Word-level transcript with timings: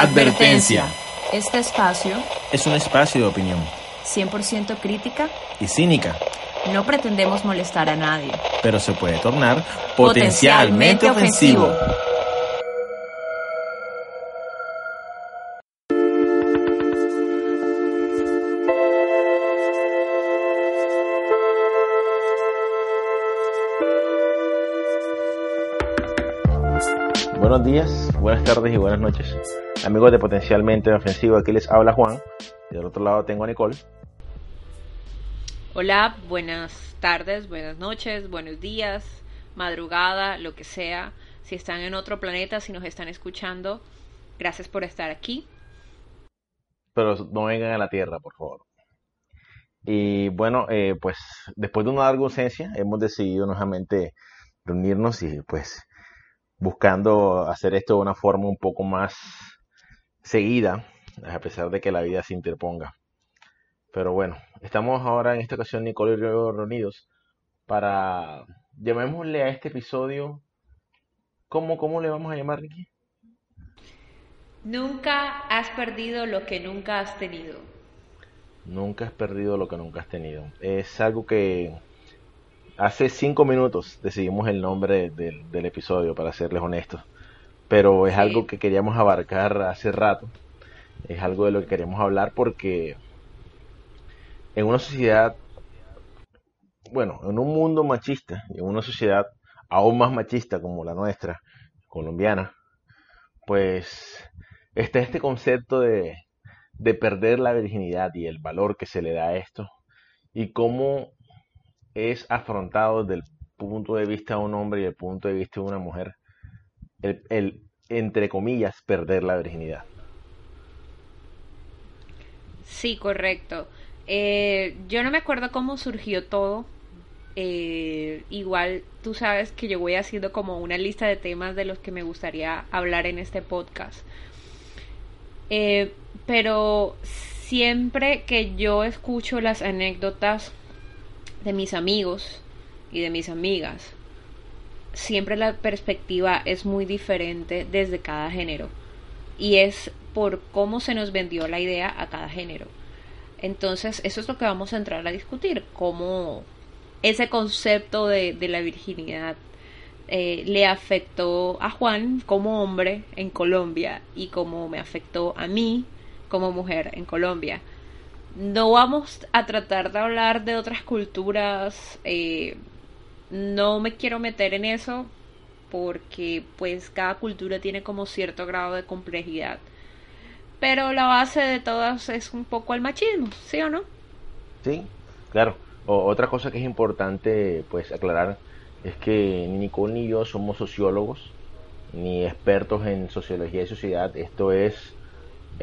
Advertencia. 0.00 0.86
Este 1.32 1.58
espacio, 1.58 2.16
Es 2.52 2.66
un 2.66 2.74
espacio 2.74 3.20
de 3.22 3.26
opinión 3.26 3.58
100% 4.04 4.76
crítica, 4.80 5.28
y 5.60 5.66
cínica, 5.66 6.16
no 6.72 6.84
pretendemos 6.84 7.44
molestar 7.44 7.88
a 7.88 7.96
nadie. 7.96 8.30
pero 8.62 8.78
se 8.80 8.92
puede 8.92 9.18
tornar 9.18 9.64
Potencialmente 9.96 11.06
potencialmente 11.06 11.10
ofensivo. 11.10 11.68
Buenos 27.38 27.64
días, 27.64 28.10
buenas 28.20 28.44
tardes 28.44 28.72
y 28.72 28.76
buenas 28.76 29.00
noches. 29.00 29.36
Amigos 29.84 30.12
de 30.12 30.18
Potencialmente 30.18 30.90
Ofensivo, 30.90 31.36
aquí 31.36 31.52
les 31.52 31.70
habla 31.70 31.92
Juan. 31.92 32.18
Y 32.70 32.74
del 32.76 32.86
otro 32.86 33.04
lado 33.04 33.24
tengo 33.26 33.44
a 33.44 33.46
Nicole. 33.46 33.76
Hola, 35.74 36.16
buenas 36.26 36.96
tardes, 37.00 37.50
buenas 37.50 37.76
noches, 37.76 38.30
buenos 38.30 38.60
días, 38.60 39.04
madrugada, 39.54 40.38
lo 40.38 40.54
que 40.54 40.64
sea. 40.64 41.12
Si 41.42 41.54
están 41.54 41.80
en 41.80 41.92
otro 41.92 42.18
planeta, 42.18 42.60
si 42.60 42.72
nos 42.72 42.82
están 42.84 43.08
escuchando, 43.08 43.82
gracias 44.38 44.68
por 44.68 44.84
estar 44.84 45.10
aquí. 45.10 45.46
pero 46.94 47.16
no 47.30 47.44
vengan 47.44 47.72
a 47.72 47.78
la 47.78 47.88
tierra, 47.88 48.18
por 48.20 48.32
favor. 48.34 48.62
Y 49.82 50.30
bueno, 50.30 50.66
eh, 50.70 50.94
pues 50.98 51.18
después 51.56 51.84
de 51.84 51.92
una 51.92 52.04
larga 52.04 52.22
ausencia, 52.22 52.72
hemos 52.76 53.00
decidido 53.00 53.44
nuevamente 53.44 54.12
reunirnos 54.64 55.22
y 55.22 55.42
pues 55.42 55.82
buscando 56.56 57.46
hacer 57.48 57.74
esto 57.74 57.96
de 57.96 58.00
una 58.00 58.14
forma 58.14 58.48
un 58.48 58.56
poco 58.56 58.82
más 58.84 59.14
seguida, 60.24 60.84
a 61.22 61.38
pesar 61.38 61.70
de 61.70 61.80
que 61.80 61.92
la 61.92 62.02
vida 62.02 62.22
se 62.22 62.34
interponga. 62.34 62.96
Pero 63.92 64.12
bueno, 64.12 64.36
estamos 64.62 65.02
ahora 65.02 65.34
en 65.34 65.40
esta 65.40 65.54
ocasión 65.54 65.84
Nicole 65.84 66.14
y 66.14 66.20
yo 66.20 66.50
reunidos 66.50 67.08
para, 67.66 68.44
llamémosle 68.76 69.42
a 69.42 69.48
este 69.48 69.68
episodio, 69.68 70.42
¿cómo, 71.48 71.76
cómo 71.76 72.00
le 72.00 72.10
vamos 72.10 72.32
a 72.32 72.36
llamar, 72.36 72.60
Ricky? 72.60 72.88
Nunca 74.64 75.40
has 75.40 75.68
perdido 75.70 76.26
lo 76.26 76.46
que 76.46 76.58
nunca 76.58 77.00
has 77.00 77.18
tenido. 77.18 77.58
Nunca 78.64 79.04
has 79.04 79.12
perdido 79.12 79.58
lo 79.58 79.68
que 79.68 79.76
nunca 79.76 80.00
has 80.00 80.08
tenido. 80.08 80.50
Es 80.60 81.00
algo 81.02 81.26
que 81.26 81.78
hace 82.78 83.10
cinco 83.10 83.44
minutos 83.44 84.00
decidimos 84.02 84.48
el 84.48 84.62
nombre 84.62 85.10
del, 85.10 85.50
del 85.50 85.66
episodio, 85.66 86.14
para 86.14 86.32
serles 86.32 86.62
honestos. 86.62 87.02
Pero 87.74 88.06
es 88.06 88.14
Sí. 88.14 88.20
algo 88.20 88.46
que 88.46 88.56
queríamos 88.60 88.96
abarcar 88.96 89.60
hace 89.62 89.90
rato. 89.90 90.28
Es 91.08 91.20
algo 91.20 91.46
de 91.46 91.50
lo 91.50 91.60
que 91.62 91.66
queremos 91.66 91.98
hablar 91.98 92.30
porque 92.36 92.94
en 94.54 94.66
una 94.66 94.78
sociedad, 94.78 95.34
bueno, 96.92 97.18
en 97.24 97.36
un 97.36 97.48
mundo 97.48 97.82
machista 97.82 98.44
en 98.50 98.64
una 98.64 98.80
sociedad 98.80 99.26
aún 99.68 99.98
más 99.98 100.12
machista 100.12 100.60
como 100.62 100.84
la 100.84 100.94
nuestra, 100.94 101.40
colombiana, 101.88 102.52
pues 103.44 104.24
está 104.76 105.00
este 105.00 105.18
concepto 105.18 105.80
de, 105.80 106.14
de 106.74 106.94
perder 106.94 107.40
la 107.40 107.54
virginidad 107.54 108.12
y 108.14 108.26
el 108.26 108.38
valor 108.38 108.76
que 108.76 108.86
se 108.86 109.02
le 109.02 109.14
da 109.14 109.30
a 109.30 109.36
esto 109.36 109.68
y 110.32 110.52
cómo 110.52 111.08
es 111.94 112.24
afrontado 112.30 113.02
desde 113.02 113.16
el 113.16 113.22
punto 113.56 113.96
de 113.96 114.06
vista 114.06 114.34
de 114.34 114.40
un 114.42 114.54
hombre 114.54 114.82
y 114.82 114.84
el 114.84 114.94
punto 114.94 115.26
de 115.26 115.34
vista 115.34 115.60
de 115.60 115.66
una 115.66 115.78
mujer 115.78 116.14
el, 117.04 117.60
entre 117.88 118.28
comillas 118.28 118.74
perder 118.86 119.22
la 119.22 119.36
virginidad. 119.36 119.84
Sí, 122.66 122.96
correcto. 122.96 123.66
Eh, 124.06 124.76
yo 124.88 125.02
no 125.02 125.10
me 125.10 125.18
acuerdo 125.18 125.50
cómo 125.52 125.76
surgió 125.76 126.24
todo. 126.24 126.64
Eh, 127.36 128.22
igual 128.30 128.82
tú 129.02 129.12
sabes 129.14 129.50
que 129.52 129.68
yo 129.68 129.78
voy 129.80 129.96
haciendo 129.96 130.32
como 130.32 130.60
una 130.60 130.78
lista 130.78 131.06
de 131.06 131.16
temas 131.16 131.56
de 131.56 131.64
los 131.64 131.78
que 131.78 131.90
me 131.90 132.02
gustaría 132.02 132.64
hablar 132.70 133.06
en 133.06 133.18
este 133.18 133.42
podcast. 133.42 133.98
Eh, 135.50 135.92
pero 136.26 136.96
siempre 137.02 138.22
que 138.24 138.54
yo 138.56 138.84
escucho 138.84 139.40
las 139.40 139.62
anécdotas 139.62 140.52
de 141.44 141.52
mis 141.52 141.74
amigos 141.74 142.40
y 142.90 143.00
de 143.00 143.10
mis 143.10 143.28
amigas, 143.28 143.92
siempre 144.94 145.36
la 145.36 145.54
perspectiva 145.54 146.42
es 146.44 146.64
muy 146.64 146.84
diferente 146.86 147.66
desde 147.70 147.98
cada 147.98 148.30
género. 148.30 148.68
Y 149.38 149.56
es 149.56 149.90
por 150.14 150.40
cómo 150.52 150.80
se 150.80 150.94
nos 150.94 151.12
vendió 151.12 151.48
la 151.48 151.60
idea 151.60 151.94
a 151.96 152.08
cada 152.08 152.28
género. 152.28 152.66
Entonces, 153.38 154.00
eso 154.04 154.20
es 154.20 154.28
lo 154.28 154.38
que 154.38 154.44
vamos 154.44 154.72
a 154.72 154.76
entrar 154.76 155.06
a 155.06 155.12
discutir, 155.12 155.64
cómo 155.74 156.44
ese 157.02 157.28
concepto 157.28 158.06
de, 158.06 158.32
de 158.32 158.48
la 158.48 158.60
virginidad 158.60 159.36
eh, 160.06 160.42
le 160.46 160.66
afectó 160.66 161.56
a 161.62 161.70
Juan 161.70 162.22
como 162.26 162.62
hombre 162.62 163.04
en 163.16 163.30
Colombia 163.30 164.02
y 164.14 164.26
cómo 164.26 164.68
me 164.68 164.78
afectó 164.78 165.32
a 165.36 165.46
mí 165.46 165.86
como 166.28 166.52
mujer 166.52 166.90
en 166.92 167.06
Colombia. 167.06 167.62
No 168.36 168.70
vamos 168.72 169.26
a 169.32 169.46
tratar 169.46 169.92
de 169.92 169.98
hablar 169.98 170.44
de 170.44 170.56
otras 170.56 170.82
culturas, 170.82 171.98
eh, 172.04 172.56
no 173.34 173.80
me 173.80 173.96
quiero 173.96 174.18
meter 174.20 174.54
en 174.54 174.64
eso 174.64 175.10
porque 175.70 176.46
pues 176.56 176.90
cada 176.90 177.16
cultura 177.16 177.60
tiene 177.60 177.82
como 177.84 178.06
cierto 178.06 178.46
grado 178.46 178.74
de 178.74 178.86
complejidad. 178.86 179.60
Pero 180.60 180.92
la 180.92 181.06
base 181.06 181.40
de 181.40 181.60
todas 181.60 182.08
es 182.08 182.32
un 182.32 182.44
poco 182.44 182.74
el 182.74 182.80
machismo, 182.80 183.28
¿sí 183.46 183.60
o 183.62 183.70
no? 183.70 183.82
Sí, 184.62 184.90
claro. 185.28 185.60
O- 185.84 186.04
otra 186.06 186.28
cosa 186.28 186.50
que 186.50 186.58
es 186.58 186.64
importante 186.64 187.64
pues 187.68 187.92
aclarar 187.92 188.40
es 188.82 188.96
que 188.98 189.46
ni 189.48 189.58
Nicole 189.58 189.92
ni 189.94 190.08
yo 190.08 190.24
somos 190.24 190.56
sociólogos 190.58 191.36
ni 191.88 192.24
expertos 192.26 192.86
en 192.86 193.10
sociología 193.10 193.62
y 193.62 193.66
sociedad. 193.66 194.16
Esto 194.16 194.52
es 194.52 194.98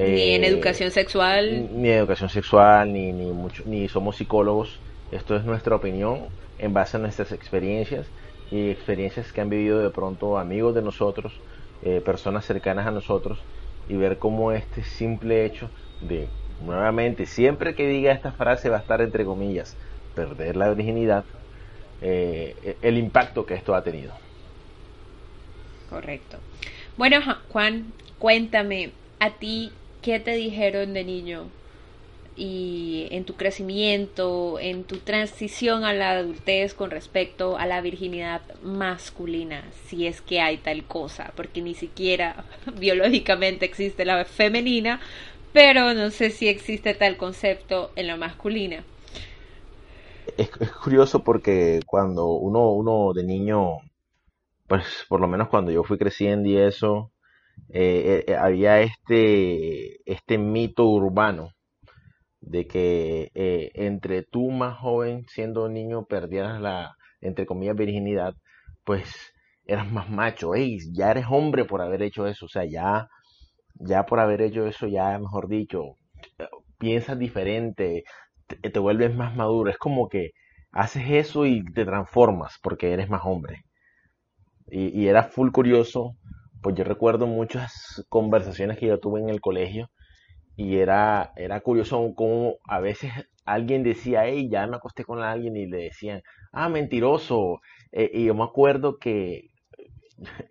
Ni 0.05 0.33
en 0.35 0.43
eh, 0.43 0.43
educación 0.43 0.91
sexual. 0.91 1.71
ni 1.79 1.89
educación 1.91 2.29
sexual, 2.29 2.93
ni, 2.93 3.13
ni, 3.13 3.33
mucho, 3.33 3.63
ni 3.65 3.87
somos 3.89 4.17
psicólogos. 4.17 4.83
Esto 5.11 5.35
es 5.35 5.43
nuestra 5.43 5.75
opinión 5.75 6.29
en 6.57 6.73
base 6.73 6.97
a 6.97 6.99
nuestras 6.99 7.31
experiencias 7.31 8.07
y 8.49 8.69
experiencias 8.69 9.31
que 9.31 9.41
han 9.41 9.49
vivido 9.49 9.79
de 9.79 9.89
pronto 9.89 10.37
amigos 10.37 10.73
de 10.73 10.81
nosotros, 10.81 11.33
eh, 11.81 12.01
personas 12.01 12.45
cercanas 12.45 12.87
a 12.87 12.91
nosotros, 12.91 13.39
y 13.87 13.95
ver 13.95 14.17
cómo 14.19 14.51
este 14.51 14.83
simple 14.83 15.45
hecho 15.45 15.69
de, 15.99 16.29
nuevamente, 16.59 17.25
siempre 17.25 17.75
que 17.75 17.87
diga 17.87 18.13
esta 18.13 18.31
frase 18.31 18.69
va 18.69 18.77
a 18.77 18.81
estar 18.81 19.01
entre 19.01 19.25
comillas, 19.25 19.77
perder 20.13 20.55
la 20.55 20.73
virginidad, 20.73 21.25
eh, 22.01 22.77
el 22.81 22.97
impacto 22.97 23.45
que 23.45 23.55
esto 23.55 23.75
ha 23.75 23.83
tenido. 23.83 24.13
Correcto. 25.89 26.37
Bueno, 26.97 27.17
Juan, 27.49 27.91
cuéntame, 28.17 28.91
¿a 29.19 29.31
ti 29.39 29.71
qué 30.01 30.19
te 30.19 30.31
dijeron 30.31 30.93
de 30.93 31.03
niño? 31.03 31.51
Y 32.35 33.07
en 33.11 33.25
tu 33.25 33.35
crecimiento, 33.35 34.57
en 34.59 34.85
tu 34.85 34.97
transición 34.97 35.83
a 35.83 35.93
la 35.93 36.11
adultez 36.11 36.73
con 36.73 36.89
respecto 36.89 37.57
a 37.57 37.65
la 37.65 37.81
virginidad 37.81 38.41
masculina, 38.63 39.65
si 39.85 40.07
es 40.07 40.21
que 40.21 40.39
hay 40.39 40.57
tal 40.57 40.85
cosa, 40.85 41.33
porque 41.35 41.61
ni 41.61 41.75
siquiera 41.75 42.45
biológicamente 42.79 43.65
existe 43.65 44.05
la 44.05 44.23
femenina, 44.23 45.01
pero 45.53 45.93
no 45.93 46.09
sé 46.09 46.29
si 46.29 46.47
existe 46.47 46.93
tal 46.93 47.17
concepto 47.17 47.91
en 47.95 48.07
la 48.07 48.15
masculina. 48.15 48.83
Es, 50.37 50.49
curioso 50.83 51.23
porque 51.23 51.81
cuando 51.85 52.27
uno, 52.27 52.71
uno 52.71 53.11
de 53.13 53.23
niño, 53.23 53.79
pues 54.67 55.05
por 55.09 55.19
lo 55.19 55.27
menos 55.27 55.49
cuando 55.49 55.71
yo 55.71 55.83
fui 55.83 55.97
creciendo 55.97 56.47
y 56.47 56.57
eso, 56.57 57.11
eh, 57.69 58.23
eh, 58.27 58.35
había 58.35 58.81
este, 58.81 59.99
este 60.11 60.37
mito 60.37 60.85
urbano 60.85 61.51
de 62.41 62.67
que 62.67 63.31
eh, 63.35 63.71
entre 63.75 64.23
tú 64.23 64.51
más 64.51 64.77
joven, 64.77 65.25
siendo 65.27 65.69
niño, 65.69 66.05
perdieras 66.05 66.59
la, 66.59 66.95
entre 67.21 67.45
comillas, 67.45 67.75
virginidad, 67.75 68.35
pues 68.83 69.33
eras 69.65 69.89
más 69.91 70.09
macho, 70.09 70.55
ey, 70.55 70.79
ya 70.93 71.11
eres 71.11 71.25
hombre 71.29 71.65
por 71.65 71.81
haber 71.81 72.01
hecho 72.01 72.27
eso, 72.27 72.45
o 72.45 72.49
sea, 72.49 72.65
ya, 72.65 73.07
ya 73.75 74.05
por 74.05 74.19
haber 74.19 74.41
hecho 74.41 74.65
eso, 74.67 74.87
ya, 74.87 75.17
mejor 75.19 75.47
dicho, 75.47 75.97
piensas 76.77 77.17
diferente, 77.19 78.03
te, 78.47 78.79
vuelves 78.79 79.15
más 79.15 79.35
maduro, 79.35 79.69
es 79.69 79.77
como 79.77 80.09
que 80.09 80.31
haces 80.71 81.03
eso 81.09 81.45
y 81.45 81.63
te 81.63 81.85
transformas 81.85 82.57
porque 82.61 82.91
eres 82.93 83.09
más 83.09 83.21
hombre. 83.23 83.63
Y, 84.67 84.87
y 84.99 85.07
era 85.07 85.23
full 85.23 85.51
curioso, 85.51 86.15
pues 86.61 86.75
yo 86.75 86.83
recuerdo 86.83 87.27
muchas 87.27 88.05
conversaciones 88.09 88.77
que 88.77 88.87
yo 88.87 88.99
tuve 88.99 89.19
en 89.21 89.29
el 89.29 89.41
colegio 89.41 89.89
y 90.55 90.77
era, 90.77 91.33
era 91.35 91.61
curioso 91.61 92.13
cómo 92.15 92.55
a 92.65 92.79
veces 92.79 93.11
alguien 93.45 93.83
decía, 93.83 94.25
hey, 94.25 94.49
ya 94.51 94.67
me 94.67 94.77
acosté 94.77 95.03
con 95.05 95.21
alguien 95.21 95.57
y 95.57 95.67
le 95.67 95.77
decían, 95.85 96.21
ah, 96.51 96.69
mentiroso. 96.69 97.61
Eh, 97.91 98.09
y 98.13 98.25
yo 98.25 98.35
me 98.35 98.43
acuerdo 98.43 98.97
que 98.99 99.49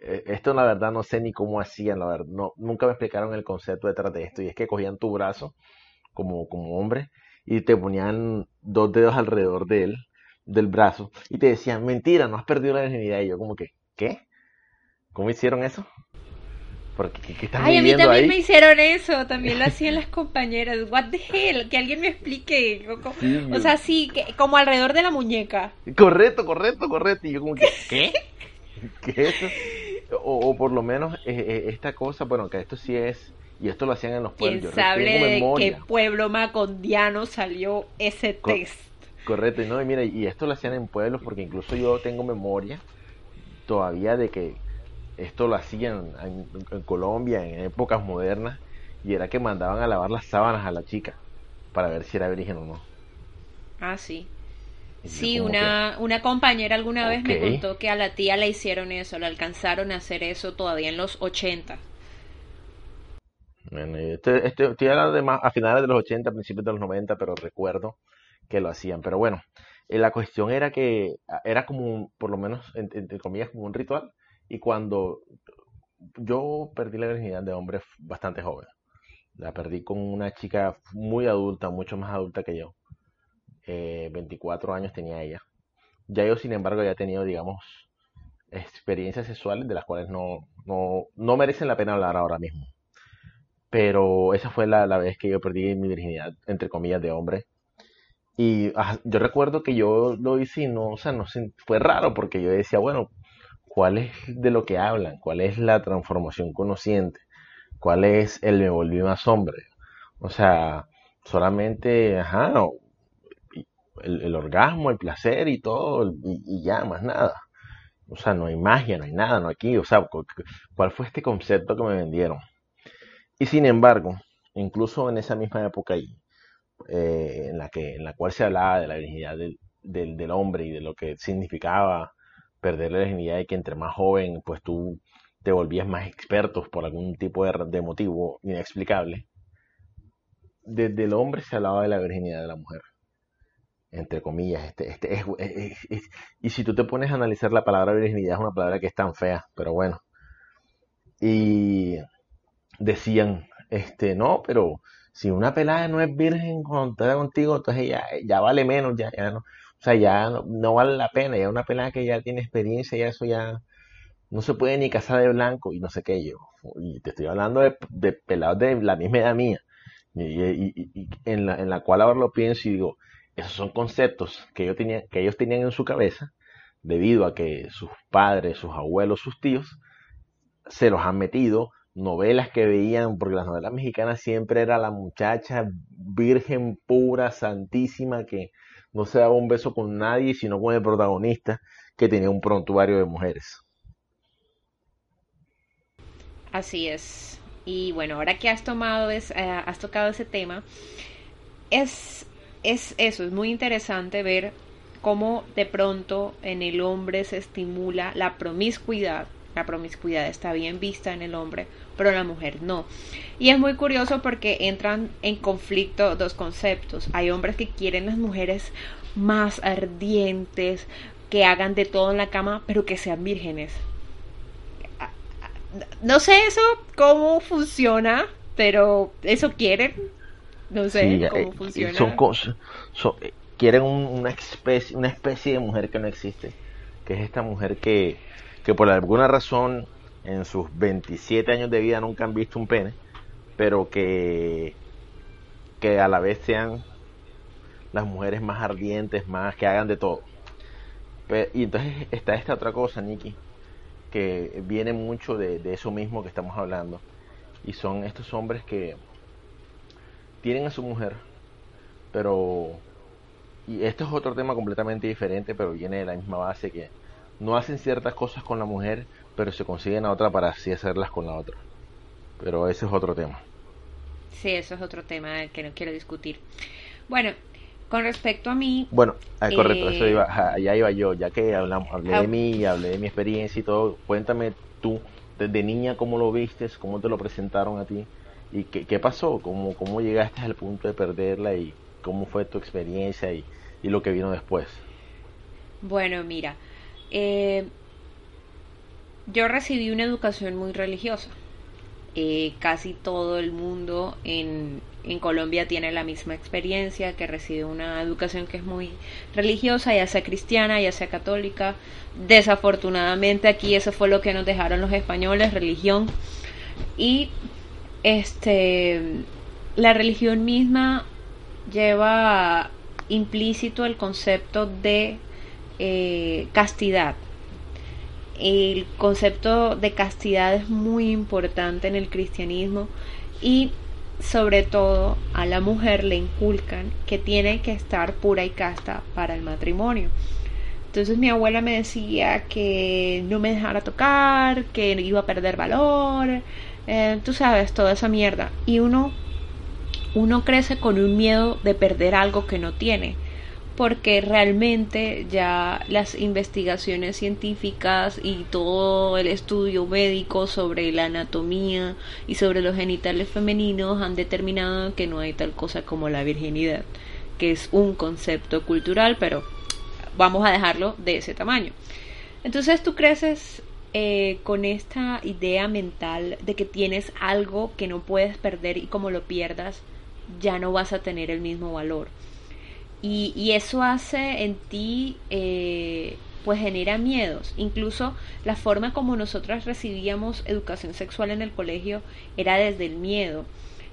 eh, 0.02 0.22
esto 0.26 0.54
la 0.54 0.64
verdad 0.64 0.92
no 0.92 1.02
sé 1.02 1.20
ni 1.20 1.32
cómo 1.32 1.60
hacían, 1.60 1.98
la 1.98 2.06
verdad, 2.06 2.26
no, 2.26 2.52
nunca 2.56 2.86
me 2.86 2.92
explicaron 2.92 3.34
el 3.34 3.44
concepto 3.44 3.88
detrás 3.88 4.12
de 4.12 4.24
esto, 4.24 4.42
y 4.42 4.48
es 4.48 4.54
que 4.54 4.66
cogían 4.66 4.98
tu 4.98 5.12
brazo 5.12 5.54
como, 6.14 6.48
como 6.48 6.78
hombre 6.78 7.10
y 7.46 7.62
te 7.62 7.76
ponían 7.76 8.46
dos 8.62 8.92
dedos 8.92 9.16
alrededor 9.16 9.66
de 9.66 9.84
él, 9.84 9.96
del 10.46 10.68
brazo, 10.68 11.10
y 11.30 11.38
te 11.38 11.48
decían, 11.48 11.84
mentira, 11.86 12.28
no 12.28 12.36
has 12.38 12.44
perdido 12.44 12.74
la 12.74 12.82
virginidad, 12.82 13.20
y 13.20 13.28
yo 13.28 13.38
como 13.38 13.56
que, 13.56 13.68
¿qué? 13.96 14.20
¿Cómo 15.12 15.30
hicieron 15.30 15.64
eso? 15.64 15.86
Porque, 17.00 17.34
¿qué, 17.34 17.48
Ay, 17.54 17.78
a 17.78 17.82
mí 17.82 17.96
también 17.96 18.24
ahí? 18.24 18.28
me 18.28 18.36
hicieron 18.36 18.78
eso, 18.78 19.26
también 19.26 19.58
lo 19.58 19.64
hacían 19.64 19.94
las 19.94 20.08
compañeras. 20.08 20.76
What 20.90 21.06
the 21.10 21.18
hell, 21.32 21.70
que 21.70 21.78
alguien 21.78 22.02
me 22.02 22.08
explique. 22.08 22.86
O, 22.90 23.14
Sí, 23.18 23.48
sea, 23.58 23.78
sí, 23.78 24.10
que, 24.12 24.34
como 24.36 24.58
alrededor 24.58 24.92
de 24.92 25.00
la 25.00 25.10
muñeca. 25.10 25.72
Correcto, 25.96 26.44
correcto, 26.44 26.90
correcto. 26.90 27.26
Y 27.26 27.32
yo 27.32 27.40
como 27.40 27.54
que, 27.54 27.66
¿qué? 27.88 28.12
¿Qué 29.00 29.12
es 29.28 29.42
eso? 29.42 29.46
O, 30.22 30.50
o 30.50 30.56
por 30.58 30.72
lo 30.72 30.82
menos 30.82 31.14
eh, 31.24 31.44
eh, 31.48 31.62
esta 31.68 31.94
cosa, 31.94 32.24
bueno, 32.24 32.50
que 32.50 32.58
esto 32.58 32.76
sí 32.76 32.94
es, 32.94 33.32
y 33.58 33.70
esto 33.70 33.86
lo 33.86 33.92
hacían 33.92 34.12
en 34.12 34.22
los 34.22 34.34
pueblos. 34.34 34.60
Quién 34.60 34.72
sabe 34.74 35.04
de 35.04 35.54
qué 35.56 35.76
pueblo 35.86 36.28
macondiano 36.28 37.24
salió 37.24 37.86
ese 37.98 38.34
test. 38.34 38.78
Correcto, 39.24 39.62
y 39.62 39.66
no, 39.66 39.80
y 39.80 39.86
mira, 39.86 40.04
y 40.04 40.26
esto 40.26 40.46
lo 40.46 40.52
hacían 40.52 40.74
en 40.74 40.86
pueblos 40.86 41.22
porque 41.24 41.40
incluso 41.40 41.76
yo 41.76 41.98
tengo 41.98 42.24
memoria 42.24 42.78
todavía 43.66 44.16
de 44.16 44.28
que 44.28 44.54
esto 45.20 45.48
lo 45.48 45.56
hacían 45.56 46.12
en, 46.22 46.46
en 46.70 46.82
Colombia 46.84 47.44
en 47.44 47.60
épocas 47.60 48.02
modernas 48.04 48.60
y 49.02 49.14
era 49.14 49.28
que 49.28 49.40
mandaban 49.40 49.82
a 49.82 49.86
lavar 49.88 50.10
las 50.10 50.26
sábanas 50.28 50.66
a 50.66 50.72
la 50.72 50.84
chica 50.84 51.18
para 51.72 51.88
ver 51.88 52.04
si 52.04 52.16
era 52.18 52.28
virgen 52.30 52.58
o 52.58 52.66
no. 52.66 52.82
Ah, 53.80 53.96
sí. 53.98 54.28
Sí, 55.06 55.40
una, 55.40 55.96
una 56.00 56.22
compañera 56.22 56.76
alguna 56.76 57.08
vez 57.08 57.24
me 57.24 57.38
contó 57.38 57.78
que 57.78 57.90
a 57.90 57.96
la 57.96 58.10
tía 58.14 58.36
le 58.36 58.48
hicieron 58.48 58.92
eso, 58.92 59.18
le 59.18 59.26
alcanzaron 59.26 59.92
a 59.92 59.96
hacer 59.96 60.22
eso 60.22 60.54
todavía 60.54 60.90
en 60.90 60.96
los 60.98 61.18
80. 61.20 61.78
que, 63.70 63.76
bueno, 63.76 63.98
este, 63.98 64.46
este, 64.46 64.66
estoy 64.66 64.88
hablando 64.88 65.12
de 65.12 65.22
más 65.22 65.40
a 65.42 65.50
finales 65.50 65.82
de 65.82 65.88
los 65.88 65.98
80, 65.98 66.32
principios 66.32 66.64
de 66.64 66.72
los 66.72 66.80
90, 66.80 67.16
pero 67.16 67.34
recuerdo 67.34 67.98
que 68.48 68.60
lo 68.60 68.68
hacían. 68.68 69.00
Pero 69.02 69.18
bueno, 69.18 69.42
eh, 69.88 69.98
la 69.98 70.10
cuestión 70.12 70.50
era 70.50 70.70
que 70.70 71.16
ah, 71.28 71.40
era 71.44 71.66
como, 71.66 71.86
un- 71.86 72.12
por 72.18 72.30
lo 72.30 72.36
menos, 72.38 72.64
en- 72.74 72.88
entre 72.94 73.18
comillas, 73.18 73.50
como 73.50 73.64
un 73.64 73.74
ritual. 73.74 74.12
Y 74.50 74.58
cuando 74.58 75.20
yo 76.16 76.72
perdí 76.74 76.98
la 76.98 77.06
virginidad 77.06 77.44
de 77.44 77.52
hombre 77.52 77.80
bastante 77.98 78.42
joven, 78.42 78.66
la 79.36 79.52
perdí 79.52 79.84
con 79.84 79.98
una 79.98 80.32
chica 80.32 80.76
muy 80.92 81.26
adulta, 81.28 81.70
mucho 81.70 81.96
más 81.96 82.12
adulta 82.12 82.42
que 82.42 82.58
yo. 82.58 82.74
Eh, 83.64 84.10
24 84.12 84.74
años 84.74 84.92
tenía 84.92 85.22
ella. 85.22 85.40
Ya 86.08 86.26
yo, 86.26 86.34
sin 86.36 86.52
embargo, 86.52 86.82
ya 86.82 86.90
he 86.90 86.96
tenido, 86.96 87.22
digamos, 87.22 87.62
experiencias 88.50 89.28
sexuales 89.28 89.68
de 89.68 89.74
las 89.74 89.84
cuales 89.84 90.08
no, 90.08 90.48
no, 90.66 91.04
no 91.14 91.36
merecen 91.36 91.68
la 91.68 91.76
pena 91.76 91.94
hablar 91.94 92.16
ahora 92.16 92.40
mismo. 92.40 92.66
Pero 93.70 94.34
esa 94.34 94.50
fue 94.50 94.66
la, 94.66 94.84
la 94.88 94.98
vez 94.98 95.16
que 95.16 95.28
yo 95.28 95.40
perdí 95.40 95.76
mi 95.76 95.86
virginidad, 95.86 96.32
entre 96.48 96.68
comillas, 96.68 97.00
de 97.00 97.12
hombre. 97.12 97.44
Y 98.36 98.72
yo 99.04 99.18
recuerdo 99.20 99.62
que 99.62 99.76
yo 99.76 100.16
lo 100.18 100.40
hice 100.40 100.62
y 100.62 100.66
no, 100.68 100.88
o 100.88 100.96
sea, 100.96 101.12
no 101.12 101.24
fue 101.66 101.78
raro 101.78 102.14
porque 102.14 102.42
yo 102.42 102.50
decía, 102.50 102.80
bueno, 102.80 103.10
¿cuál 103.70 103.98
es 103.98 104.12
de 104.28 104.50
lo 104.52 104.66
que 104.66 104.78
hablan? 104.78 105.18
¿Cuál 105.20 105.40
es 105.42 105.58
la 105.58 105.82
transformación 105.82 106.52
consciente? 106.54 107.20
¿Cuál 107.80 108.04
es 108.04 108.42
el 108.42 108.60
me 108.60 108.70
volví 108.70 109.02
más 109.02 109.26
hombre? 109.28 109.58
O 110.20 110.30
sea, 110.30 110.86
solamente, 111.24 112.18
ajá, 112.20 112.54
el, 114.02 114.34
orgasmo, 114.34 114.90
el 114.90 114.98
placer 114.98 115.48
y 115.48 115.60
todo, 115.60 116.12
y, 116.24 116.62
ya, 116.64 116.84
más 116.84 117.02
nada. 117.02 117.34
O 118.08 118.16
sea, 118.16 118.34
no 118.34 118.46
hay 118.46 118.56
magia, 118.56 118.98
no 118.98 119.04
hay 119.04 119.12
nada, 119.12 119.40
no 119.40 119.48
aquí. 119.48 119.76
O 119.78 119.84
sea, 119.84 120.02
cu- 120.02 120.24
cu- 120.24 120.44
¿cuál 120.76 120.92
fue 120.92 121.06
este 121.06 121.22
concepto 121.22 121.76
que 121.76 121.82
me 121.84 121.96
vendieron? 121.96 122.38
Y 123.38 123.46
sin 123.46 123.66
embargo, 123.66 124.16
incluso 124.54 125.08
en 125.10 125.18
esa 125.18 125.34
misma 125.36 125.64
época 125.66 125.94
ahí, 125.94 126.16
eh, 126.88 127.48
en 127.50 127.58
la 127.58 127.68
que, 127.70 127.96
en 127.96 128.04
la 128.04 128.14
cual 128.14 128.32
se 128.32 128.44
hablaba 128.44 128.80
de 128.80 128.88
la 128.88 128.96
virginidad 128.96 129.38
del, 129.38 129.58
del, 129.82 130.16
del 130.16 130.30
hombre 130.32 130.66
y 130.66 130.70
de 130.72 130.80
lo 130.80 130.94
que 130.94 131.16
significaba 131.18 132.12
perder 132.60 132.92
la 132.92 132.98
virginidad 133.00 133.38
y 133.40 133.46
que 133.46 133.54
entre 133.56 133.74
más 133.76 133.94
joven, 133.94 134.42
pues 134.44 134.62
tú 134.62 135.00
te 135.42 135.52
volvías 135.52 135.86
más 135.88 136.06
experto 136.08 136.64
por 136.70 136.84
algún 136.84 137.16
tipo 137.16 137.44
de, 137.46 137.52
de 137.68 137.82
motivo 137.82 138.40
inexplicable. 138.42 139.26
Desde 140.64 141.04
el 141.04 141.12
hombre 141.12 141.42
se 141.42 141.56
hablaba 141.56 141.82
de 141.82 141.88
la 141.88 141.98
virginidad 141.98 142.40
de 142.40 142.46
la 142.46 142.56
mujer, 142.56 142.80
entre 143.92 144.20
comillas. 144.22 144.64
Este, 144.64 144.88
este 144.88 145.14
es, 145.14 145.24
es- 145.38 145.86
es- 145.90 146.10
y 146.40 146.50
si 146.50 146.64
tú 146.64 146.74
te 146.74 146.84
pones 146.84 147.10
a 147.10 147.14
analizar 147.14 147.52
la 147.52 147.64
palabra 147.64 147.92
virginidad, 147.94 148.34
es 148.34 148.40
una 148.40 148.50
palabra 148.52 148.80
que 148.80 148.86
es 148.88 148.94
tan 148.94 149.14
fea, 149.14 149.44
pero 149.54 149.72
bueno. 149.72 150.00
Y 151.20 151.96
decían, 152.80 153.46
este, 153.70 154.14
no, 154.16 154.42
pero 154.46 154.82
si 155.12 155.30
una 155.30 155.54
pelada 155.54 155.88
no 155.88 156.00
es 156.02 156.14
virgen 156.16 156.62
cuando 156.64 156.92
está 156.92 157.14
contigo, 157.16 157.56
entonces 157.58 157.88
ya, 157.88 158.04
ya 158.26 158.40
vale 158.40 158.64
menos, 158.66 158.94
ya, 158.98 159.10
ya 159.16 159.30
no, 159.32 159.44
o 159.80 159.82
sea, 159.84 159.94
ya 159.94 160.30
no, 160.30 160.74
vale 160.74 160.96
la 160.96 161.08
pena, 161.10 161.36
ya 161.38 161.48
una 161.48 161.64
pelada 161.64 161.92
que 161.92 162.04
ya 162.04 162.20
tiene 162.22 162.40
experiencia, 162.42 162.98
ya 162.98 163.08
eso 163.08 163.24
ya 163.24 163.60
no 164.30 164.42
se 164.42 164.54
puede 164.54 164.78
ni 164.78 164.90
casar 164.90 165.20
de 165.22 165.28
blanco 165.30 165.72
y 165.72 165.80
no 165.80 165.90
sé 165.90 166.02
qué 166.02 166.24
yo. 166.24 166.38
Y 166.80 167.00
te 167.00 167.10
estoy 167.10 167.26
hablando 167.26 167.60
de, 167.60 168.12
pelados 168.26 168.58
de 168.58 168.82
la 168.82 168.96
misma 168.96 169.18
edad 169.18 169.34
mía, 169.34 169.60
y, 170.14 170.72
y- 171.02 171.08
en 171.24 171.46
la, 171.46 171.56
en 171.56 171.70
la 171.70 171.80
cual 171.82 172.02
ahora 172.02 172.18
lo 172.20 172.32
pienso 172.32 172.68
y 172.68 172.72
digo, 172.74 172.98
esos 173.36 173.52
son 173.52 173.70
conceptos 173.70 174.46
que 174.54 174.64
ellos 174.64 174.76
tenían, 174.76 175.02
que 175.10 175.20
ellos 175.22 175.36
tenían 175.36 175.62
en 175.62 175.72
su 175.72 175.84
cabeza 175.84 176.32
debido 176.82 177.26
a 177.26 177.34
que 177.34 177.68
sus 177.70 177.90
padres, 178.10 178.58
sus 178.58 178.72
abuelos, 178.74 179.20
sus 179.20 179.40
tíos 179.40 179.78
se 180.66 180.90
los 180.90 181.00
han 181.00 181.18
metido, 181.18 181.70
novelas 181.94 182.50
que 182.50 182.66
veían, 182.66 183.18
porque 183.18 183.34
las 183.36 183.46
novelas 183.46 183.72
mexicanas 183.72 184.20
siempre 184.20 184.62
era 184.62 184.78
la 184.78 184.90
muchacha 184.90 185.66
virgen 185.90 186.78
pura, 186.86 187.30
santísima, 187.30 188.24
que 188.26 188.50
no 188.92 189.04
se 189.06 189.18
daba 189.18 189.34
un 189.34 189.48
beso 189.48 189.74
con 189.74 189.96
nadie, 189.98 190.34
sino 190.34 190.60
con 190.60 190.74
el 190.74 190.82
protagonista, 190.82 191.60
que 191.96 192.08
tenía 192.08 192.30
un 192.30 192.40
prontuario 192.40 192.98
de 192.98 193.04
mujeres. 193.04 193.58
Así 196.52 196.88
es. 196.88 197.38
Y 197.64 197.92
bueno, 197.92 198.16
ahora 198.16 198.38
que 198.38 198.48
has 198.48 198.64
tomado 198.64 199.10
es, 199.10 199.30
eh, 199.30 199.62
has 199.66 199.78
tocado 199.78 200.10
ese 200.10 200.24
tema, 200.24 200.64
es, 201.70 202.26
es 202.62 202.94
eso, 202.98 203.24
es 203.24 203.32
muy 203.32 203.50
interesante 203.50 204.22
ver 204.22 204.52
cómo 205.00 205.44
de 205.54 205.66
pronto 205.66 206.34
en 206.42 206.62
el 206.62 206.80
hombre 206.80 207.24
se 207.24 207.36
estimula 207.38 208.12
la 208.14 208.38
promiscuidad. 208.38 209.28
La 209.54 209.66
promiscuidad 209.66 210.28
está 210.28 210.52
bien 210.52 210.80
vista 210.80 211.12
en 211.12 211.22
el 211.22 211.34
hombre, 211.34 211.66
pero 212.00 212.12
la 212.12 212.24
mujer 212.24 212.62
no. 212.62 212.86
Y 213.38 213.50
es 213.50 213.58
muy 213.58 213.74
curioso 213.76 214.22
porque 214.22 214.56
entran 214.62 215.10
en 215.20 215.36
conflicto 215.36 216.16
dos 216.16 216.32
conceptos. 216.32 217.10
Hay 217.12 217.30
hombres 217.30 217.56
que 217.56 217.68
quieren 217.68 218.06
las 218.06 218.16
mujeres 218.16 218.72
más 219.14 219.60
ardientes, 219.62 220.88
que 221.28 221.44
hagan 221.44 221.74
de 221.74 221.84
todo 221.84 222.10
en 222.10 222.16
la 222.16 222.28
cama, 222.30 222.64
pero 222.66 222.86
que 222.86 222.96
sean 222.96 223.22
vírgenes. 223.22 223.74
No 226.02 226.20
sé 226.20 226.46
eso 226.46 226.60
cómo 226.96 227.40
funciona, 227.40 228.26
pero 228.54 229.14
eso 229.22 229.52
quieren. 229.56 229.94
No 230.70 230.88
sé 230.90 231.20
Sí, 231.20 231.24
cómo 231.28 231.52
eh, 231.54 231.54
funciona. 231.54 231.92
son 231.92 232.12
cosas, 232.12 232.56
son- 232.92 233.14
eh, 233.20 233.32
quieren 233.56 233.82
un- 233.82 234.06
una 234.20 234.30
especie, 234.30 234.96
una 234.96 235.08
especie 235.08 235.52
de 235.54 235.58
mujer 235.60 235.90
que 235.90 235.98
no 235.98 236.08
existe, 236.08 236.56
que 237.04 237.14
es 237.14 237.20
esta 237.20 237.42
mujer 237.42 237.78
que, 237.80 238.20
que 238.64 238.74
por 238.74 238.90
alguna 238.90 239.28
razón 239.28 239.86
en 240.24 240.44
sus 240.44 240.66
27 240.78 241.52
años 241.52 241.70
de 241.70 241.80
vida 241.80 242.00
nunca 242.00 242.24
han 242.24 242.34
visto 242.34 242.58
un 242.58 242.66
pene, 242.66 242.94
pero 243.56 243.88
que, 243.88 244.74
que 245.80 246.00
a 246.00 246.08
la 246.08 246.20
vez 246.20 246.38
sean 246.38 246.84
las 247.92 248.04
mujeres 248.04 248.40
más 248.40 248.62
ardientes, 248.62 249.26
más 249.26 249.56
que 249.56 249.66
hagan 249.66 249.88
de 249.88 249.96
todo. 249.96 250.22
Y 251.54 251.64
entonces 251.64 252.08
está 252.10 252.34
esta 252.34 252.54
otra 252.54 252.72
cosa, 252.72 253.00
Nikki, 253.00 253.34
que 254.10 254.62
viene 254.66 254.92
mucho 254.92 255.36
de, 255.36 255.58
de 255.58 255.74
eso 255.74 255.90
mismo 255.90 256.22
que 256.22 256.28
estamos 256.28 256.56
hablando, 256.58 257.00
y 257.64 257.72
son 257.72 258.04
estos 258.04 258.34
hombres 258.34 258.64
que 258.64 258.96
tienen 260.42 260.66
a 260.66 260.70
su 260.70 260.82
mujer, 260.82 261.14
pero 262.12 262.80
y 263.66 263.84
esto 263.84 264.04
es 264.04 264.12
otro 264.12 264.34
tema 264.34 264.54
completamente 264.54 265.06
diferente, 265.06 265.54
pero 265.54 265.72
viene 265.72 265.98
de 265.98 266.04
la 266.04 266.16
misma 266.16 266.38
base 266.38 266.72
que 266.72 266.90
no 267.38 267.56
hacen 267.56 267.78
ciertas 267.78 268.14
cosas 268.14 268.42
con 268.42 268.58
la 268.58 268.64
mujer, 268.64 269.06
pero 269.34 269.52
se 269.52 269.64
consiguen 269.64 270.06
a 270.06 270.12
otra 270.12 270.30
para 270.32 270.50
así 270.50 270.72
hacerlas 270.72 271.10
con 271.10 271.26
la 271.26 271.34
otra. 271.36 271.56
Pero 272.38 272.68
ese 272.68 272.86
es 272.86 272.92
otro 272.92 273.14
tema. 273.14 273.40
Sí, 274.30 274.50
eso 274.50 274.74
es 274.74 274.80
otro 274.82 275.04
tema 275.04 275.48
que 275.48 275.62
no 275.62 275.74
quiero 275.74 275.92
discutir. 275.92 276.44
Bueno, 277.08 277.34
con 277.88 278.02
respecto 278.04 278.50
a 278.50 278.54
mí, 278.54 278.90
Bueno, 278.90 279.20
ah, 279.40 279.52
correcto, 279.52 279.88
eso 279.88 280.06
Eh, 280.06 280.08
iba, 280.08 280.24
ajá, 280.24 280.54
allá 280.54 280.74
iba 280.76 280.90
yo, 280.90 281.14
ya 281.14 281.30
que 281.30 281.54
hablamos, 281.54 281.88
hablé 281.92 282.14
ah, 282.14 282.22
de 282.22 282.26
mí, 282.28 282.64
hablé 282.64 282.88
de 282.90 282.98
mi 282.98 283.06
experiencia 283.06 283.60
y 283.60 283.62
todo, 283.62 284.00
cuéntame 284.04 284.56
tú, 284.80 285.02
desde 285.36 285.62
niña, 285.62 285.96
cómo 285.96 286.18
lo 286.18 286.32
vistes, 286.32 286.76
cómo 286.76 287.00
te 287.00 287.08
lo 287.08 287.16
presentaron 287.18 287.78
a 287.78 287.86
ti, 287.86 288.08
y 288.50 288.68
qué, 288.68 288.86
qué 288.86 288.98
pasó, 288.98 289.40
cómo, 289.42 289.76
cómo 289.76 290.00
llegaste 290.00 290.40
al 290.42 290.56
punto 290.56 290.88
de 290.88 290.94
perderla 290.94 291.54
y 291.54 291.78
cómo 292.02 292.26
fue 292.26 292.44
tu 292.46 292.58
experiencia 292.58 293.32
y, 293.32 293.46
y 293.80 293.88
lo 293.90 294.02
que 294.02 294.10
vino 294.12 294.30
después. 294.32 294.68
bueno, 295.80 296.24
mira, 296.24 296.58
eh, 297.10 297.72
yo 299.32 299.48
recibí 299.48 299.90
una 299.90 300.04
educación 300.04 300.56
muy 300.56 300.72
religiosa. 300.72 301.30
Eh, 302.16 302.54
casi 302.58 302.92
todo 302.94 303.38
el 303.38 303.52
mundo 303.52 304.16
en, 304.24 304.80
en 305.04 305.18
Colombia 305.20 305.68
tiene 305.68 305.92
la 305.92 306.04
misma 306.04 306.34
experiencia, 306.34 307.14
que 307.14 307.26
recibe 307.26 307.64
una 307.64 308.02
educación 308.02 308.46
que 308.46 308.56
es 308.56 308.64
muy 308.64 308.90
religiosa, 309.34 309.94
ya 309.94 310.06
sea 310.06 310.22
cristiana, 310.22 310.80
ya 310.80 310.92
sea 310.92 311.08
católica. 311.08 311.74
Desafortunadamente 312.26 313.48
aquí 313.48 313.74
eso 313.74 313.92
fue 313.92 314.08
lo 314.08 314.20
que 314.20 314.34
nos 314.34 314.44
dejaron 314.44 314.80
los 314.80 314.92
españoles, 314.92 315.54
religión. 315.54 316.08
Y 316.96 317.30
este 318.02 319.00
la 319.76 319.94
religión 319.94 320.44
misma 320.44 321.04
lleva 321.72 322.70
implícito 323.08 323.84
el 323.84 323.96
concepto 323.96 324.66
de 324.66 325.16
eh, 325.78 326.48
castidad. 326.52 327.14
El 328.40 328.86
concepto 328.96 329.76
de 329.76 329.92
castidad 329.92 330.54
es 330.54 330.68
muy 330.70 331.10
importante 331.10 331.88
en 331.88 331.94
el 331.94 332.08
cristianismo 332.08 332.88
y 333.42 333.70
sobre 334.18 334.62
todo 334.62 335.16
a 335.34 335.44
la 335.44 335.60
mujer 335.60 336.04
le 336.04 336.16
inculcan 336.16 336.90
que 337.06 337.18
tiene 337.18 337.60
que 337.60 337.72
estar 337.72 338.14
pura 338.14 338.44
y 338.44 338.50
casta 338.50 339.02
para 339.14 339.34
el 339.34 339.42
matrimonio. 339.42 340.08
Entonces 340.86 341.18
mi 341.18 341.28
abuela 341.28 341.60
me 341.60 341.76
decía 341.76 342.44
que 342.48 343.22
no 343.28 343.38
me 343.38 343.52
dejara 343.54 343.82
tocar, 343.82 344.64
que 344.66 344.92
iba 344.92 345.20
a 345.20 345.26
perder 345.26 345.56
valor, 345.56 346.42
eh, 346.86 347.18
tú 347.24 347.32
sabes, 347.32 347.72
toda 347.72 347.92
esa 347.92 348.08
mierda. 348.08 348.50
Y 348.66 348.80
uno, 348.80 349.12
uno 350.14 350.44
crece 350.44 350.78
con 350.78 350.98
un 350.98 351.16
miedo 351.16 351.58
de 351.62 351.74
perder 351.74 352.14
algo 352.14 352.46
que 352.46 352.58
no 352.58 352.72
tiene 352.72 353.16
porque 353.80 354.20
realmente 354.20 355.26
ya 355.30 355.82
las 355.88 356.14
investigaciones 356.14 357.16
científicas 357.16 358.20
y 358.22 358.44
todo 358.50 359.16
el 359.16 359.26
estudio 359.26 359.86
médico 359.86 360.46
sobre 360.46 360.92
la 360.92 361.06
anatomía 361.06 361.96
y 362.26 362.34
sobre 362.34 362.60
los 362.60 362.76
genitales 362.76 363.30
femeninos 363.30 364.02
han 364.02 364.16
determinado 364.16 364.94
que 364.94 365.06
no 365.06 365.20
hay 365.20 365.32
tal 365.32 365.52
cosa 365.52 365.80
como 365.80 366.10
la 366.10 366.24
virginidad, 366.24 366.84
que 367.38 367.52
es 367.52 367.70
un 367.72 367.94
concepto 367.94 368.66
cultural, 368.66 369.16
pero 369.18 369.42
vamos 370.14 370.46
a 370.46 370.52
dejarlo 370.52 370.94
de 370.98 371.16
ese 371.16 371.32
tamaño. 371.32 371.72
Entonces 372.44 372.82
tú 372.82 372.94
creces 372.94 373.62
eh, 373.94 374.40
con 374.42 374.66
esta 374.66 375.22
idea 375.24 375.68
mental 375.68 376.36
de 376.42 376.54
que 376.54 376.66
tienes 376.66 377.12
algo 377.18 377.72
que 377.78 377.88
no 377.88 378.00
puedes 378.00 378.36
perder 378.36 378.76
y 378.76 378.88
como 378.88 379.10
lo 379.10 379.22
pierdas 379.22 379.80
ya 380.38 380.58
no 380.58 380.70
vas 380.70 380.92
a 380.92 380.98
tener 380.98 381.30
el 381.30 381.40
mismo 381.40 381.72
valor 381.72 382.08
y, 383.02 383.52
eso 383.52 383.82
hace 383.82 384.44
en 384.44 384.56
ti, 384.56 385.16
eh, 385.30 386.16
pues 386.44 386.60
genera 386.60 386.98
miedos. 386.98 387.54
Incluso 387.56 388.14
la 388.44 388.56
forma 388.56 388.92
como 388.92 389.16
nosotras 389.16 389.64
recibíamos 389.64 390.42
educación 390.46 390.92
sexual 390.94 391.30
en 391.30 391.42
el 391.42 391.50
colegio 391.50 392.02
era 392.36 392.56
desde 392.56 392.86
el 392.86 392.96
miedo. 392.96 393.44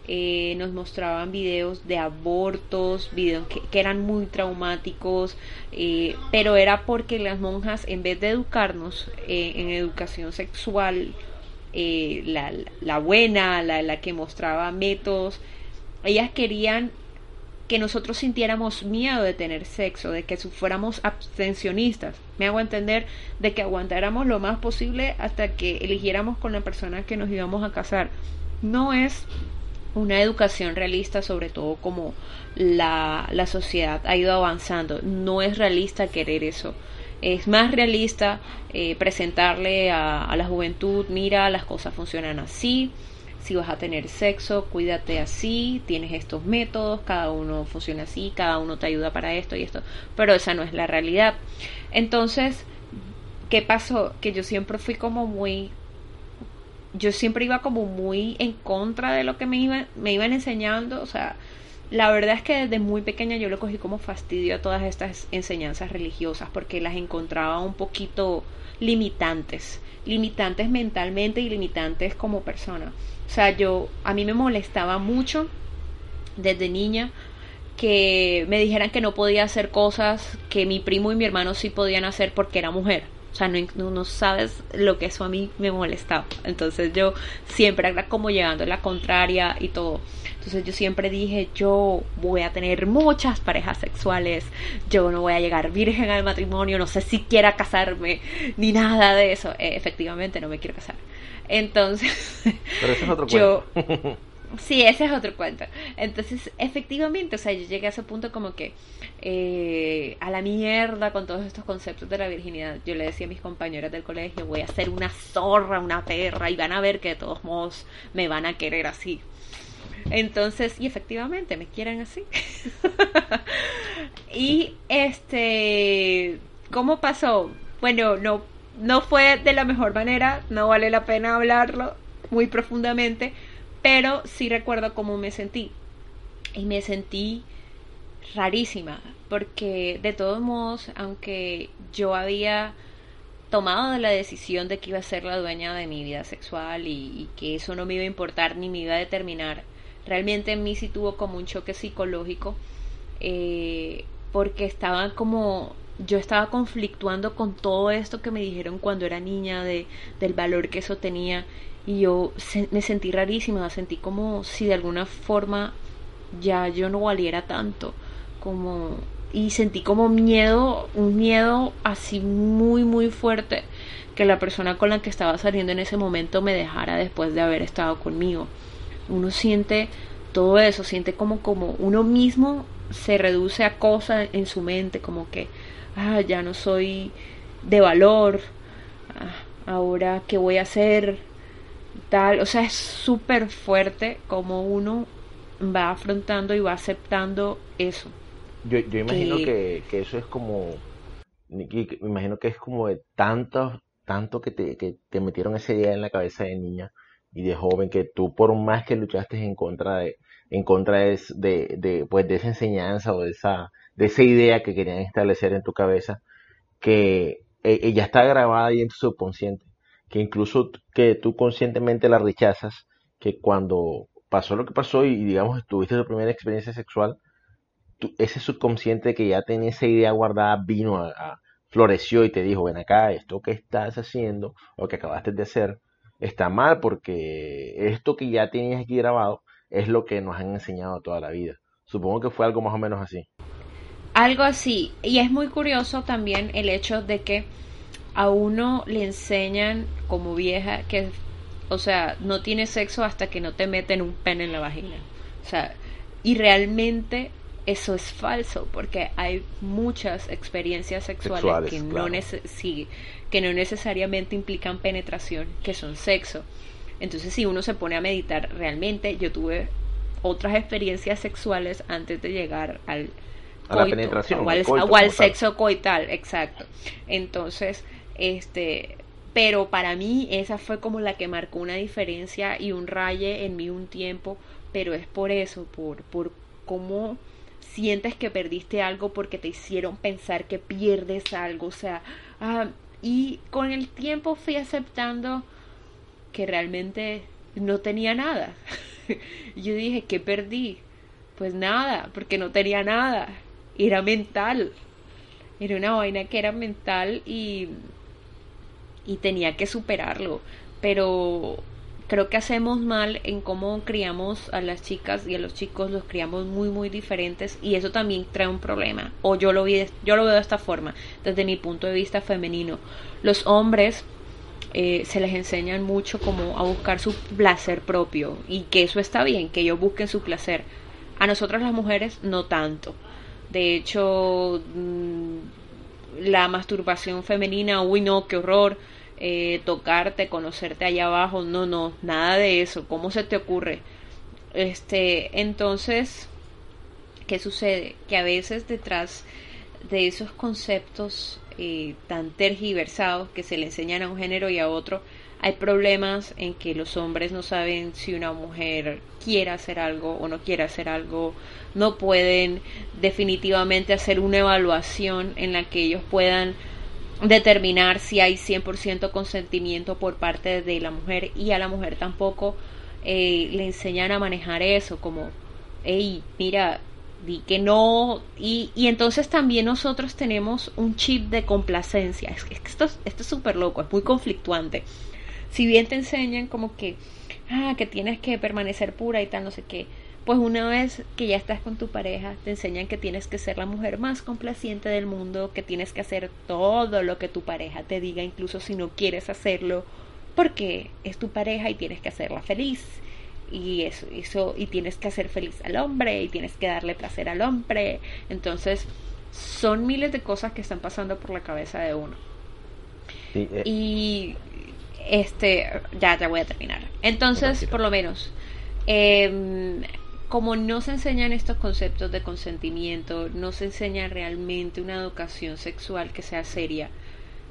Eh, 0.10 0.56
nos 0.58 0.72
mostraban 0.72 1.32
videos 1.32 1.88
de 1.88 1.98
abortos, 1.98 3.10
videos 3.14 3.46
que, 3.48 3.80
eran 3.80 4.02
muy 4.02 4.26
traumáticos, 4.26 5.38
eh, 5.74 6.16
pero 6.32 6.56
era 6.56 6.86
porque 6.86 7.20
las 7.20 7.40
monjas, 7.40 7.86
en 7.88 8.04
vez 8.04 8.20
de 8.20 8.30
educarnos 8.30 9.10
en 9.28 9.70
educación 9.70 10.32
sexual, 10.34 11.14
la, 11.74 12.54
la, 12.82 12.98
buena, 13.00 13.62
la, 13.64 13.82
la 13.82 14.02
que 14.02 14.14
mostraba 14.14 14.72
métodos, 14.72 15.40
ellas 16.04 16.32
querían 16.32 16.92
que 17.68 17.80
nosotros 17.80 18.18
sintiéramos 18.18 18.84
miedo 18.84 19.24
de 19.24 19.34
tener 19.34 19.66
sexo, 19.66 20.12
de 20.12 20.24
que 20.24 20.38
fuéramos 20.38 21.02
abstencionistas. 21.04 22.16
Me 22.38 22.48
hago 22.48 22.60
entender 22.60 23.06
de 23.40 23.54
que 23.54 23.62
aguantáramos 23.62 24.26
lo 24.26 24.40
más 24.40 24.60
posible 24.60 25.16
hasta 25.20 25.50
que 25.50 25.78
eligiéramos 25.78 26.38
con 26.38 26.54
la 26.54 26.62
persona 26.62 27.04
que 27.04 27.18
nos 27.18 27.30
íbamos 27.30 27.64
a 27.64 27.72
casar. 27.72 28.10
No 28.62 28.94
es 28.94 29.26
una 29.96 30.22
educación 30.22 30.76
realista, 30.76 31.22
sobre 31.22 31.50
todo 31.50 31.76
como 31.76 32.14
la, 32.56 33.28
la 33.32 33.48
sociedad 33.48 34.02
ha 34.06 34.16
ido 34.16 34.34
avanzando. 34.34 35.02
No 35.02 35.42
es 35.42 35.58
realista 35.58 36.08
querer 36.08 36.44
eso. 36.44 36.74
Es 37.22 37.48
más 37.48 37.72
realista 37.72 38.40
eh, 38.72 38.96
presentarle 38.96 39.92
a, 39.92 40.24
a 40.24 40.36
la 40.38 40.46
juventud, 40.46 41.08
mira, 41.10 41.50
las 41.50 41.66
cosas 41.66 41.94
funcionan 41.94 42.40
así, 42.40 42.92
si 43.48 43.56
vas 43.56 43.70
a 43.70 43.78
tener 43.78 44.10
sexo, 44.10 44.66
cuídate 44.66 45.20
así, 45.20 45.82
tienes 45.86 46.12
estos 46.12 46.44
métodos, 46.44 47.00
cada 47.06 47.32
uno 47.32 47.64
funciona 47.64 48.04
así, 48.04 48.34
cada 48.36 48.58
uno 48.58 48.78
te 48.78 48.88
ayuda 48.88 49.14
para 49.14 49.34
esto 49.36 49.56
y 49.56 49.64
esto, 49.64 49.82
pero 50.18 50.34
esa 50.34 50.54
no 50.54 50.64
es 50.64 50.74
la 50.74 50.86
realidad. 50.86 51.36
Entonces, 51.92 52.66
¿qué 53.50 53.62
pasó? 53.62 54.14
Que 54.20 54.34
yo 54.34 54.44
siempre 54.44 54.78
fui 54.78 54.96
como 54.96 55.28
muy 55.28 55.72
yo 56.94 57.12
siempre 57.12 57.46
iba 57.46 57.60
como 57.60 57.86
muy 57.86 58.36
en 58.40 58.54
contra 58.54 59.14
de 59.14 59.24
lo 59.24 59.38
que 59.38 59.46
me, 59.46 59.58
iba, 59.58 59.86
me 59.96 60.12
iban 60.12 60.34
enseñando, 60.34 61.02
o 61.02 61.06
sea, 61.06 61.36
la 61.90 62.12
verdad 62.12 62.36
es 62.36 62.42
que 62.42 62.56
desde 62.56 62.80
muy 62.80 63.02
pequeña 63.02 63.38
yo 63.38 63.50
le 63.50 63.58
cogí 63.58 63.78
como 63.78 63.98
fastidio 63.98 64.56
a 64.56 64.62
todas 64.62 64.84
estas 64.84 65.28
enseñanzas 65.32 65.92
religiosas 65.92 66.50
porque 66.52 66.82
las 66.82 66.96
encontraba 66.96 67.60
un 67.60 67.76
poquito 67.76 68.44
limitantes, 68.82 69.80
limitantes 70.06 70.70
mentalmente 70.70 71.40
y 71.40 71.50
limitantes 71.50 72.14
como 72.14 72.42
persona. 72.42 72.92
O 73.28 73.30
sea, 73.30 73.52
yo, 73.52 73.90
a 74.04 74.14
mí 74.14 74.26
me 74.26 74.34
molestaba 74.34 74.98
mucho 74.98 75.48
desde 76.38 76.70
niña 76.70 77.12
que 77.76 78.46
me 78.50 78.60
dijeran 78.60 78.90
que 78.90 79.02
no 79.02 79.14
podía 79.14 79.44
hacer 79.44 79.70
cosas 79.70 80.38
que 80.50 80.66
mi 80.66 80.80
primo 80.80 81.12
y 81.12 81.16
mi 81.16 81.26
hermano 81.26 81.54
sí 81.54 81.70
podían 81.70 82.06
hacer 82.06 82.34
porque 82.34 82.60
era 82.60 82.72
mujer. 82.72 83.04
O 83.32 83.36
sea, 83.36 83.50
no, 83.50 84.04
sabes 84.04 84.64
lo 84.74 84.98
que 84.98 85.06
eso 85.06 85.24
a 85.24 85.30
mí 85.30 85.52
me 85.60 85.72
molestaba. 85.72 86.26
Entonces 86.44 86.92
yo 86.94 87.14
siempre 87.48 87.88
era 87.88 88.08
como 88.08 88.32
llegando 88.32 88.64
a 88.64 88.68
la 88.68 88.82
contraria 88.82 89.56
y 89.60 89.68
todo. 89.68 90.02
Entonces 90.38 90.64
yo 90.64 90.74
siempre 90.74 91.12
dije, 91.12 91.50
yo 91.54 92.02
voy 92.20 92.42
a 92.42 92.52
tener 92.52 92.88
muchas 92.88 93.40
parejas 93.40 93.78
sexuales, 93.78 94.46
yo 94.90 95.12
no 95.12 95.22
voy 95.22 95.34
a 95.34 95.40
llegar 95.40 95.72
virgen 95.72 96.10
al 96.10 96.24
matrimonio, 96.24 96.80
no 96.80 96.88
sé 96.88 97.02
si 97.02 97.20
quiera 97.20 97.56
casarme, 97.56 98.22
ni 98.58 98.72
nada 98.72 99.14
de 99.14 99.34
eso. 99.34 99.52
Eh, 99.60 99.76
efectivamente 99.76 100.42
no 100.42 100.50
me 100.50 100.58
quiero 100.58 100.76
casar. 100.76 100.96
Entonces, 101.48 102.42
Pero 102.82 102.94
ese 102.94 103.04
es 103.04 103.10
otro 103.10 103.28
yo... 103.28 103.66
cuento. 103.74 104.18
Sí, 104.60 104.82
ese 104.82 105.06
es 105.06 105.12
otro 105.12 105.36
cuento. 105.36 105.66
Entonces, 105.98 106.52
efectivamente, 106.58 107.36
o 107.36 107.40
sea, 107.40 107.52
yo 107.52 107.68
llegué 107.68 107.88
a 107.88 107.90
ese 107.90 108.02
punto 108.04 108.32
como 108.32 108.56
que 108.56 108.74
eh, 109.22 110.16
a 110.22 110.32
la 110.32 110.42
mierda 110.42 111.12
con 111.12 111.28
todos 111.28 111.46
estos 111.46 111.66
conceptos 111.66 112.10
de 112.10 112.18
la 112.18 112.28
virginidad. 112.30 112.78
Yo 112.86 112.96
le 112.96 113.06
decía 113.06 113.28
a 113.28 113.30
mis 113.30 113.42
compañeras 113.42 113.92
del 113.92 114.04
colegio, 114.04 114.46
voy 114.46 114.62
a 114.62 114.68
ser 114.68 114.90
una 114.90 115.10
zorra, 115.10 115.80
una 115.80 116.06
perra, 116.06 116.50
y 116.50 116.56
van 116.56 116.72
a 116.72 116.80
ver 116.80 117.00
que 117.00 117.10
de 117.10 117.16
todos 117.16 117.44
modos 117.44 117.86
me 118.14 118.28
van 118.30 118.46
a 118.46 118.58
querer 118.58 118.88
así. 118.88 119.20
Entonces, 120.10 120.80
y 120.80 120.88
efectivamente, 120.88 121.58
me 121.58 121.66
quieren 121.66 122.00
así. 122.02 122.24
y 124.34 124.76
este, 124.88 126.40
¿cómo 126.72 127.02
pasó? 127.02 127.52
Bueno, 127.82 128.18
no 128.18 128.42
no 128.78 129.02
fue 129.02 129.38
de 129.38 129.54
la 129.54 129.66
mejor 129.66 129.94
manera, 129.94 130.46
no 130.50 130.68
vale 130.68 130.90
la 130.90 131.06
pena 131.06 131.36
hablarlo 131.36 131.96
muy 132.30 132.48
profundamente, 132.48 133.34
pero 133.82 134.22
sí 134.26 134.50
recuerdo 134.50 134.94
cómo 134.94 135.18
me 135.18 135.32
sentí. 135.32 135.72
Y 136.54 136.66
me 136.66 136.82
sentí 136.82 137.44
rarísima, 138.36 139.02
porque 139.30 140.00
de 140.02 140.14
todos 140.14 140.40
modos, 140.42 140.92
aunque 140.96 141.70
yo 141.94 142.16
había 142.16 142.74
tomado 143.50 143.98
la 143.98 144.10
decisión 144.10 144.68
de 144.68 144.80
que 144.80 144.90
iba 144.92 145.00
a 145.00 145.04
ser 145.04 145.24
la 145.24 145.38
dueña 145.38 145.74
de 145.74 145.88
mi 145.88 146.04
vida 146.04 146.24
sexual 146.24 146.88
y, 146.88 147.30
que 147.36 147.56
eso 147.56 147.76
no 147.76 147.86
me 147.86 147.96
iba 147.96 148.04
a 148.04 148.08
importar 148.08 148.58
ni 148.58 148.70
me 148.70 148.80
iba 148.80 148.96
a 148.96 148.98
determinar, 148.98 149.64
realmente 150.06 150.52
en 150.52 150.64
mí 150.64 150.76
sí 150.76 150.90
tuvo 150.90 151.18
como 151.18 151.38
un 151.38 151.46
choque 151.46 151.74
psicológico, 151.74 152.56
eh, 153.20 154.06
porque 154.32 154.66
estaba 154.66 155.16
como 155.16 155.76
yo 156.06 156.18
estaba 156.18 156.48
conflictuando 156.48 157.36
con 157.36 157.54
todo 157.54 157.92
esto 157.92 158.22
que 158.22 158.32
me 158.32 158.42
dijeron 158.42 158.78
cuando 158.78 159.06
era 159.06 159.20
niña 159.20 159.64
de, 159.64 159.88
del 160.20 160.34
valor 160.34 160.70
que 160.70 160.80
eso 160.80 160.98
tenía 160.98 161.46
y 161.86 162.02
yo 162.02 162.34
me 162.72 162.82
sentí 162.82 163.12
rarísima, 163.12 163.70
sentí 163.70 163.96
como 163.98 164.44
si 164.44 164.66
de 164.66 164.74
alguna 164.74 165.06
forma 165.06 165.74
ya 166.42 166.68
yo 166.68 166.90
no 166.90 167.00
valiera 167.00 167.44
tanto, 167.44 167.94
como 168.42 168.98
y 169.34 169.50
sentí 169.50 169.82
como 169.82 170.10
miedo, 170.10 170.90
un 170.94 171.16
miedo 171.18 171.74
así 171.84 172.20
muy 172.20 172.84
muy 172.84 173.10
fuerte 173.10 173.64
que 174.16 174.26
la 174.26 174.40
persona 174.40 174.78
con 174.78 174.90
la 174.90 175.00
que 175.00 175.10
estaba 175.10 175.38
saliendo 175.38 175.72
en 175.72 175.80
ese 175.80 175.96
momento 175.96 176.42
me 176.42 176.54
dejara 176.54 176.96
después 176.98 177.34
de 177.34 177.42
haber 177.42 177.62
estado 177.62 178.00
conmigo. 178.00 178.48
Uno 179.10 179.32
siente 179.32 179.90
todo 180.34 180.60
eso, 180.60 180.84
siente 180.84 181.14
como 181.14 181.40
como 181.42 181.76
uno 181.80 182.04
mismo 182.04 182.66
se 182.90 183.18
reduce 183.18 183.64
a 183.64 183.78
cosas 183.80 184.30
en 184.34 184.46
su 184.46 184.62
mente, 184.62 185.00
como 185.00 185.30
que 185.30 185.48
ah, 185.98 186.22
ya 186.22 186.42
no 186.42 186.54
soy 186.54 187.12
de 187.64 187.82
valor, 187.82 188.40
ah, 189.20 189.72
ahora 189.72 190.22
qué 190.28 190.38
voy 190.38 190.58
a 190.58 190.64
hacer, 190.64 191.18
tal, 192.10 192.40
o 192.40 192.46
sea, 192.46 192.64
es 192.64 192.74
súper 192.74 193.50
fuerte 193.50 194.18
como 194.28 194.64
uno 194.64 195.06
va 195.62 195.92
afrontando 195.92 196.54
y 196.54 196.60
va 196.60 196.74
aceptando 196.74 197.58
eso. 197.78 198.10
Yo, 198.64 198.80
yo 198.80 199.00
imagino 199.00 199.42
que, 199.42 199.86
que 199.90 200.02
eso 200.02 200.18
es 200.18 200.26
como, 200.26 200.82
me 201.50 201.68
imagino 202.02 202.38
que 202.40 202.50
es 202.50 202.58
como 202.58 202.88
de 202.88 203.02
tantos 203.16 203.82
tanto 204.06 204.42
que 204.42 204.52
te, 204.52 204.78
que 204.78 204.98
te 205.10 205.20
metieron 205.22 205.56
esa 205.56 205.74
idea 205.74 205.94
en 205.94 206.02
la 206.02 206.10
cabeza 206.10 206.46
de 206.46 206.56
niña 206.58 206.94
y 207.34 207.44
de 207.44 207.56
joven 207.56 207.90
que 207.90 208.06
tú 208.06 208.34
por 208.36 208.56
más 208.56 208.86
que 208.86 208.96
luchaste 208.96 209.38
en 209.44 209.56
contra 209.56 209.98
de, 210.00 210.18
en 210.50 210.64
contra 210.64 211.00
de, 211.00 211.20
de, 211.36 211.76
de, 211.78 212.06
pues 212.10 212.28
de 212.28 212.36
esa 212.36 212.48
enseñanza 212.50 213.14
o 213.14 213.22
de 213.22 213.32
esa, 213.32 213.72
de 213.98 214.06
esa 214.06 214.24
idea 214.24 214.64
que 214.64 214.74
querían 214.74 215.00
establecer 215.00 215.54
en 215.54 215.64
tu 215.64 215.74
cabeza, 215.74 216.22
que 216.80 217.40
ella 217.64 217.90
ya 217.90 218.04
está 218.04 218.24
grabada 218.24 218.68
ahí 218.68 218.82
en 218.82 218.88
tu 218.88 218.96
subconsciente, 218.96 219.66
que 220.10 220.20
incluso 220.20 220.72
que 220.94 221.16
tú 221.16 221.36
conscientemente 221.36 222.08
la 222.08 222.20
rechazas, 222.20 222.88
que 223.20 223.40
cuando 223.42 224.08
pasó 224.30 224.56
lo 224.56 224.66
que 224.66 224.74
pasó 224.74 225.04
y 225.06 225.26
digamos 225.26 225.66
tuviste 225.68 225.96
tu 225.96 226.06
primera 226.06 226.32
experiencia 226.32 226.74
sexual, 226.74 227.18
ese 228.20 228.40
subconsciente 228.40 229.16
que 229.16 229.28
ya 229.28 229.42
tenía 229.42 229.70
esa 229.70 229.88
idea 229.88 230.12
guardada 230.12 230.64
vino 230.66 230.98
a, 230.98 231.40
floreció 231.70 232.24
y 232.24 232.32
te 232.32 232.44
dijo, 232.44 232.64
ven 232.64 232.78
acá, 232.78 233.12
esto 233.12 233.42
que 233.42 233.52
estás 233.52 233.98
haciendo 233.98 234.54
o 234.78 234.88
que 234.88 234.96
acabaste 234.98 235.32
de 235.32 235.44
hacer 235.44 235.80
está 236.20 236.50
mal 236.50 236.80
porque 236.80 237.74
esto 237.90 238.16
que 238.16 238.30
ya 238.30 238.50
tenías 238.50 238.82
aquí 238.82 238.96
grabado 238.98 239.42
es 239.70 239.88
lo 239.88 240.06
que 240.06 240.22
nos 240.22 240.38
han 240.38 240.54
enseñado 240.54 241.02
toda 241.02 241.20
la 241.20 241.30
vida. 241.30 241.56
Supongo 241.86 242.22
que 242.22 242.30
fue 242.30 242.46
algo 242.46 242.62
más 242.62 242.74
o 242.74 242.78
menos 242.78 243.02
así. 243.02 243.28
Algo 244.18 244.42
así. 244.42 244.94
Y 245.04 245.20
es 245.20 245.30
muy 245.30 245.48
curioso 245.48 246.02
también 246.02 246.50
el 246.56 246.70
hecho 246.70 247.04
de 247.04 247.22
que 247.22 247.46
a 248.16 248.32
uno 248.32 248.84
le 248.88 249.04
enseñan 249.04 249.86
como 250.08 250.34
vieja 250.34 250.82
que, 250.88 251.10
o 251.70 251.78
sea, 251.78 252.18
no 252.20 252.42
tiene 252.42 252.66
sexo 252.66 253.04
hasta 253.04 253.28
que 253.28 253.42
no 253.42 253.54
te 253.54 253.68
meten 253.68 254.02
un 254.02 254.14
pene 254.14 254.46
en 254.46 254.54
la 254.54 254.60
vagina. 254.60 254.96
O 255.46 255.48
sea, 255.48 255.76
y 256.24 256.34
realmente 256.34 257.30
eso 257.68 257.94
es 257.94 258.12
falso 258.12 258.68
porque 258.74 259.12
hay 259.18 259.44
muchas 259.62 260.30
experiencias 260.30 261.04
sexuales, 261.04 261.70
que, 261.70 261.80
no 261.80 262.08
que 263.30 263.42
no 263.42 263.54
necesariamente 263.54 264.36
implican 264.36 264.80
penetración, 264.80 265.46
que 265.62 265.76
son 265.76 265.96
sexo. 265.96 266.42
Entonces, 267.00 267.36
si 267.36 267.46
uno 267.46 267.62
se 267.62 267.76
pone 267.76 267.96
a 267.96 268.02
meditar 268.02 268.50
realmente, 268.56 269.16
yo 269.18 269.32
tuve 269.32 269.68
otras 270.24 270.56
experiencias 270.56 271.20
sexuales 271.20 271.84
antes 271.88 272.20
de 272.20 272.32
llegar 272.32 272.80
al 272.88 273.12
a 273.70 273.76
la 273.76 273.86
penetración 273.86 274.46
o 274.46 274.96
al, 274.96 275.12
sexo 275.12 275.56
coital, 275.56 276.10
exacto. 276.10 276.66
Entonces, 277.08 277.84
este, 278.16 278.98
pero 279.34 279.70
para 279.70 279.96
mí 279.96 280.28
esa 280.32 280.58
fue 280.58 280.80
como 280.80 281.00
la 281.00 281.14
que 281.16 281.28
marcó 281.28 281.60
una 281.60 281.76
diferencia 281.76 282.60
y 282.60 282.72
un 282.72 282.88
raye 282.88 283.46
en 283.46 283.56
mí 283.56 283.70
un 283.70 283.88
tiempo, 283.88 284.38
pero 284.72 284.94
es 284.94 285.06
por 285.08 285.32
eso, 285.32 285.66
por, 285.66 286.02
por 286.04 286.32
cómo 286.66 287.18
sientes 287.60 288.16
que 288.16 288.32
perdiste 288.32 288.82
algo 288.82 289.10
porque 289.14 289.38
te 289.38 289.50
hicieron 289.50 289.98
pensar 289.98 290.46
que 290.46 290.60
pierdes 290.60 291.34
algo, 291.34 291.68
o 291.68 291.72
sea, 291.72 292.02
ah, 292.42 292.68
y 293.02 293.40
con 293.52 293.72
el 293.72 293.88
tiempo 293.88 294.36
fui 294.36 294.56
aceptando 294.56 295.44
que 296.32 296.46
realmente 296.46 297.22
no 297.56 297.80
tenía 297.80 298.16
nada. 298.16 298.54
Yo 299.56 299.76
dije, 299.76 300.04
¿qué 300.04 300.20
perdí? 300.20 300.80
Pues 301.38 301.54
nada, 301.54 302.10
porque 302.14 302.38
no 302.38 302.52
tenía 302.52 302.84
nada. 302.84 303.30
Era 303.78 304.02
mental. 304.02 304.72
Era 305.60 305.76
una 305.78 305.92
vaina 305.92 306.26
que 306.26 306.40
era 306.40 306.52
mental 306.52 307.22
y, 307.26 307.70
y 309.06 309.18
tenía 309.18 309.56
que 309.56 309.66
superarlo. 309.66 310.42
Pero 310.82 311.58
creo 312.08 312.30
que 312.30 312.38
hacemos 312.38 312.80
mal 312.80 313.20
en 313.24 313.42
cómo 313.42 313.82
criamos 313.84 314.54
a 314.54 314.62
las 314.62 314.82
chicas 314.82 315.28
y 315.28 315.36
a 315.36 315.40
los 315.40 315.54
chicos 315.54 315.92
los 315.92 316.04
criamos 316.06 316.46
muy 316.46 316.70
muy 316.70 316.88
diferentes 316.88 317.60
y 317.62 317.76
eso 317.76 317.92
también 317.92 318.26
trae 318.32 318.48
un 318.48 318.60
problema 318.60 319.12
o 319.22 319.36
yo 319.36 319.52
lo 319.52 319.66
vi 319.66 319.88
yo 320.06 320.16
lo 320.16 320.24
veo 320.24 320.34
de 320.34 320.40
esta 320.40 320.58
forma 320.58 320.96
desde 321.26 321.44
mi 321.44 321.58
punto 321.58 321.86
de 321.86 321.92
vista 321.92 322.22
femenino 322.22 322.80
los 323.24 323.46
hombres 323.46 324.06
eh, 324.74 325.06
se 325.06 325.20
les 325.20 325.34
enseñan 325.34 325.84
mucho 325.84 326.20
como 326.20 326.58
a 326.58 326.64
buscar 326.64 327.00
su 327.00 327.14
placer 327.16 327.82
propio 327.82 328.38
y 328.48 328.62
que 328.64 328.84
eso 328.84 329.00
está 329.00 329.24
bien, 329.24 329.50
que 329.50 329.62
ellos 329.62 329.80
busquen 329.80 330.08
su 330.08 330.22
placer. 330.22 330.64
A 331.20 331.26
nosotras 331.26 331.62
las 331.62 331.74
mujeres 331.74 332.20
no 332.22 332.46
tanto. 332.46 332.94
De 333.50 333.76
hecho, 333.76 334.62
mm, 334.76 335.38
la 336.22 336.48
masturbación 336.48 337.24
femenina, 337.24 337.82
uy 337.82 338.02
no, 338.02 338.28
qué 338.28 338.38
horror, 338.38 338.78
eh, 339.18 339.62
tocarte, 339.66 340.28
conocerte 340.28 340.86
allá 340.86 341.08
abajo, 341.08 341.44
no, 341.44 341.66
no, 341.66 341.94
nada 342.02 342.38
de 342.38 342.62
eso. 342.62 342.86
¿Cómo 342.88 343.12
se 343.12 343.24
te 343.24 343.36
ocurre? 343.36 343.80
Este, 344.54 345.40
entonces, 345.40 346.28
¿qué 347.28 347.40
sucede? 347.40 347.96
Que 348.08 348.18
a 348.18 348.24
veces 348.24 348.68
detrás 348.68 349.24
de 349.90 350.08
esos 350.08 350.32
conceptos 350.32 351.40
eh, 351.58 351.96
tan 352.08 352.32
tergiversados 352.32 353.30
que 353.30 353.44
se 353.44 353.58
le 353.58 353.68
enseñan 353.68 354.04
a 354.04 354.10
un 354.10 354.18
género 354.18 354.50
y 354.50 354.60
a 354.60 354.70
otro, 354.70 355.02
hay 355.42 355.54
problemas 355.54 356.34
en 356.38 356.54
que 356.54 356.74
los 356.76 356.98
hombres 356.98 357.32
no 357.32 357.44
saben 357.44 357.94
si 357.94 358.14
una 358.14 358.34
mujer 358.34 359.00
quiere 359.24 359.52
hacer 359.52 359.80
algo 359.80 360.14
o 360.18 360.28
no 360.28 360.40
quiere 360.40 360.64
hacer 360.64 360.90
algo, 360.90 361.34
no 361.76 361.98
pueden 361.98 362.62
definitivamente 363.02 363.94
hacer 363.94 364.20
una 364.20 364.38
evaluación 364.40 365.34
en 365.36 365.54
la 365.54 365.64
que 365.64 365.84
ellos 365.84 366.02
puedan 366.10 366.56
determinar 367.22 368.00
si 368.00 368.20
hay 368.20 368.38
100% 368.38 369.12
consentimiento 369.12 369.98
por 369.98 370.16
parte 370.16 370.62
de 370.62 370.80
la 370.80 370.92
mujer 370.92 371.32
y 371.36 371.52
a 371.52 371.60
la 371.60 371.68
mujer 371.68 371.96
tampoco 371.96 372.56
eh, 373.04 373.50
le 373.52 373.66
enseñan 373.66 374.12
a 374.12 374.20
manejar 374.20 374.62
eso 374.62 374.98
como, 375.00 375.30
hey, 375.84 376.24
mira, 376.38 376.80
di 377.26 377.40
que 377.48 377.58
no 377.60 378.22
y, 378.38 378.72
y 378.76 378.88
entonces 378.88 379.30
también 379.30 379.66
nosotros 379.66 380.16
tenemos 380.16 380.72
un 380.76 380.96
chip 380.96 381.30
de 381.30 381.46
complacencia. 381.46 382.30
Es, 382.30 382.46
esto, 382.66 382.86
esto 383.06 383.24
es 383.24 383.28
súper 383.28 383.56
loco 383.56 383.82
es 383.82 383.92
muy 383.92 384.02
conflictuante 384.04 384.84
si 385.52 385.66
bien 385.66 385.88
te 385.88 385.96
enseñan 385.96 386.48
como 386.48 386.76
que 386.76 386.96
ah 387.50 387.76
que 387.78 387.86
tienes 387.86 388.20
que 388.20 388.38
permanecer 388.38 388.94
pura 388.94 389.22
y 389.22 389.28
tal 389.28 389.44
no 389.44 389.52
sé 389.52 389.64
qué 389.68 389.86
pues 390.26 390.40
una 390.40 390.68
vez 390.68 391.04
que 391.16 391.28
ya 391.28 391.38
estás 391.38 391.62
con 391.62 391.78
tu 391.78 391.88
pareja 391.88 392.36
te 392.44 392.52
enseñan 392.52 392.88
que 392.88 392.98
tienes 392.98 393.28
que 393.28 393.38
ser 393.38 393.58
la 393.58 393.66
mujer 393.66 393.98
más 393.98 394.22
complaciente 394.22 394.90
del 394.90 395.06
mundo 395.06 395.52
que 395.54 395.64
tienes 395.64 395.94
que 395.94 396.02
hacer 396.02 396.30
todo 396.48 397.02
lo 397.04 397.18
que 397.18 397.30
tu 397.30 397.42
pareja 397.42 397.84
te 397.84 398.02
diga 398.02 398.24
incluso 398.24 398.60
si 398.60 398.76
no 398.76 398.90
quieres 398.90 399.30
hacerlo 399.30 399.86
porque 400.38 400.92
es 401.04 401.18
tu 401.18 401.30
pareja 401.30 401.68
y 401.72 401.74
tienes 401.74 402.00
que 402.00 402.10
hacerla 402.10 402.44
feliz. 402.44 402.86
Y 403.52 403.82
eso, 403.82 404.06
eso 404.14 404.54
y 404.56 404.68
tienes 404.68 404.98
que 404.98 405.08
hacer 405.08 405.30
feliz 405.30 405.60
al 405.66 405.76
hombre 405.78 406.22
y 406.22 406.30
tienes 406.30 406.54
que 406.54 406.68
darle 406.68 406.94
placer 406.94 407.28
al 407.28 407.42
hombre. 407.42 408.00
Entonces 408.30 408.86
son 409.32 409.88
miles 409.88 410.12
de 410.12 410.22
cosas 410.22 410.52
que 410.52 410.62
están 410.62 410.78
pasando 410.78 411.18
por 411.18 411.32
la 411.32 411.42
cabeza 411.42 411.80
de 411.80 411.96
uno. 411.96 412.16
Eh. 413.34 413.64
y 413.66 414.36
este 415.10 415.82
ya 416.00 416.18
ya 416.18 416.28
voy 416.28 416.42
a 416.42 416.46
terminar 416.46 416.82
entonces 417.02 417.66
por 417.66 417.80
lo 417.80 417.90
menos 417.90 418.32
eh, 418.88 419.82
como 420.30 420.56
no 420.56 420.82
se 420.82 420.92
enseñan 420.92 421.32
estos 421.32 421.58
conceptos 421.58 422.12
de 422.12 422.22
consentimiento 422.22 423.30
no 423.34 423.52
se 423.52 423.66
enseña 423.66 424.08
realmente 424.08 424.82
una 424.82 424.96
educación 424.96 425.58
sexual 425.58 426.12
que 426.12 426.22
sea 426.22 426.44
seria 426.44 426.90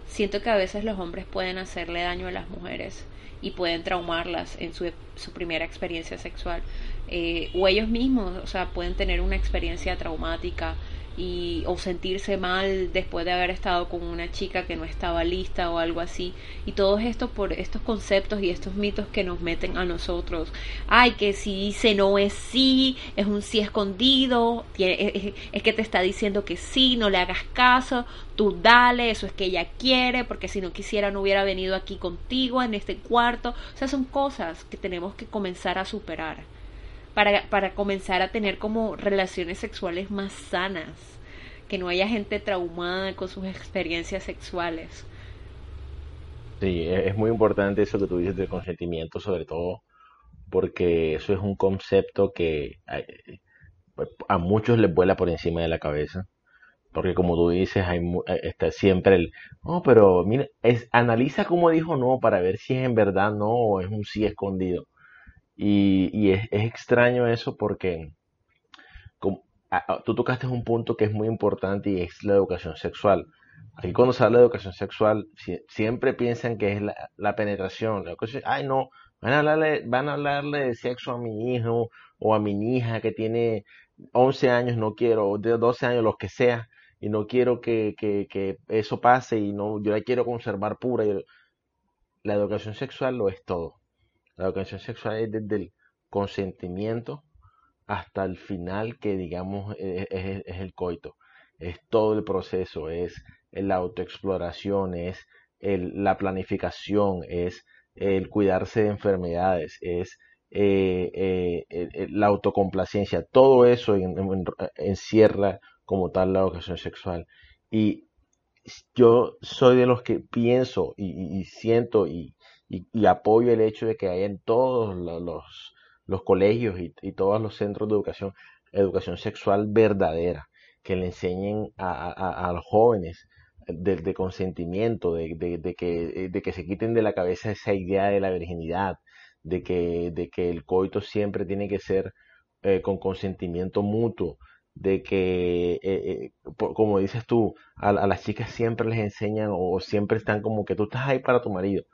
siento 0.08 0.42
que 0.42 0.50
a 0.50 0.56
veces 0.56 0.84
los 0.84 0.98
hombres 0.98 1.26
pueden 1.26 1.58
hacerle 1.58 2.02
daño 2.02 2.28
a 2.28 2.32
las 2.32 2.48
mujeres 2.48 3.04
y 3.42 3.50
pueden 3.52 3.82
traumarlas 3.82 4.56
en 4.60 4.72
su, 4.74 4.90
su 5.14 5.32
primera 5.32 5.64
experiencia 5.64 6.18
sexual. 6.18 6.62
Eh, 7.08 7.50
o 7.54 7.68
ellos 7.68 7.88
mismos, 7.88 8.36
o 8.42 8.46
sea, 8.46 8.70
pueden 8.70 8.94
tener 8.94 9.20
una 9.20 9.36
experiencia 9.36 9.96
traumática 9.96 10.74
y 11.16 11.62
o 11.66 11.78
sentirse 11.78 12.36
mal 12.36 12.92
después 12.92 13.24
de 13.24 13.32
haber 13.32 13.50
estado 13.50 13.88
con 13.88 14.02
una 14.02 14.30
chica 14.30 14.66
que 14.66 14.76
no 14.76 14.84
estaba 14.84 15.24
lista 15.24 15.70
o 15.70 15.78
algo 15.78 16.00
así. 16.00 16.34
Y 16.66 16.72
todo 16.72 16.98
esto 16.98 17.28
por 17.28 17.52
estos 17.52 17.82
conceptos 17.82 18.42
y 18.42 18.50
estos 18.50 18.74
mitos 18.74 19.06
que 19.08 19.24
nos 19.24 19.40
meten 19.40 19.78
a 19.78 19.84
nosotros. 19.84 20.52
Ay 20.88 21.12
que 21.12 21.32
si 21.32 21.54
dice 21.54 21.94
no 21.94 22.18
es 22.18 22.32
sí 22.32 22.96
es 23.16 23.26
un 23.26 23.42
sí 23.42 23.60
escondido 23.60 24.64
es, 24.78 25.62
que 25.62 25.72
te 25.72 25.82
está 25.82 26.00
diciendo 26.00 26.44
que 26.44 26.56
sí 26.56 26.96
no 26.96 27.10
le 27.10 27.18
hagas 27.18 27.44
caso 27.52 28.06
tú 28.36 28.56
dale 28.62 29.10
eso 29.10 29.26
es 29.26 29.32
que 29.32 29.46
ella 29.46 29.66
quiere 29.78 30.24
porque 30.24 30.48
si 30.48 30.60
no 30.60 30.72
quisiera 30.72 31.10
no 31.10 31.22
hubiera 31.22 31.44
venido 31.44 31.74
aquí 31.74 31.96
contigo 31.96 32.62
en 32.62 32.74
este 32.74 32.96
cuarto. 32.96 33.50
O 33.74 33.78
sea 33.78 33.88
son 33.88 34.04
cosas 34.04 34.64
que 34.64 34.76
tenemos 34.76 35.14
que 35.14 35.26
comenzar 35.26 35.78
a 35.78 35.84
superar 35.84 36.55
para, 37.16 37.48
para 37.48 37.74
comenzar 37.74 38.20
a 38.20 38.28
tener 38.28 38.58
como 38.58 38.94
relaciones 38.94 39.56
sexuales 39.56 40.10
más 40.10 40.32
sanas, 40.32 41.18
que 41.66 41.78
no 41.78 41.88
haya 41.88 42.06
gente 42.06 42.40
traumada 42.40 43.14
con 43.16 43.28
sus 43.28 43.46
experiencias 43.46 44.24
sexuales. 44.24 45.06
Sí, 46.60 46.86
es 46.86 47.16
muy 47.16 47.30
importante 47.30 47.80
eso 47.80 47.98
que 47.98 48.06
tú 48.06 48.18
dices 48.18 48.36
del 48.36 48.50
consentimiento, 48.50 49.18
sobre 49.18 49.46
todo 49.46 49.80
porque 50.50 51.14
eso 51.14 51.32
es 51.32 51.40
un 51.40 51.56
concepto 51.56 52.32
que 52.34 52.80
a, 54.28 54.36
muchos 54.36 54.78
les 54.78 54.92
vuela 54.92 55.16
por 55.16 55.30
encima 55.30 55.62
de 55.62 55.68
la 55.68 55.78
cabeza. 55.78 56.24
Porque 56.92 57.14
como 57.14 57.34
tú 57.34 57.48
dices, 57.48 57.82
hay 57.86 58.00
eh, 58.26 58.40
está 58.42 58.70
siempre 58.70 59.16
el, 59.16 59.32
no, 59.64 59.82
pero 59.82 60.22
mira, 60.26 60.48
es, 60.62 60.86
analiza 60.92 61.46
cómo 61.46 61.70
dijo 61.70 61.96
no 61.96 62.18
para 62.20 62.40
ver 62.42 62.58
si 62.58 62.74
es 62.74 62.84
en 62.84 62.94
verdad 62.94 63.32
no 63.32 63.48
o 63.48 63.80
es 63.80 63.88
un 63.88 64.04
sí 64.04 64.26
escondido. 64.26 64.86
Y, 65.56 66.30
es, 66.30 66.48
extraño 66.52 67.26
eso 67.26 67.56
porque 67.56 68.12
tú 70.04 70.14
tocaste 70.14 70.46
un 70.46 70.64
punto 70.64 70.96
que 70.96 71.04
es 71.06 71.12
muy 71.12 71.28
importante 71.28 71.90
y 71.90 72.00
es 72.02 72.22
la 72.24 72.34
educación 72.34 72.76
sexual. 72.76 73.26
aquí 73.76 73.92
cuando 73.92 74.12
se 74.12 74.24
habla 74.24 74.38
de 74.38 74.44
educación 74.44 74.72
sexual, 74.72 75.26
si- 75.36 75.60
siempre 75.68 76.14
piensan 76.14 76.58
que 76.58 76.72
es 76.72 76.82
la, 77.16 77.36
penetración. 77.36 78.04
La 78.04 78.16
ay, 78.44 78.64
no, 78.66 78.90
van 79.20 79.32
a 79.32 79.38
hablarle, 79.40 79.82
van 79.86 80.08
a 80.08 80.14
hablarle 80.14 80.66
de 80.66 80.74
sexo 80.74 81.12
a 81.12 81.18
mi 81.18 81.54
hijo 81.54 81.90
o 82.18 82.34
a 82.34 82.38
mi 82.40 82.76
hija 82.76 83.00
que 83.00 83.12
tiene 83.12 83.64
11 84.12 84.50
años, 84.50 84.76
no 84.76 84.94
quiero, 84.94 85.28
o 85.28 85.38
de 85.38 85.56
12 85.58 85.86
años, 85.86 86.04
los 86.04 86.16
que 86.16 86.28
sea, 86.28 86.68
y 87.00 87.08
no 87.08 87.26
quiero 87.26 87.60
que, 87.60 87.94
que, 87.98 88.56
eso 88.68 89.00
pase 89.00 89.38
y 89.38 89.52
no, 89.52 89.82
yo 89.82 89.92
la 89.92 90.00
quiero 90.02 90.24
conservar 90.24 90.78
pura. 90.78 91.04
la 92.24 92.34
educación 92.34 92.74
sexual 92.74 93.16
lo 93.16 93.30
es 93.30 93.42
todo. 93.46 93.76
La 94.36 94.46
educación 94.46 94.80
sexual 94.80 95.16
es 95.18 95.30
desde 95.30 95.56
el 95.56 95.72
consentimiento 96.10 97.24
hasta 97.86 98.24
el 98.24 98.36
final 98.38 98.98
que 98.98 99.16
digamos 99.16 99.74
es, 99.78 100.06
el 100.46 100.74
coito. 100.74 101.16
Es 101.58 101.78
todo 101.88 102.14
el 102.14 102.24
proceso, 102.24 102.90
es 102.90 103.22
la 103.52 103.76
autoexploración, 103.76 104.94
es 104.94 105.26
el- 105.60 105.92
la 106.04 106.16
planificación, 106.18 107.22
es 107.28 107.64
el 107.94 108.28
cuidarse 108.28 108.82
de 108.84 108.90
enfermedades, 108.90 109.78
es 109.80 110.18
eh, 110.50 111.64
eh, 111.70 112.06
la 112.10 112.26
autocomplacencia. 112.28 113.24
Todo 113.32 113.66
eso 113.66 113.96
en- 113.96 114.18
en- 114.18 114.44
encierra 114.76 115.60
como 115.84 116.10
tal 116.10 116.32
la 116.32 116.40
educación 116.40 116.78
sexual. 116.78 117.26
Y 117.70 118.08
yo 118.94 119.36
soy 119.42 119.76
de 119.76 119.86
los 119.86 120.02
que 120.02 120.20
pienso 120.20 120.94
y- 120.96 121.40
y 121.40 121.44
siento 121.44 122.06
y, 122.06 122.34
y- 122.68 122.86
y 122.92 123.06
apoyo 123.06 123.52
el 123.52 123.60
hecho 123.60 123.86
de 123.86 123.96
que 123.96 124.08
hay 124.08 124.22
en 124.24 124.38
todos 124.40 124.96
lo- 124.96 125.20
los, 125.20 125.74
los 126.06 126.22
colegios 126.24 126.78
y, 126.80 126.94
y 127.02 127.12
todos 127.12 127.40
los 127.40 127.56
centros 127.56 127.88
de 127.88 127.94
educación, 127.94 128.32
educación 128.72 129.16
sexual 129.18 129.66
verdadera, 129.68 130.48
que 130.82 130.96
le 130.96 131.06
enseñen 131.06 131.68
a, 131.76 132.10
a- 132.48 132.52
los 132.52 132.64
jóvenes 132.64 133.26
de, 133.68 134.14
consentimiento, 134.14 135.14
de, 135.14 135.34
de- 135.36 135.58
de 135.58 135.74
que, 135.74 136.28
de 136.30 136.42
que 136.42 136.52
se 136.52 136.64
quiten 136.64 136.94
de 136.94 137.02
la 137.02 137.12
cabeza 137.14 137.50
esa 137.50 137.74
idea 137.74 138.06
de 138.08 138.20
la 138.20 138.30
virginidad, 138.30 138.96
de 139.42 139.62
que, 139.62 140.10
de 140.12 140.28
que 140.30 140.50
el 140.50 140.64
coito 140.64 141.00
siempre 141.00 141.44
tiene 141.46 141.68
que 141.68 141.78
ser 141.80 142.12
eh, 142.62 142.80
con 142.82 142.98
consentimiento 142.98 143.82
mutuo, 143.82 144.38
de 144.74 145.02
que, 145.02 145.74
eh, 145.74 145.80
eh, 145.82 146.32
como 146.74 146.98
dices 146.98 147.26
tú, 147.26 147.54
a, 147.76 147.90
a 147.90 148.06
las 148.06 148.22
chicas 148.24 148.50
siempre 148.50 148.88
les 148.88 148.98
enseñan 148.98 149.50
o 149.52 149.80
siempre 149.80 150.18
están 150.18 150.42
como 150.42 150.64
que 150.64 150.74
tú 150.76 150.84
estás 150.84 151.06
ahí 151.08 151.18
para 151.20 151.40
tu 151.42 151.50
marido 151.50 151.84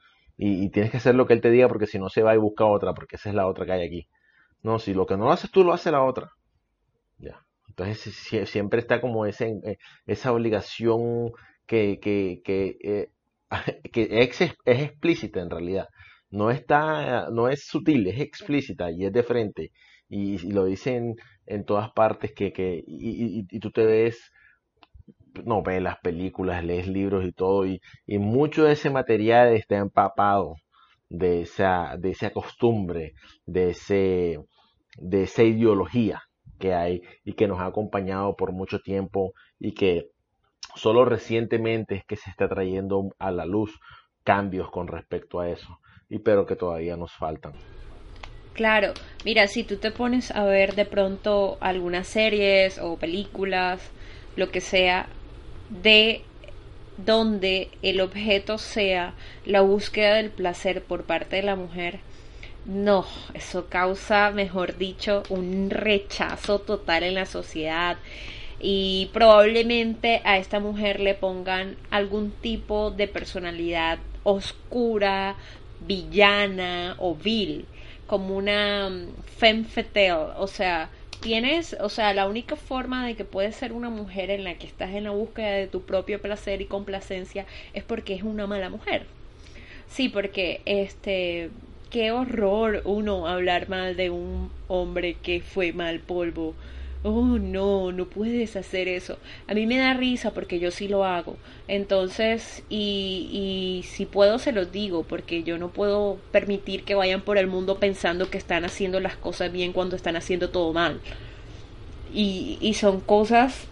y, 0.64 0.70
tienes 0.70 0.90
que 0.90 0.96
hacer 0.98 1.14
lo 1.14 1.26
que 1.26 1.34
él 1.34 1.40
te 1.40 1.50
diga 1.50 1.68
porque 1.68 1.86
si 1.86 1.98
no 1.98 2.08
se 2.08 2.22
va 2.22 2.34
y 2.34 2.38
busca 2.38 2.66
otra, 2.66 2.94
porque 2.94 3.16
esa 3.16 3.28
es 3.30 3.34
la 3.34 3.46
otra 3.46 3.66
que 3.66 3.72
hay 3.72 3.86
aquí. 3.86 4.08
No, 4.62 4.78
si 4.80 4.94
lo 4.94 5.06
que 5.06 5.16
no 5.18 5.26
lo 5.26 5.32
haces 5.32 5.50
tú, 5.52 5.64
lo 5.64 5.72
hace 5.74 5.90
la 5.92 6.02
otra. 6.04 6.32
Ya. 7.18 7.44
Entonces 7.68 8.00
si- 8.00 8.12
si- 8.12 8.46
siempre 8.46 8.80
está 8.80 9.00
como 9.00 9.26
ese, 9.26 9.54
eh, 9.64 9.78
esa 10.06 10.32
obligación 10.32 11.32
que, 11.66 11.98
que, 12.00 12.40
que, 12.44 12.76
eh, 12.82 13.10
que 13.92 14.08
es, 14.22 14.40
es 14.42 14.82
explícita 14.82 15.40
en 15.40 15.50
realidad. 15.50 15.88
No 16.30 16.50
está, 16.50 17.28
no 17.30 17.48
es 17.48 17.66
sutil, 17.66 18.06
es 18.08 18.20
explícita 18.20 18.90
y 18.90 19.04
es 19.06 19.12
de 19.12 19.22
frente. 19.22 19.72
Y, 20.08 20.38
lo 20.52 20.64
dicen 20.64 21.14
en 21.46 21.64
todas 21.64 21.90
partes 21.92 22.32
que, 22.34 22.52
que 22.52 22.82
y- 22.86 23.46
y 23.50 23.60
tú 23.60 23.70
te 23.70 23.84
ves 23.86 24.32
novelas, 25.44 25.96
películas, 26.02 26.64
lees 26.64 26.86
libros 26.86 27.24
y 27.24 27.32
todo, 27.32 27.66
y, 27.66 27.80
y 28.06 28.18
mucho 28.18 28.64
de 28.64 28.72
ese 28.72 28.90
material 28.90 29.54
está 29.54 29.76
empapado 29.76 30.56
de 31.08 31.42
esa, 31.42 31.96
de 31.98 32.10
esa 32.10 32.30
costumbre, 32.30 33.12
de 33.46 33.70
ese, 33.70 34.38
de 34.98 35.22
esa 35.22 35.42
ideología 35.42 36.22
que 36.58 36.74
hay 36.74 37.02
y 37.24 37.34
que 37.34 37.48
nos 37.48 37.60
ha 37.60 37.66
acompañado 37.66 38.36
por 38.36 38.52
mucho 38.52 38.78
tiempo 38.78 39.32
y 39.58 39.72
que 39.72 40.08
solo 40.74 41.04
recientemente 41.04 41.96
es 41.96 42.04
que 42.04 42.16
se 42.16 42.30
está 42.30 42.48
trayendo 42.48 43.10
a 43.18 43.30
la 43.30 43.44
luz 43.44 43.78
cambios 44.24 44.70
con 44.70 44.86
respecto 44.86 45.40
a 45.40 45.50
eso, 45.50 45.78
y 46.08 46.20
pero 46.20 46.46
que 46.46 46.56
todavía 46.56 46.96
nos 46.96 47.12
faltan. 47.12 47.52
Claro, 48.54 48.92
mira, 49.24 49.46
si 49.48 49.64
tú 49.64 49.76
te 49.76 49.90
pones 49.90 50.30
a 50.30 50.44
ver 50.44 50.74
de 50.74 50.84
pronto 50.84 51.56
algunas 51.60 52.06
series 52.06 52.78
o 52.78 52.96
películas, 52.96 53.90
lo 54.36 54.50
que 54.50 54.60
sea, 54.60 55.08
de 55.82 56.22
donde 56.98 57.70
el 57.82 58.00
objeto 58.00 58.58
sea 58.58 59.14
la 59.44 59.62
búsqueda 59.62 60.14
del 60.14 60.30
placer 60.30 60.82
por 60.82 61.04
parte 61.04 61.36
de 61.36 61.42
la 61.42 61.56
mujer, 61.56 62.00
no, 62.64 63.06
eso 63.34 63.66
causa, 63.68 64.30
mejor 64.30 64.76
dicho, 64.78 65.24
un 65.28 65.70
rechazo 65.70 66.60
total 66.60 67.02
en 67.02 67.14
la 67.14 67.26
sociedad. 67.26 67.96
Y 68.60 69.10
probablemente 69.12 70.20
a 70.24 70.38
esta 70.38 70.60
mujer 70.60 71.00
le 71.00 71.14
pongan 71.14 71.76
algún 71.90 72.30
tipo 72.30 72.92
de 72.92 73.08
personalidad 73.08 73.98
oscura, 74.22 75.34
villana 75.80 76.94
o 76.98 77.16
vil, 77.16 77.66
como 78.06 78.36
una 78.36 78.88
mm, 78.88 79.22
femme 79.24 79.64
fatale, 79.64 80.32
o 80.36 80.46
sea, 80.46 80.90
tienes, 81.22 81.74
o 81.80 81.88
sea, 81.88 82.12
la 82.12 82.26
única 82.28 82.56
forma 82.56 83.06
de 83.06 83.14
que 83.14 83.24
puedes 83.24 83.56
ser 83.56 83.72
una 83.72 83.88
mujer 83.88 84.28
en 84.30 84.44
la 84.44 84.54
que 84.58 84.66
estás 84.66 84.90
en 84.90 85.04
la 85.04 85.10
búsqueda 85.10 85.52
de 85.52 85.68
tu 85.68 85.82
propio 85.82 86.20
placer 86.20 86.60
y 86.60 86.66
complacencia 86.66 87.46
es 87.72 87.84
porque 87.84 88.14
es 88.14 88.22
una 88.22 88.46
mala 88.46 88.68
mujer. 88.68 89.06
Sí, 89.88 90.08
porque 90.08 90.60
este, 90.66 91.50
qué 91.90 92.10
horror 92.10 92.82
uno 92.84 93.28
hablar 93.28 93.68
mal 93.68 93.96
de 93.96 94.10
un 94.10 94.50
hombre 94.68 95.14
que 95.22 95.40
fue 95.40 95.72
mal 95.72 96.00
polvo. 96.00 96.54
Oh, 97.04 97.38
no, 97.38 97.90
no 97.90 98.06
puedes 98.06 98.54
hacer 98.54 98.86
eso. 98.86 99.18
A 99.48 99.54
mí 99.54 99.66
me 99.66 99.76
da 99.76 99.94
risa 99.94 100.30
porque 100.32 100.60
yo 100.60 100.70
sí 100.70 100.86
lo 100.86 101.04
hago. 101.04 101.36
Entonces, 101.66 102.62
y, 102.68 103.28
y 103.32 103.82
si 103.88 104.06
puedo 104.06 104.38
se 104.38 104.52
los 104.52 104.70
digo, 104.70 105.02
porque 105.02 105.42
yo 105.42 105.58
no 105.58 105.70
puedo 105.70 106.18
permitir 106.30 106.84
que 106.84 106.94
vayan 106.94 107.22
por 107.22 107.38
el 107.38 107.48
mundo 107.48 107.78
pensando 107.78 108.30
que 108.30 108.38
están 108.38 108.64
haciendo 108.64 109.00
las 109.00 109.16
cosas 109.16 109.50
bien 109.50 109.72
cuando 109.72 109.96
están 109.96 110.14
haciendo 110.14 110.50
todo 110.50 110.72
mal. 110.72 111.00
Y, 112.14 112.58
y 112.60 112.74
son 112.74 113.00
cosas 113.00 113.66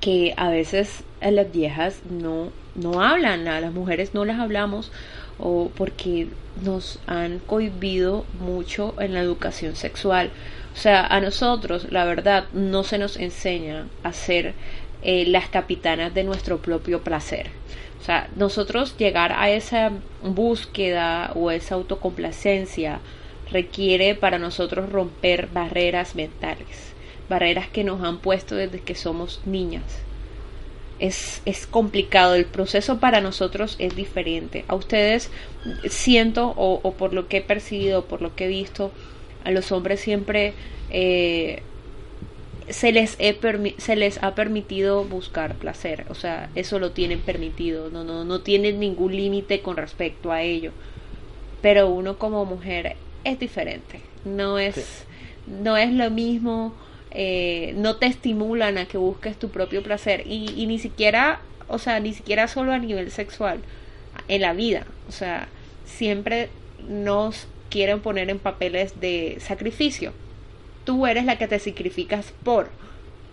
que 0.00 0.34
a 0.36 0.48
veces 0.50 1.02
a 1.20 1.30
las 1.30 1.50
viejas 1.50 2.00
no, 2.08 2.52
no 2.76 3.02
hablan, 3.02 3.48
a 3.48 3.60
las 3.60 3.72
mujeres 3.72 4.14
no 4.14 4.24
las 4.24 4.38
hablamos 4.38 4.92
o 5.38 5.70
porque 5.74 6.28
nos 6.62 6.98
han 7.06 7.38
cohibido 7.40 8.24
mucho 8.40 8.94
en 9.00 9.14
la 9.14 9.20
educación 9.20 9.76
sexual. 9.76 10.30
O 10.78 10.80
sea, 10.80 11.04
a 11.04 11.20
nosotros, 11.20 11.88
la 11.90 12.04
verdad, 12.04 12.44
no 12.52 12.84
se 12.84 12.98
nos 12.98 13.16
enseña 13.16 13.88
a 14.04 14.12
ser 14.12 14.54
eh, 15.02 15.24
las 15.26 15.48
capitanas 15.48 16.14
de 16.14 16.22
nuestro 16.22 16.58
propio 16.58 17.02
placer. 17.02 17.50
O 18.00 18.04
sea, 18.04 18.30
nosotros 18.36 18.96
llegar 18.96 19.32
a 19.32 19.50
esa 19.50 19.90
búsqueda 20.22 21.32
o 21.34 21.50
esa 21.50 21.74
autocomplacencia 21.74 23.00
requiere 23.50 24.14
para 24.14 24.38
nosotros 24.38 24.88
romper 24.88 25.48
barreras 25.48 26.14
mentales, 26.14 26.92
barreras 27.28 27.66
que 27.66 27.82
nos 27.82 28.00
han 28.04 28.18
puesto 28.18 28.54
desde 28.54 28.78
que 28.78 28.94
somos 28.94 29.40
niñas. 29.46 29.82
Es, 31.00 31.42
es 31.44 31.66
complicado, 31.66 32.36
el 32.36 32.44
proceso 32.44 33.00
para 33.00 33.20
nosotros 33.20 33.74
es 33.80 33.96
diferente. 33.96 34.64
A 34.68 34.76
ustedes 34.76 35.28
siento, 35.88 36.54
o, 36.56 36.78
o 36.84 36.92
por 36.92 37.14
lo 37.14 37.26
que 37.26 37.38
he 37.38 37.42
percibido, 37.42 38.04
por 38.04 38.22
lo 38.22 38.36
que 38.36 38.44
he 38.44 38.48
visto, 38.48 38.92
a 39.48 39.52
los 39.52 39.72
hombres 39.72 40.00
siempre 40.00 40.54
eh, 40.90 41.62
se, 42.68 42.92
les 42.92 43.16
he 43.18 43.38
se 43.78 43.96
les 43.96 44.22
ha 44.22 44.34
permitido 44.34 45.04
buscar 45.04 45.56
placer, 45.56 46.06
o 46.10 46.14
sea, 46.14 46.50
eso 46.54 46.78
lo 46.78 46.92
tienen 46.92 47.22
permitido, 47.22 47.90
no, 47.90 48.04
no, 48.04 48.24
no 48.24 48.42
tienen 48.42 48.78
ningún 48.80 49.16
límite 49.16 49.62
con 49.62 49.76
respecto 49.76 50.32
a 50.32 50.42
ello. 50.42 50.72
Pero 51.60 51.88
uno 51.90 52.18
como 52.18 52.44
mujer 52.44 52.96
es 53.24 53.38
diferente, 53.38 54.02
no 54.24 54.58
es, 54.58 54.76
Sí. 54.76 55.06
no 55.46 55.76
es 55.76 55.92
lo 55.92 56.10
mismo, 56.10 56.74
eh, 57.10 57.72
no 57.76 57.96
te 57.96 58.06
estimulan 58.06 58.78
a 58.78 58.86
que 58.86 58.98
busques 58.98 59.38
tu 59.38 59.50
propio 59.50 59.82
placer 59.82 60.22
y, 60.26 60.52
y 60.56 60.66
ni 60.66 60.78
siquiera, 60.78 61.46
o 61.68 61.78
sea, 61.78 62.00
ni 62.00 62.14
siquiera 62.14 62.48
solo 62.48 62.72
a 62.72 62.78
nivel 62.78 63.10
sexual, 63.10 63.64
en 64.28 64.42
la 64.42 64.52
vida, 64.52 64.86
o 65.08 65.12
sea, 65.12 65.48
siempre 65.84 66.50
nos 66.78 67.48
quieren 67.70 68.00
poner 68.00 68.30
en 68.30 68.38
papeles 68.38 69.00
de 69.00 69.38
sacrificio. 69.40 70.12
Tú 70.84 71.06
eres 71.06 71.24
la 71.24 71.38
que 71.38 71.48
te 71.48 71.58
sacrificas 71.58 72.32
por. 72.44 72.70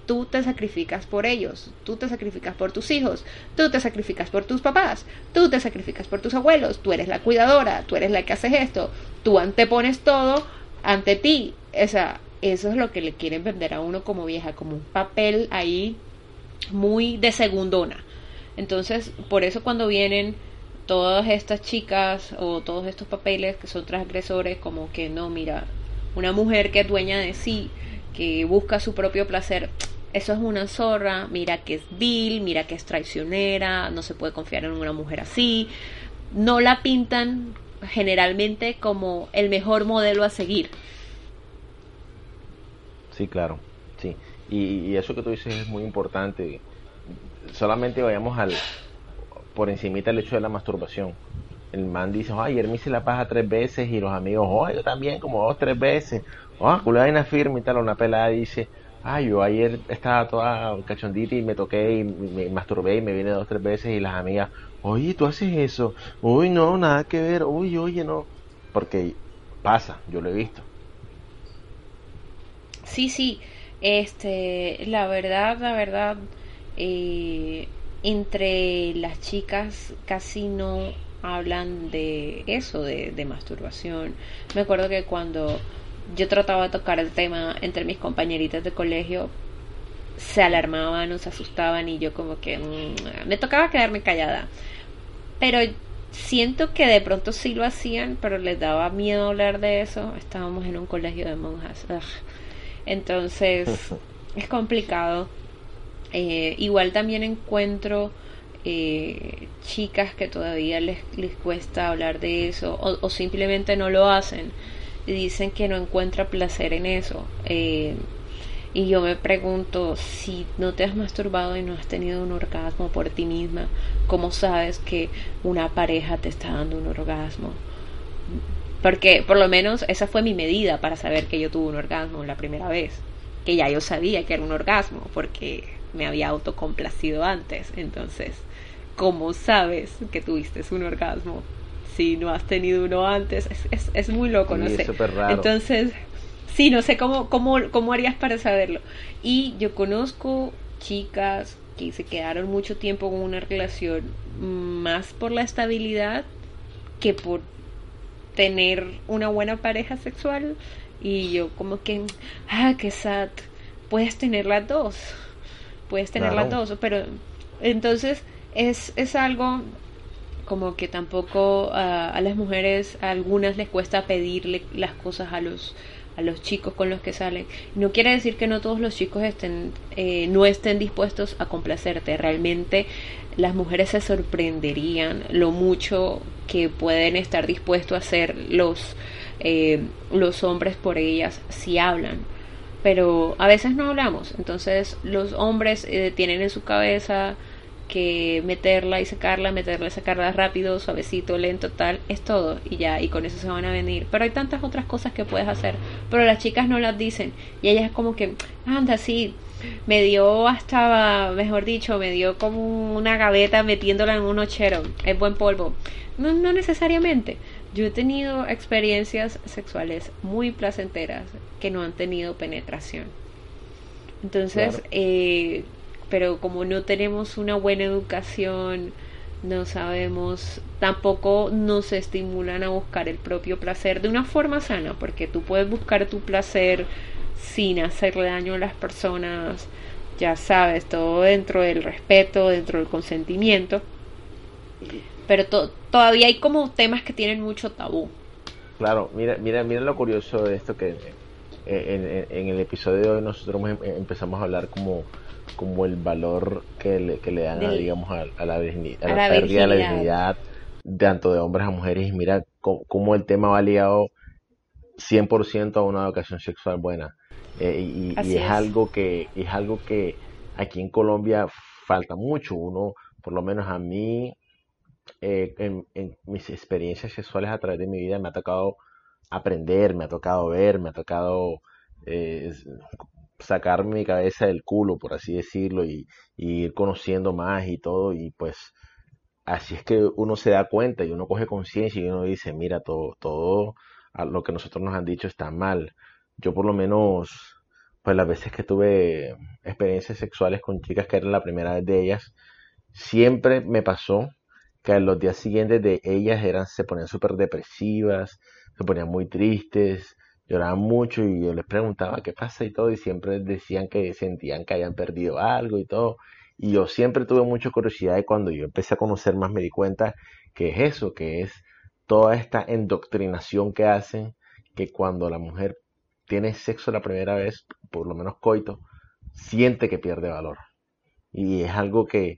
Tú 0.05 0.25
te 0.25 0.43
sacrificas 0.43 1.07
por 1.07 1.25
ellos, 1.25 1.71
tú 1.83 1.95
te 1.95 2.07
sacrificas 2.07 2.53
por 2.53 2.71
tus 2.71 2.91
hijos, 2.91 3.25
tú 3.57 3.71
te 3.71 3.79
sacrificas 3.79 4.29
por 4.29 4.43
tus 4.45 4.61
papás, 4.61 5.03
tú 5.33 5.49
te 5.49 5.59
sacrificas 5.59 6.07
por 6.07 6.21
tus 6.21 6.35
abuelos, 6.35 6.77
tú 6.77 6.93
eres 6.93 7.07
la 7.07 7.21
cuidadora, 7.21 7.83
tú 7.87 7.95
eres 7.95 8.11
la 8.11 8.21
que 8.21 8.33
haces 8.33 8.53
esto, 8.53 8.91
tú 9.23 9.39
antepones 9.39 10.01
todo 10.01 10.45
ante 10.83 11.15
ti. 11.15 11.55
O 11.73 11.87
sea, 11.87 12.19
eso 12.43 12.69
es 12.69 12.75
lo 12.75 12.91
que 12.91 13.01
le 13.01 13.13
quieren 13.13 13.43
vender 13.43 13.73
a 13.73 13.79
uno 13.79 14.03
como 14.03 14.25
vieja, 14.25 14.53
como 14.53 14.75
un 14.75 14.85
papel 14.93 15.47
ahí 15.49 15.95
muy 16.69 17.17
de 17.17 17.31
segundona. 17.31 18.03
Entonces, 18.57 19.11
por 19.27 19.43
eso 19.43 19.63
cuando 19.63 19.87
vienen 19.87 20.35
todas 20.85 21.27
estas 21.27 21.61
chicas 21.61 22.35
o 22.37 22.61
todos 22.61 22.87
estos 22.87 23.07
papeles 23.07 23.55
que 23.57 23.67
son 23.67 23.85
transgresores, 23.85 24.57
como 24.57 24.91
que 24.91 25.09
no, 25.09 25.29
mira, 25.29 25.65
una 26.15 26.31
mujer 26.31 26.71
que 26.71 26.81
es 26.81 26.87
dueña 26.87 27.19
de 27.19 27.33
sí, 27.33 27.69
que 28.15 28.45
busca 28.45 28.79
su 28.79 28.93
propio 28.93 29.27
placer, 29.27 29.69
eso 30.13 30.31
es 30.31 30.39
una 30.39 30.65
zorra, 30.67 31.27
mira 31.27 31.57
que 31.57 31.75
es 31.75 31.81
vil, 31.99 32.39
mira 32.39 32.65
que 32.67 32.75
es 32.75 32.85
traicionera, 32.85 33.89
no 33.89 34.01
se 34.01 34.13
puede 34.13 34.31
confiar 34.31 34.63
en 34.63 34.71
una 34.71 34.93
mujer 34.93 35.19
así. 35.19 35.67
No 36.33 36.61
la 36.61 36.81
pintan 36.81 37.53
generalmente 37.89 38.77
como 38.79 39.27
el 39.33 39.49
mejor 39.49 39.83
modelo 39.83 40.23
a 40.23 40.29
seguir. 40.29 40.69
Sí, 43.11 43.27
claro, 43.27 43.59
sí. 44.01 44.15
Y, 44.49 44.91
y 44.91 44.95
eso 44.95 45.15
que 45.15 45.21
tú 45.21 45.31
dices 45.31 45.53
es 45.53 45.67
muy 45.67 45.83
importante. 45.83 46.61
Solamente 47.51 48.01
vayamos 48.01 48.39
al 48.39 48.53
por 49.55 49.71
encimita 49.71 50.11
el 50.11 50.19
hecho 50.19 50.35
de 50.35 50.41
la 50.43 50.49
masturbación. 50.49 51.15
El 51.71 51.85
man 51.87 52.11
dice, 52.11 52.33
ay, 52.35 52.53
ayer 52.53 52.67
me 52.67 52.75
hice 52.77 52.89
la 52.89 53.03
paja 53.03 53.27
tres 53.27 53.47
veces 53.47 53.89
y 53.89 53.99
los 53.99 54.11
amigos, 54.13 54.47
oh, 54.49 54.69
yo 54.71 54.81
también 54.83 55.19
como 55.19 55.43
dos, 55.45 55.57
tres 55.59 55.77
veces. 55.79 56.23
Oh, 56.57 56.79
una 56.85 57.23
firme 57.25 57.59
y 57.61 57.63
tal. 57.63 57.77
Una 57.77 57.95
pelada 57.95 58.29
dice, 58.29 58.69
ay, 59.01 59.27
yo 59.29 59.41
ayer 59.43 59.81
estaba 59.87 60.27
toda 60.27 60.75
cachondita 60.85 61.35
y 61.35 61.43
me 61.43 61.55
toqué 61.55 61.91
y 61.99 62.03
me 62.05 62.49
masturbé 62.49 62.97
y 62.97 63.01
me 63.01 63.13
vine 63.13 63.31
dos, 63.31 63.47
tres 63.47 63.61
veces 63.61 63.91
y 63.93 63.99
las 63.99 64.15
amigas, 64.15 64.49
oye, 64.81 65.13
tú 65.15 65.25
haces 65.25 65.53
eso. 65.57 65.93
Uy, 66.21 66.49
no, 66.49 66.77
nada 66.77 67.03
que 67.05 67.21
ver. 67.21 67.43
Uy, 67.45 67.77
oye, 67.77 68.03
no. 68.05 68.29
Porque 68.71 69.17
pasa, 69.61 70.03
yo 70.07 70.21
lo 70.21 70.29
he 70.29 70.33
visto. 70.33 70.65
Sí, 72.83 73.09
sí. 73.09 73.41
Este, 73.81 74.85
la 74.87 75.07
verdad, 75.07 75.57
la 75.59 75.73
verdad, 75.73 76.29
eh, 76.75 77.75
entre 78.05 78.93
las 78.93 79.19
chicas 79.19 79.93
casi 80.05 80.47
no 80.47 80.93
hablan 81.23 81.89
de 81.89 82.43
eso, 82.45 82.83
de, 82.83 83.11
de, 83.11 83.25
masturbación. 83.25 84.13
Me 84.53 84.61
acuerdo 84.61 84.87
que 84.89 85.03
cuando 85.03 85.59
yo 86.15 86.27
trataba 86.27 86.63
de 86.63 86.69
tocar 86.69 86.99
el 86.99 87.09
tema 87.09 87.55
entre 87.61 87.83
mis 87.83 87.97
compañeritas 87.97 88.63
de 88.63 88.71
colegio, 88.71 89.29
se 90.17 90.43
alarmaban 90.43 91.11
o 91.11 91.17
se 91.17 91.29
asustaban 91.29 91.89
y 91.89 91.97
yo 91.97 92.13
como 92.13 92.39
que 92.39 92.59
mm, 92.59 93.27
me 93.27 93.37
tocaba 93.37 93.71
quedarme 93.71 94.01
callada. 94.01 94.47
Pero 95.39 95.59
siento 96.11 96.73
que 96.73 96.85
de 96.85 97.01
pronto 97.01 97.31
sí 97.31 97.55
lo 97.55 97.65
hacían, 97.65 98.17
pero 98.21 98.37
les 98.37 98.59
daba 98.59 98.89
miedo 98.89 99.27
hablar 99.27 99.59
de 99.59 99.81
eso. 99.81 100.13
Estábamos 100.17 100.65
en 100.65 100.77
un 100.77 100.85
colegio 100.85 101.27
de 101.27 101.35
monjas. 101.35 101.85
Entonces 102.85 103.67
es 104.35 104.47
complicado. 104.47 105.27
Eh, 106.17 106.55
igual 106.59 106.93
también 106.93 107.23
encuentro 107.23 108.09
eh, 108.63 109.49
chicas 109.67 110.15
que 110.15 110.29
todavía 110.29 110.79
les, 110.79 110.99
les 111.17 111.33
cuesta 111.35 111.89
hablar 111.89 112.21
de 112.21 112.47
eso 112.47 112.79
o, 112.79 113.09
simplemente 113.09 113.75
no 113.75 113.89
lo 113.89 114.09
hacen 114.09 114.53
y 115.05 115.11
dicen 115.11 115.51
que 115.51 115.67
no 115.67 115.75
encuentra 115.75 116.29
placer 116.29 116.71
en 116.71 116.85
eso. 116.85 117.25
Eh, 117.43 117.95
y 118.73 118.87
yo 118.87 119.01
me 119.01 119.17
pregunto, 119.17 119.97
si 119.97 120.45
no 120.57 120.73
te 120.73 120.85
has 120.85 120.95
masturbado 120.95 121.57
y 121.57 121.63
no 121.63 121.73
has 121.73 121.85
tenido 121.85 122.23
un 122.23 122.31
orgasmo 122.31 122.87
por 122.87 123.09
ti 123.09 123.25
misma, 123.25 123.67
¿cómo 124.07 124.31
sabes 124.31 124.79
que 124.79 125.09
una 125.43 125.67
pareja 125.67 126.15
te 126.15 126.29
está 126.29 126.53
dando 126.53 126.77
un 126.77 126.87
orgasmo? 126.87 127.51
Porque 128.81 129.21
por 129.27 129.35
lo 129.35 129.49
menos 129.49 129.83
esa 129.89 130.07
fue 130.07 130.21
mi 130.21 130.33
medida 130.33 130.79
para 130.79 130.95
saber 130.95 131.25
que 131.25 131.41
yo 131.41 131.51
tuve 131.51 131.67
un 131.67 131.75
orgasmo 131.75 132.23
la 132.23 132.37
primera 132.37 132.69
vez. 132.69 132.93
Que 133.45 133.57
ya 133.57 133.69
yo 133.69 133.81
sabía 133.81 134.25
que 134.25 134.33
era 134.33 134.43
un 134.43 134.53
orgasmo 134.53 135.01
porque 135.13 135.75
me 135.95 136.05
había 136.05 136.29
autocomplacido 136.29 137.23
antes. 137.23 137.71
Entonces, 137.75 138.31
¿cómo 138.95 139.33
sabes 139.33 139.97
que 140.11 140.21
tuviste 140.21 140.63
un 140.71 140.83
orgasmo 140.83 141.43
si 141.95 142.17
no 142.17 142.29
has 142.29 142.45
tenido 142.45 142.85
uno 142.85 143.07
antes? 143.07 143.47
Es, 143.49 143.67
es, 143.71 143.91
es 143.93 144.09
muy 144.09 144.29
loco, 144.29 144.57
no 144.57 144.67
sé. 144.67 144.81
es 144.81 144.87
súper 144.87 145.13
raro. 145.13 145.33
Entonces, 145.33 145.91
sí, 146.53 146.69
no 146.69 146.81
sé 146.81 146.97
cómo, 146.97 147.29
cómo, 147.29 147.57
cómo 147.71 147.93
harías 147.93 148.15
para 148.15 148.37
saberlo. 148.37 148.79
Y 149.23 149.55
yo 149.59 149.73
conozco 149.73 150.53
chicas 150.79 151.57
que 151.77 151.91
se 151.91 152.03
quedaron 152.03 152.47
mucho 152.47 152.77
tiempo 152.77 153.09
con 153.09 153.19
una 153.19 153.39
relación 153.39 154.03
más 154.39 155.07
por 155.13 155.31
la 155.31 155.41
estabilidad 155.41 156.23
que 156.99 157.13
por 157.13 157.41
tener 158.35 158.85
una 159.07 159.27
buena 159.29 159.57
pareja 159.57 159.97
sexual. 159.97 160.55
Y 161.01 161.31
yo 161.31 161.49
como 161.49 161.81
que, 161.81 162.03
ah, 162.49 162.75
qué 162.77 162.91
sad. 162.91 163.29
Puedes 163.89 164.17
tener 164.17 164.45
las 164.45 164.67
dos. 164.67 164.95
Puedes 165.89 166.11
tener 166.11 166.33
las 166.33 166.47
Claro. 166.47 166.65
dos. 166.65 166.77
Pero 166.79 167.05
entonces 167.61 168.21
es, 168.53 168.93
es 168.95 169.15
algo 169.15 169.61
como 170.45 170.75
que 170.75 170.87
tampoco 170.87 171.71
a 171.73 172.19
las 172.21 172.35
mujeres, 172.35 172.97
a 173.01 173.09
algunas 173.11 173.57
les 173.57 173.67
cuesta 173.67 174.05
pedirle 174.05 174.61
las 174.73 174.93
cosas 174.93 175.33
a 175.33 175.41
los 175.41 175.75
a 176.17 176.21
los 176.21 176.41
chicos 176.41 176.73
con 176.73 176.89
los 176.89 177.01
que 177.01 177.11
salen. 177.11 177.45
No 177.75 177.91
quiere 177.91 178.11
decir 178.11 178.37
que 178.37 178.47
no 178.47 178.61
todos 178.61 178.79
los 178.79 178.95
chicos 178.95 179.21
estén 179.23 179.73
eh, 179.97 180.27
no 180.27 180.45
estén 180.45 180.79
dispuestos 180.79 181.35
a 181.39 181.47
complacerte. 181.47 182.15
Realmente 182.15 182.85
las 183.37 183.53
mujeres 183.53 183.89
se 183.89 183.99
sorprenderían 184.01 185.23
lo 185.29 185.51
mucho 185.51 186.21
que 186.47 186.69
pueden 186.69 187.17
estar 187.17 187.47
dispuestos 187.47 187.95
a 187.95 187.97
hacer 187.99 188.35
los 188.49 188.95
eh, 189.41 189.81
los 190.13 190.43
hombres 190.43 190.75
por 190.77 190.97
ellas 190.97 191.41
si 191.49 191.79
hablan. 191.79 192.19
Pero 192.85 193.33
a 193.39 193.47
veces 193.47 193.73
no 193.75 193.89
hablamos. 193.89 194.35
Entonces 194.37 194.95
los 195.01 195.33
hombres 195.33 195.87
eh, 195.89 196.13
tienen 196.15 196.43
en 196.43 196.51
su 196.51 196.63
cabeza 196.63 197.33
que 197.87 198.43
meterla 198.45 199.01
y 199.01 199.05
sacarla, 199.05 199.51
meterla 199.51 199.87
y 199.87 199.89
sacarla 199.89 200.31
rápido, 200.31 200.79
suavecito, 200.79 201.35
lento, 201.39 201.71
tal, 201.71 201.99
es 202.09 202.21
todo 202.21 202.59
y 202.63 202.77
ya, 202.77 203.01
y 203.01 203.07
con 203.07 203.25
eso 203.25 203.39
se 203.39 203.47
van 203.47 203.65
a 203.65 203.71
venir. 203.71 204.05
Pero 204.11 204.23
hay 204.23 204.29
tantas 204.29 204.63
otras 204.63 204.85
cosas 204.85 205.13
que 205.13 205.25
puedes 205.25 205.47
hacer, 205.47 205.73
pero 206.11 206.25
las 206.25 206.37
chicas 206.37 206.69
no 206.69 206.77
las 206.77 206.95
dicen 206.95 207.33
y 207.63 207.69
ellas 207.69 207.89
como 207.89 208.15
que, 208.15 208.35
anda, 208.67 208.99
sí, 208.99 209.33
me 209.87 210.03
dio 210.03 210.47
hasta, 210.47 211.31
mejor 211.35 211.65
dicho, 211.65 211.97
me 211.97 212.11
dio 212.11 212.37
como 212.37 212.95
una 212.95 213.17
gaveta 213.17 213.63
metiéndola 213.63 214.13
en 214.13 214.21
un 214.21 214.37
ochero, 214.37 214.83
es 215.03 215.17
buen 215.17 215.33
polvo. 215.33 215.73
No, 216.19 216.33
no 216.33 216.53
necesariamente. 216.53 217.37
Yo 217.75 217.85
he 217.85 217.91
tenido 217.91 218.47
experiencias 218.47 219.37
sexuales 219.45 220.11
muy 220.23 220.51
placenteras 220.51 221.23
que 221.59 221.71
no 221.71 221.81
han 221.81 221.91
tenido 221.91 222.33
penetración. 222.33 223.03
Entonces, 224.23 224.75
Claro. 224.75 224.87
eh, 224.91 225.63
pero 226.09 226.39
como 226.39 226.63
no 226.65 226.83
tenemos 226.83 227.37
una 227.37 227.55
buena 227.55 227.83
educación, 227.83 228.93
no 229.43 229.65
sabemos, 229.65 230.61
tampoco 230.79 231.49
nos 231.51 231.91
estimulan 231.91 232.63
a 232.63 232.69
buscar 232.69 233.09
el 233.09 233.17
propio 233.17 233.59
placer 233.59 234.01
de 234.01 234.07
una 234.07 234.23
forma 234.23 234.61
sana, 234.61 234.93
porque 234.97 235.27
tú 235.27 235.41
puedes 235.41 235.69
buscar 235.69 236.05
tu 236.07 236.19
placer 236.21 236.85
sin 237.35 237.79
hacerle 237.79 238.23
daño 238.25 238.53
a 238.53 238.57
las 238.57 238.73
personas, 238.73 239.67
ya 240.17 240.37
sabes, 240.37 240.85
todo 240.85 241.21
dentro 241.23 241.61
del 241.61 241.83
respeto, 241.83 242.47
dentro 242.49 242.79
del 242.79 242.87
consentimiento, 242.87 243.81
pero 245.27 245.45
to- 245.47 245.69
todavía 245.91 246.27
hay 246.27 246.39
como 246.39 246.71
temas 246.71 247.03
que 247.03 247.13
tienen 247.13 247.41
mucho 247.41 247.71
tabú. 247.71 248.09
Claro, 248.77 249.09
mira, 249.13 249.37
mira, 249.37 249.63
mira 249.63 249.81
lo 249.81 249.95
curioso 249.95 250.43
de 250.43 250.55
esto 250.55 250.75
que 250.75 250.89
eh, 250.89 251.15
en, 251.65 252.07
en- 252.07 252.27
en 252.29 252.49
el 252.49 252.59
episodio 252.59 253.01
de 253.01 253.09
hoy 253.09 253.21
nosotros 253.21 253.61
em- 253.69 253.77
empezamos 253.83 254.39
a 254.39 254.43
hablar 254.43 254.69
como, 254.69 255.03
como 255.55 255.85
el 255.85 255.95
valor 255.97 256.63
que 256.77 256.99
le, 256.99 257.19
que 257.19 257.31
le 257.31 257.43
dan 257.43 257.63
a, 257.63 257.73
digamos, 257.73 258.09
a, 258.11 258.25
a 258.37 258.45
la, 258.45 258.59
virgini- 258.59 258.97
a 259.01 259.07
a 259.07 259.09
la 259.09 259.15
la 259.15 259.29
pérdida 259.29 259.61
de 259.61 259.67
la 259.67 259.75
virginidad. 259.75 259.77
virginidad, 259.77 260.35
tanto 260.99 261.33
de 261.33 261.39
hombres 261.39 261.67
a 261.67 261.71
mujeres, 261.71 262.07
y 262.09 262.11
mira 262.13 262.43
cómo, 262.59 262.83
cómo 262.87 263.15
el 263.15 263.25
tema 263.25 263.49
va 263.49 263.61
ligado 263.61 264.09
100% 264.97 265.79
a 265.81 265.83
una 265.83 266.05
educación 266.05 266.39
sexual 266.39 266.77
buena. 266.79 267.09
Eh, 267.59 267.79
y, 267.81 268.11
es 268.35 268.35
es. 268.37 268.41
algo 268.51 268.89
que, 268.91 269.27
es 269.35 269.47
algo 269.49 269.81
que 269.85 270.15
aquí 270.55 270.81
en 270.81 270.89
Colombia 270.89 271.47
falta 271.87 272.15
mucho. 272.15 272.55
Uno, 272.55 272.93
por 273.21 273.33
lo 273.33 273.41
menos 273.41 273.67
a 273.67 273.79
mí, 273.79 274.33
eh, 275.21 275.53
en, 275.59 275.87
mis 276.25 276.49
experiencias 276.49 277.13
sexuales 277.13 277.51
a 277.51 277.57
través 277.59 277.79
de 277.79 277.87
mi 277.87 277.99
vida 277.99 278.19
me 278.19 278.29
ha 278.29 278.33
tocado 278.33 278.77
aprender, 279.29 279.95
me 279.95 280.05
ha 280.05 280.07
tocado 280.09 280.47
ver, 280.49 280.79
me 280.79 280.89
ha 280.89 280.93
tocado 280.93 281.61
eh, 282.05 282.47
s- 282.51 282.69
sacar 283.39 283.83
mi 283.85 284.05
cabeza 284.05 284.47
del 284.47 284.63
culo, 284.63 284.97
por 284.97 285.13
así 285.13 285.33
decirlo, 285.35 285.85
y, 285.85 286.07
ir 286.37 286.73
conociendo 286.73 287.33
más 287.33 287.67
y 287.67 287.77
todo, 287.79 288.13
y 288.13 288.31
pues 288.37 288.57
así 289.45 289.75
es 289.75 289.83
que 289.83 290.03
uno 290.15 290.35
se 290.35 290.51
da 290.51 290.67
cuenta 290.69 291.03
y 291.05 291.11
uno 291.11 291.27
coge 291.27 291.45
conciencia 291.47 292.01
y 292.01 292.07
uno 292.09 292.23
dice, 292.23 292.53
mira, 292.53 292.81
todo, 292.81 293.15
todo 293.19 293.75
lo 294.31 294.43
que 294.43 294.51
nosotros 294.53 294.83
nos 294.83 294.95
han 294.95 295.05
dicho 295.05 295.27
está 295.27 295.51
mal. 295.51 295.93
Yo 296.37 296.53
por 296.53 296.65
lo 296.65 296.73
menos, 296.73 297.29
pues 298.03 298.15
las 298.15 298.27
veces 298.27 298.51
que 298.51 298.63
tuve 298.63 299.35
experiencias 299.63 300.17
sexuales 300.17 300.61
con 300.61 300.81
chicas 300.81 301.07
que 301.07 301.17
eran 301.17 301.31
la 301.31 301.43
primera 301.43 301.75
vez 301.75 301.85
de 301.85 302.01
ellas, 302.03 302.33
siempre 302.93 303.61
me 303.61 303.83
pasó 303.83 304.29
que 304.85 304.99
los 304.99 305.19
días 305.19 305.35
siguientes 305.35 305.81
de 305.81 305.99
ellas 306.03 306.43
eran, 306.43 306.67
se 306.67 306.83
ponían 306.83 307.07
súper 307.07 307.33
depresivas, 307.33 308.39
se 308.77 308.83
ponían 308.83 309.07
muy 309.07 309.27
tristes, 309.27 310.15
lloraban 310.47 310.79
mucho 310.79 311.23
y 311.23 311.41
yo 311.43 311.53
les 311.55 311.65
preguntaba 311.65 312.21
qué 312.21 312.33
pasa 312.33 312.63
y 312.65 312.71
todo 312.71 312.91
y 312.91 312.97
siempre 312.97 313.39
decían 313.39 313.87
que 313.89 314.13
sentían 314.13 314.63
que 314.63 314.75
habían 314.75 314.93
perdido 314.93 315.39
algo 315.39 315.79
y 315.79 315.85
todo. 315.85 316.17
Y 316.57 316.71
yo 316.71 316.87
siempre 316.87 317.25
tuve 317.25 317.43
mucha 317.43 317.71
curiosidad 317.71 318.17
y 318.17 318.23
cuando 318.23 318.51
yo 318.51 318.65
empecé 318.65 318.93
a 318.93 318.97
conocer 318.97 319.35
más 319.35 319.51
me 319.51 319.61
di 319.61 319.69
cuenta 319.69 320.13
que 320.53 320.69
es 320.69 320.77
eso, 320.95 321.13
que 321.13 321.41
es 321.41 321.51
toda 322.05 322.35
esta 322.35 322.63
endoctrinación 322.65 323.73
que 323.73 323.85
hacen, 323.85 324.35
que 324.75 324.91
cuando 324.91 325.29
la 325.31 325.39
mujer 325.39 325.77
tiene 326.27 326.53
sexo 326.53 326.91
la 326.91 327.01
primera 327.01 327.35
vez, 327.35 327.65
por 327.91 328.07
lo 328.07 328.13
menos 328.15 328.35
coito, 328.39 328.79
siente 329.33 329.89
que 329.89 329.99
pierde 329.99 330.29
valor. 330.29 330.59
Y 331.31 331.63
es 331.63 331.71
algo 331.71 332.05
que, 332.05 332.37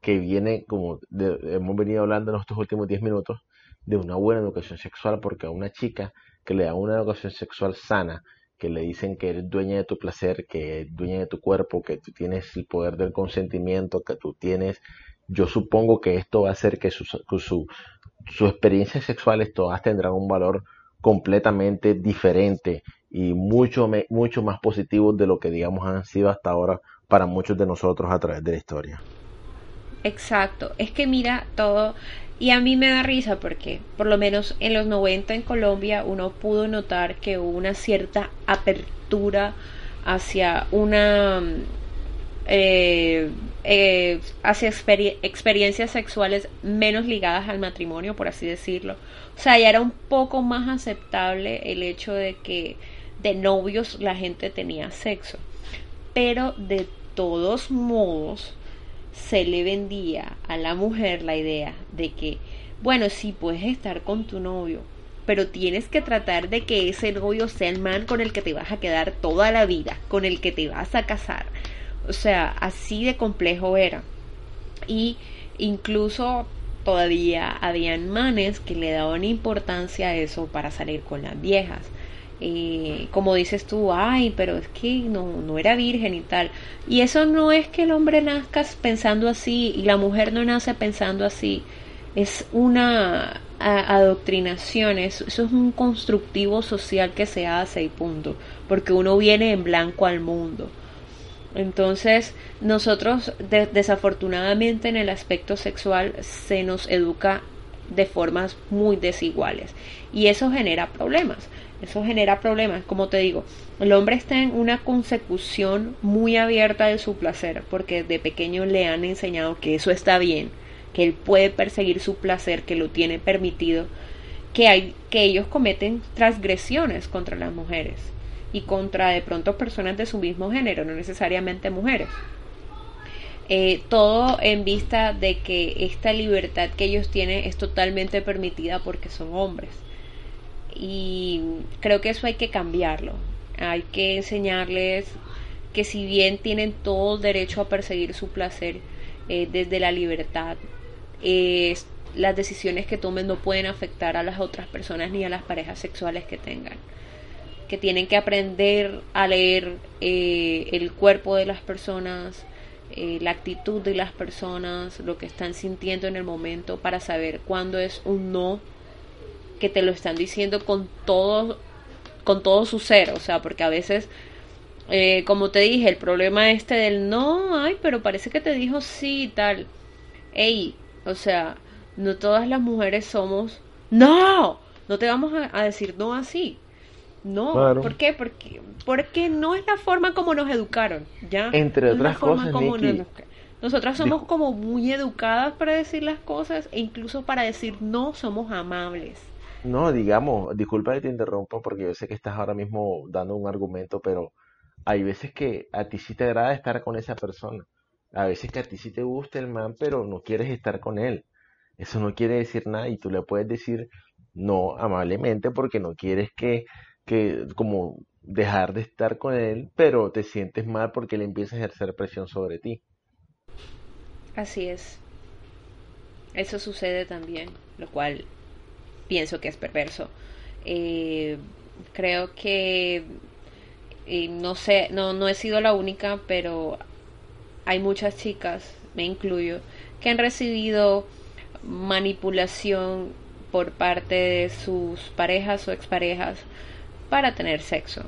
que 0.00 0.18
viene, 0.18 0.64
como 0.66 1.00
hemos 1.10 1.76
venido 1.76 2.02
hablando 2.02 2.32
en 2.32 2.40
estos 2.40 2.56
últimos 2.56 2.86
10 2.86 3.02
minutos, 3.02 3.40
de 3.84 3.96
una 3.96 4.16
buena 4.16 4.40
educación 4.40 4.78
sexual, 4.78 5.20
porque 5.20 5.46
a 5.46 5.50
una 5.50 5.70
chica 5.70 6.12
que 6.44 6.54
le 6.54 6.64
da 6.64 6.74
una 6.74 6.96
educación 6.96 7.32
sexual 7.32 7.74
sana, 7.74 8.22
que 8.58 8.68
le 8.68 8.82
dicen 8.82 9.16
que 9.16 9.30
eres 9.30 9.48
dueña 9.48 9.76
de 9.76 9.84
tu 9.84 9.98
placer, 9.98 10.46
que 10.46 10.80
eres 10.80 10.94
dueña 10.94 11.20
de 11.20 11.26
tu 11.26 11.40
cuerpo, 11.40 11.82
que 11.82 11.96
tú 11.98 12.12
tienes 12.12 12.56
el 12.56 12.66
poder 12.66 12.96
del 12.96 13.12
consentimiento, 13.12 14.02
que 14.02 14.16
tú 14.16 14.34
tienes, 14.34 14.80
yo 15.28 15.46
supongo 15.46 16.00
que 16.00 16.16
esto 16.16 16.42
va 16.42 16.50
a 16.50 16.52
hacer 16.52 16.78
que 16.78 16.90
sus 16.90 17.08
su, 17.38 17.66
su 18.30 18.46
experiencias 18.46 19.04
sexuales 19.04 19.52
todas 19.52 19.82
tendrán 19.82 20.12
un 20.12 20.26
valor 20.26 20.64
completamente 21.00 21.94
diferente 21.94 22.82
y 23.10 23.34
mucho, 23.34 23.88
mucho 24.10 24.42
más 24.42 24.58
positivo 24.60 25.12
de 25.12 25.26
lo 25.26 25.38
que 25.38 25.50
digamos 25.50 25.86
han 25.86 26.04
sido 26.04 26.28
hasta 26.28 26.50
ahora 26.50 26.80
para 27.06 27.26
muchos 27.26 27.56
de 27.56 27.66
nosotros 27.66 28.10
a 28.10 28.18
través 28.18 28.42
de 28.42 28.52
la 28.52 28.56
historia. 28.56 29.00
Exacto, 30.04 30.72
es 30.78 30.90
que 30.90 31.06
mira 31.06 31.46
todo, 31.56 31.94
y 32.38 32.50
a 32.50 32.60
mí 32.60 32.76
me 32.76 32.88
da 32.88 33.02
risa 33.02 33.40
porque 33.40 33.80
por 33.96 34.06
lo 34.06 34.16
menos 34.16 34.54
en 34.60 34.74
los 34.74 34.86
90 34.86 35.34
en 35.34 35.42
Colombia 35.42 36.04
uno 36.04 36.30
pudo 36.30 36.68
notar 36.68 37.16
que 37.16 37.38
hubo 37.38 37.56
una 37.56 37.74
cierta 37.74 38.30
apertura 38.46 39.54
hacia 40.04 40.66
una 40.70 41.42
eh, 42.46 43.30
eh, 43.64 44.20
hacia 44.42 44.68
experiencias 44.68 45.90
sexuales 45.90 46.48
menos 46.62 47.04
ligadas 47.06 47.48
al 47.48 47.58
matrimonio, 47.58 48.14
por 48.16 48.28
así 48.28 48.46
decirlo. 48.46 48.94
O 49.36 49.40
sea, 49.40 49.58
ya 49.58 49.68
era 49.68 49.80
un 49.80 49.90
poco 49.90 50.42
más 50.42 50.68
aceptable 50.68 51.60
el 51.72 51.82
hecho 51.82 52.14
de 52.14 52.36
que 52.36 52.76
de 53.22 53.34
novios 53.34 53.98
la 54.00 54.14
gente 54.14 54.48
tenía 54.50 54.90
sexo. 54.90 55.38
Pero 56.14 56.52
de 56.56 56.88
todos 57.14 57.70
modos, 57.70 58.54
se 59.18 59.44
le 59.44 59.64
vendía 59.64 60.36
a 60.46 60.56
la 60.56 60.74
mujer 60.74 61.22
la 61.22 61.36
idea 61.36 61.74
de 61.92 62.10
que, 62.12 62.38
bueno, 62.82 63.10
sí 63.10 63.34
puedes 63.38 63.64
estar 63.64 64.02
con 64.02 64.24
tu 64.24 64.40
novio, 64.40 64.80
pero 65.26 65.48
tienes 65.48 65.88
que 65.88 66.00
tratar 66.00 66.48
de 66.48 66.64
que 66.64 66.88
ese 66.88 67.12
novio 67.12 67.48
sea 67.48 67.68
el 67.68 67.80
man 67.80 68.06
con 68.06 68.20
el 68.20 68.32
que 68.32 68.42
te 68.42 68.54
vas 68.54 68.72
a 68.72 68.80
quedar 68.80 69.12
toda 69.12 69.52
la 69.52 69.66
vida, 69.66 69.98
con 70.08 70.24
el 70.24 70.40
que 70.40 70.52
te 70.52 70.68
vas 70.68 70.94
a 70.94 71.04
casar. 71.04 71.46
O 72.08 72.12
sea, 72.12 72.48
así 72.60 73.04
de 73.04 73.16
complejo 73.16 73.76
era. 73.76 74.02
Y 74.86 75.18
incluso 75.58 76.46
todavía 76.84 77.50
habían 77.50 78.08
manes 78.08 78.60
que 78.60 78.74
le 78.74 78.92
daban 78.92 79.24
importancia 79.24 80.08
a 80.08 80.16
eso 80.16 80.46
para 80.46 80.70
salir 80.70 81.02
con 81.02 81.22
las 81.22 81.38
viejas. 81.38 81.90
Eh, 82.40 83.08
como 83.10 83.34
dices 83.34 83.66
tú, 83.66 83.92
ay, 83.92 84.32
pero 84.36 84.56
es 84.56 84.68
que 84.68 85.00
no, 85.00 85.26
no 85.44 85.58
era 85.58 85.74
virgen 85.74 86.14
y 86.14 86.20
tal. 86.20 86.50
Y 86.88 87.00
eso 87.00 87.26
no 87.26 87.50
es 87.52 87.66
que 87.68 87.82
el 87.82 87.90
hombre 87.90 88.22
nazca 88.22 88.64
pensando 88.80 89.28
así 89.28 89.72
y 89.76 89.82
la 89.82 89.96
mujer 89.96 90.32
no 90.32 90.44
nace 90.44 90.74
pensando 90.74 91.24
así. 91.24 91.62
Es 92.14 92.46
una 92.52 93.40
adoctrinación, 93.58 94.98
eso, 94.98 95.24
es 95.26 95.38
un 95.38 95.72
constructivo 95.72 96.62
social 96.62 97.12
que 97.12 97.26
se 97.26 97.46
hace 97.46 97.82
y 97.82 97.88
punto. 97.88 98.36
Porque 98.68 98.92
uno 98.92 99.16
viene 99.18 99.52
en 99.52 99.64
blanco 99.64 100.06
al 100.06 100.20
mundo. 100.20 100.70
Entonces, 101.54 102.34
nosotros 102.60 103.32
desafortunadamente 103.72 104.88
en 104.88 104.96
el 104.96 105.08
aspecto 105.08 105.56
sexual 105.56 106.14
se 106.20 106.62
nos 106.62 106.88
educa 106.88 107.42
de 107.88 108.06
formas 108.06 108.56
muy 108.70 108.96
desiguales 108.96 109.70
y 110.12 110.26
eso 110.26 110.50
genera 110.50 110.88
problemas 110.88 111.48
eso 111.80 112.04
genera 112.04 112.40
problemas, 112.40 112.82
como 112.84 113.08
te 113.08 113.18
digo. 113.18 113.44
El 113.78 113.92
hombre 113.92 114.16
está 114.16 114.42
en 114.42 114.50
una 114.50 114.78
consecución 114.78 115.96
muy 116.02 116.36
abierta 116.36 116.86
de 116.86 116.98
su 116.98 117.16
placer, 117.16 117.62
porque 117.70 118.02
de 118.02 118.18
pequeño 118.18 118.66
le 118.66 118.88
han 118.88 119.04
enseñado 119.04 119.58
que 119.60 119.76
eso 119.76 119.90
está 119.90 120.18
bien, 120.18 120.50
que 120.92 121.04
él 121.04 121.12
puede 121.12 121.50
perseguir 121.50 122.00
su 122.00 122.16
placer, 122.16 122.62
que 122.62 122.74
lo 122.74 122.88
tiene 122.90 123.20
permitido, 123.20 123.86
que 124.52 124.66
hay 124.66 124.94
que 125.10 125.22
ellos 125.22 125.46
cometen 125.46 126.02
transgresiones 126.14 127.06
contra 127.06 127.36
las 127.36 127.52
mujeres 127.52 127.96
y 128.52 128.62
contra 128.62 129.10
de 129.10 129.22
pronto 129.22 129.56
personas 129.56 129.96
de 129.96 130.06
su 130.06 130.18
mismo 130.18 130.50
género, 130.50 130.84
no 130.84 130.94
necesariamente 130.94 131.70
mujeres. 131.70 132.08
Eh, 133.50 133.82
todo 133.88 134.38
en 134.42 134.64
vista 134.64 135.14
de 135.14 135.38
que 135.38 135.86
esta 135.86 136.12
libertad 136.12 136.70
que 136.76 136.84
ellos 136.84 137.08
tienen 137.08 137.44
es 137.44 137.56
totalmente 137.56 138.20
permitida 138.20 138.80
porque 138.80 139.08
son 139.08 139.32
hombres 139.32 139.70
y 140.74 141.42
creo 141.80 142.00
que 142.00 142.10
eso 142.10 142.26
hay 142.26 142.34
que 142.34 142.50
cambiarlo. 142.50 143.12
Hay 143.58 143.82
que 143.82 144.16
enseñarles 144.16 145.06
que 145.72 145.84
si 145.84 146.06
bien 146.06 146.38
tienen 146.38 146.72
todo 146.72 147.16
el 147.16 147.22
derecho 147.22 147.60
a 147.60 147.68
perseguir 147.68 148.14
su 148.14 148.28
placer 148.28 148.76
eh, 149.28 149.48
desde 149.50 149.80
la 149.80 149.92
libertad, 149.92 150.56
las 152.14 152.36
decisiones 152.36 152.86
que 152.86 152.96
tomen 152.96 153.26
no 153.26 153.36
pueden 153.36 153.66
afectar 153.66 154.16
a 154.16 154.22
las 154.22 154.40
otras 154.40 154.66
personas 154.66 155.10
ni 155.10 155.24
a 155.24 155.28
las 155.28 155.42
parejas 155.42 155.78
sexuales 155.78 156.24
que 156.24 156.36
tengan. 156.36 156.76
Que 157.68 157.78
tienen 157.78 158.06
que 158.06 158.16
aprender 158.16 159.00
a 159.12 159.26
leer 159.28 159.76
eh, 160.00 160.68
el 160.72 160.92
cuerpo 160.92 161.36
de 161.36 161.46
las 161.46 161.60
personas, 161.60 162.44
eh, 162.96 163.18
la 163.20 163.32
actitud 163.32 163.82
de 163.82 163.94
las 163.94 164.12
personas, 164.12 165.00
lo 165.00 165.18
que 165.18 165.26
están 165.26 165.54
sintiendo 165.54 166.06
en 166.06 166.16
el 166.16 166.24
momento 166.24 166.78
para 166.78 167.00
saber 167.00 167.40
cuándo 167.40 167.78
es 167.78 168.00
un 168.04 168.32
no 168.32 168.60
que 169.58 169.68
te 169.68 169.82
lo 169.82 169.92
están 169.92 170.16
diciendo 170.16 170.64
con 170.64 170.88
todo, 171.04 171.58
con 172.24 172.42
todo 172.42 172.66
su 172.66 172.78
ser, 172.78 173.10
o 173.10 173.20
sea, 173.20 173.42
porque 173.42 173.64
a 173.64 173.68
veces, 173.68 174.08
eh, 174.90 175.24
como 175.26 175.50
te 175.50 175.60
dije, 175.60 175.88
el 175.88 175.96
problema 175.96 176.50
este 176.50 176.74
del 176.74 177.08
no, 177.08 177.60
ay, 177.62 177.76
pero 177.82 178.02
parece 178.02 178.30
que 178.30 178.40
te 178.40 178.52
dijo 178.52 178.80
sí 178.80 179.24
y 179.24 179.28
tal. 179.28 179.66
Ey, 180.34 180.74
o 181.04 181.14
sea, 181.14 181.56
no 181.96 182.16
todas 182.16 182.46
las 182.48 182.60
mujeres 182.60 183.04
somos, 183.04 183.60
no, 183.90 184.58
no 184.88 184.98
te 184.98 185.06
vamos 185.06 185.32
a, 185.52 185.62
decir 185.62 185.94
no 185.98 186.14
así. 186.14 186.58
No, 187.24 187.52
¿por 187.82 187.96
qué? 187.96 188.12
Porque, 188.12 188.62
porque 188.86 189.28
no 189.28 189.54
es 189.54 189.66
la 189.66 189.76
forma 189.76 190.14
como 190.14 190.34
nos 190.34 190.48
educaron, 190.48 191.04
¿ya? 191.28 191.50
Entre 191.52 191.90
otras 191.90 192.16
cosas, 192.16 192.54
nosotras 193.60 193.96
somos 193.96 194.22
como 194.22 194.52
muy 194.52 194.92
educadas 194.92 195.54
para 195.54 195.72
decir 195.74 196.04
las 196.04 196.18
cosas 196.20 196.68
e 196.70 196.78
incluso 196.78 197.22
para 197.22 197.42
decir 197.42 197.74
no 197.80 198.14
somos 198.14 198.52
amables. 198.52 199.18
No, 199.62 199.92
digamos, 199.92 200.56
disculpa 200.56 200.94
que 200.94 201.00
te 201.02 201.08
interrumpa 201.08 201.60
porque 201.60 201.82
yo 201.84 201.94
sé 201.94 202.06
que 202.08 202.14
estás 202.14 202.36
ahora 202.38 202.54
mismo 202.54 203.04
dando 203.10 203.36
un 203.36 203.48
argumento, 203.48 204.00
pero 204.00 204.32
hay 204.84 205.02
veces 205.02 205.32
que 205.34 205.68
a 205.72 205.88
ti 205.88 205.98
sí 205.98 206.14
te 206.14 206.24
agrada 206.24 206.52
estar 206.54 206.82
con 206.82 206.96
esa 206.96 207.14
persona. 207.16 207.64
A 208.12 208.26
veces 208.26 208.50
que 208.52 208.60
a 208.60 208.62
ti 208.68 208.76
sí 208.78 208.92
te 208.92 209.02
gusta 209.02 209.38
el 209.38 209.48
man, 209.48 209.74
pero 209.78 210.04
no 210.04 210.22
quieres 210.22 210.50
estar 210.50 210.80
con 210.80 210.98
él. 210.98 211.24
Eso 211.76 212.00
no 212.00 212.14
quiere 212.14 212.36
decir 212.36 212.66
nada 212.66 212.88
y 212.88 212.98
tú 212.98 213.10
le 213.10 213.22
puedes 213.22 213.48
decir 213.48 213.88
no 214.34 214.76
amablemente 214.78 215.50
porque 215.50 215.80
no 215.80 215.94
quieres 215.94 216.30
que, 216.36 216.64
que 217.06 217.46
como 217.56 217.98
dejar 218.22 218.72
de 218.74 218.82
estar 218.82 219.18
con 219.18 219.34
él, 219.34 219.70
pero 219.76 220.12
te 220.12 220.22
sientes 220.24 220.66
mal 220.66 220.92
porque 220.92 221.16
él 221.16 221.22
empieza 221.22 221.56
a 221.56 221.58
ejercer 221.60 221.94
presión 221.96 222.28
sobre 222.28 222.58
ti. 222.60 222.82
Así 224.34 224.68
es. 224.70 225.02
Eso 226.32 226.58
sucede 226.58 227.04
también, 227.04 227.58
lo 227.76 227.90
cual 227.90 228.24
pienso 229.08 229.40
que 229.40 229.48
es 229.48 229.56
perverso. 229.56 230.08
Eh, 230.64 231.38
creo 231.92 232.34
que 232.34 233.04
no 234.30 234.54
sé, 234.54 234.88
no, 234.90 235.12
no 235.12 235.28
he 235.28 235.34
sido 235.34 235.60
la 235.60 235.74
única, 235.74 236.20
pero 236.26 236.78
hay 237.66 237.78
muchas 237.78 238.16
chicas, 238.16 238.74
me 238.94 239.04
incluyo, 239.04 239.60
que 240.00 240.10
han 240.10 240.18
recibido 240.18 241.06
manipulación 241.62 243.12
por 243.52 243.72
parte 243.72 244.14
de 244.14 244.50
sus 244.50 245.00
parejas 245.16 245.68
o 245.68 245.72
exparejas 245.72 246.38
para 247.10 247.34
tener 247.34 247.60
sexo, 247.60 248.04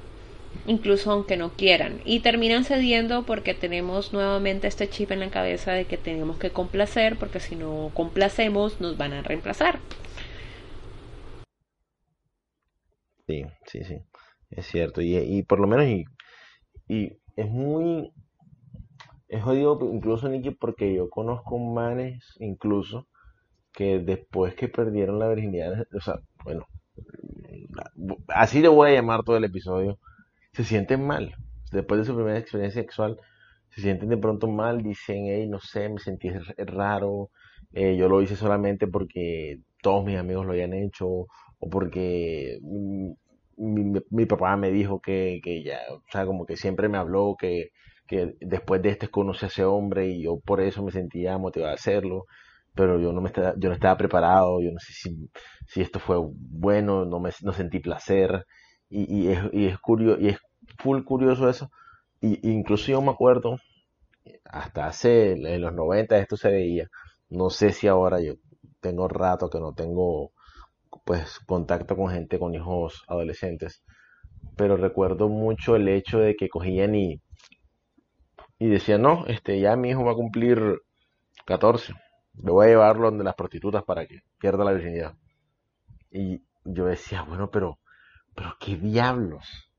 incluso 0.67 1.11
aunque 1.11 1.37
no 1.37 1.51
quieran, 1.51 2.01
y 2.05 2.21
terminan 2.21 2.65
cediendo 2.65 3.25
porque 3.25 3.55
tenemos 3.55 4.13
nuevamente 4.13 4.69
este 4.69 4.89
chip 4.89 5.11
en 5.11 5.21
la 5.21 5.31
cabeza 5.31 5.73
de 5.73 5.85
que 5.85 5.99
tenemos 5.99 6.39
que 6.39 6.51
complacer, 6.51 7.17
porque 7.17 7.41
si 7.41 7.57
no 7.57 7.91
complacemos 7.95 8.81
nos 8.81 8.96
van 8.96 9.13
a 9.13 9.23
reemplazar. 9.23 9.79
Sí, 13.31 13.44
sí, 13.66 13.85
sí, 13.85 13.98
es 14.50 14.66
cierto. 14.66 15.00
Y, 15.02 15.42
por 15.44 15.60
lo 15.60 15.68
menos, 15.68 15.87
y, 15.87 16.04
y 16.88 17.18
es 17.37 17.50
muy, 17.50 18.12
es 19.28 19.42
jodido 19.42 19.78
incluso, 19.92 20.28
Nicky, 20.28 20.50
porque 20.50 20.94
yo 20.94 21.08
conozco 21.08 21.58
manes, 21.58 22.22
incluso, 22.38 23.06
que 23.72 24.00
después 24.00 24.54
que 24.54 24.68
perdieron 24.68 25.18
la 25.20 25.28
virginidad, 25.28 25.87
o 25.94 26.00
sea, 26.00 26.20
bueno, 26.44 26.66
así 28.28 28.60
le 28.60 28.68
voy 28.68 28.90
a 28.90 28.94
llamar 28.94 29.22
todo 29.24 29.37
el 29.37 29.44
episodio, 29.44 29.98
se 30.52 30.64
sienten 30.64 31.06
mal. 31.06 31.35
Después 31.72 32.00
de 32.00 32.06
su 32.06 32.16
primera 32.16 32.38
experiencia 32.38 32.83
sexual, 32.83 33.18
se 33.70 33.83
sienten 33.83 34.08
de 34.10 34.18
pronto 34.18 34.48
mal, 34.48 34.83
dicen, 34.83 35.26
hey, 35.28 35.48
no 35.48 35.60
sé, 35.60 35.88
me 35.88 36.00
sentí 36.00 36.31
raro, 36.58 37.31
eh, 37.72 37.96
yo 37.96 38.08
lo 38.08 38.22
hice 38.22 38.37
solamente 38.37 38.87
porque 38.88 39.58
todos 39.83 40.04
mis 40.04 40.18
amigos 40.18 40.46
lo 40.46 40.52
habían 40.52 40.74
hecho, 40.74 41.26
o 41.61 41.69
porque 41.71 42.58
mi, 43.56 44.00
mi, 44.11 44.27
papá 44.27 44.56
me 44.56 44.71
dijo 44.71 45.00
que, 45.00 45.40
que 45.44 45.63
ya, 45.63 45.79
o 45.92 46.02
sea, 46.11 46.27
como 46.27 46.46
que 46.46 46.56
siempre 46.56 46.88
me 46.88 46.98
habló 46.98 47.37
que, 47.38 47.71
que 48.06 48.35
después 48.40 48.83
de 48.83 48.90
esto 48.90 49.06
es 49.06 49.13
que 49.13 49.21
uno 49.21 49.35
se 49.35 49.46
hace 49.46 49.65
hombre 49.65 50.08
y 50.08 50.23
yo 50.23 50.40
por 50.40 50.61
eso 50.61 50.83
me 50.83 50.92
sentía 50.92 51.38
motivado 51.38 51.73
a 51.73 51.75
hacerlo, 51.75 52.25
pero 52.75 52.98
yo 53.00 53.13
no 53.13 53.21
me 53.21 53.29
estaba, 53.29 53.54
yo 53.58 53.69
no 53.69 53.75
estaba 53.75 53.96
preparado, 53.96 54.61
yo 54.63 54.73
no 54.73 54.79
sé 54.81 54.92
si, 54.94 55.31
si 55.67 55.83
esto 55.83 56.00
fue 56.00 56.17
bueno, 56.21 57.04
no 57.04 57.21
me 57.21 57.31
no 57.42 57.52
sentí 57.52 57.81
placer 57.81 58.46
y, 58.88 59.25
y 59.25 59.29
es, 59.33 59.40
y 59.52 59.67
es 59.67 59.79
curioso, 59.79 60.21
y 60.21 60.29
es 60.31 60.38
full 60.79 61.02
curioso 61.04 61.48
eso. 61.48 61.71
Y, 62.21 62.50
incluso 62.50 62.92
yo 62.92 63.02
me 63.02 63.11
acuerdo, 63.11 63.58
hasta 64.44 64.87
hace 64.87 65.33
en 65.33 65.61
los 65.61 65.73
90 65.75 66.19
esto 66.19 66.37
se 66.37 66.50
veía, 66.50 66.88
no 67.29 67.50
sé 67.50 67.73
si 67.73 67.87
ahora 67.88 68.21
yo 68.21 68.35
tengo 68.81 69.08
rato 69.08 69.50
que 69.50 69.61
no 69.61 69.75
tengo 69.75 70.33
pues 71.05 71.38
contacto 71.46 71.96
con 71.96 72.11
gente 72.11 72.38
con 72.38 72.55
hijos 72.55 73.03
adolescentes, 73.09 73.83
pero 74.57 74.77
recuerdo 74.77 75.29
mucho 75.29 75.77
el 75.77 75.88
hecho 75.88 76.19
de 76.19 76.37
que 76.37 76.48
cogían 76.48 76.94
y, 76.94 77.21
y 78.59 78.69
decían, 78.69 79.03
no, 79.03 79.27
este, 79.27 79.61
ya 79.61 79.77
mi 79.77 79.90
hijo 79.90 80.05
va 80.05 80.13
a 80.13 80.17
cumplir 80.17 80.81
14, 81.46 81.94
le 82.42 82.51
voy 82.51 82.67
a 82.67 82.71
llevarlo 82.71 83.11
donde 83.11 83.25
las 83.25 83.35
prostitutas 83.35 83.85
para 83.85 84.07
que 84.07 84.21
pierda 84.38 84.65
la 84.65 84.73
virginidad. 84.73 85.15
Y 86.11 86.42
yo 86.65 86.87
decía, 86.87 87.23
bueno, 87.23 87.51
pero, 87.51 87.79
pero 88.35 88.55
qué 88.61 88.77
diablos. 88.77 89.71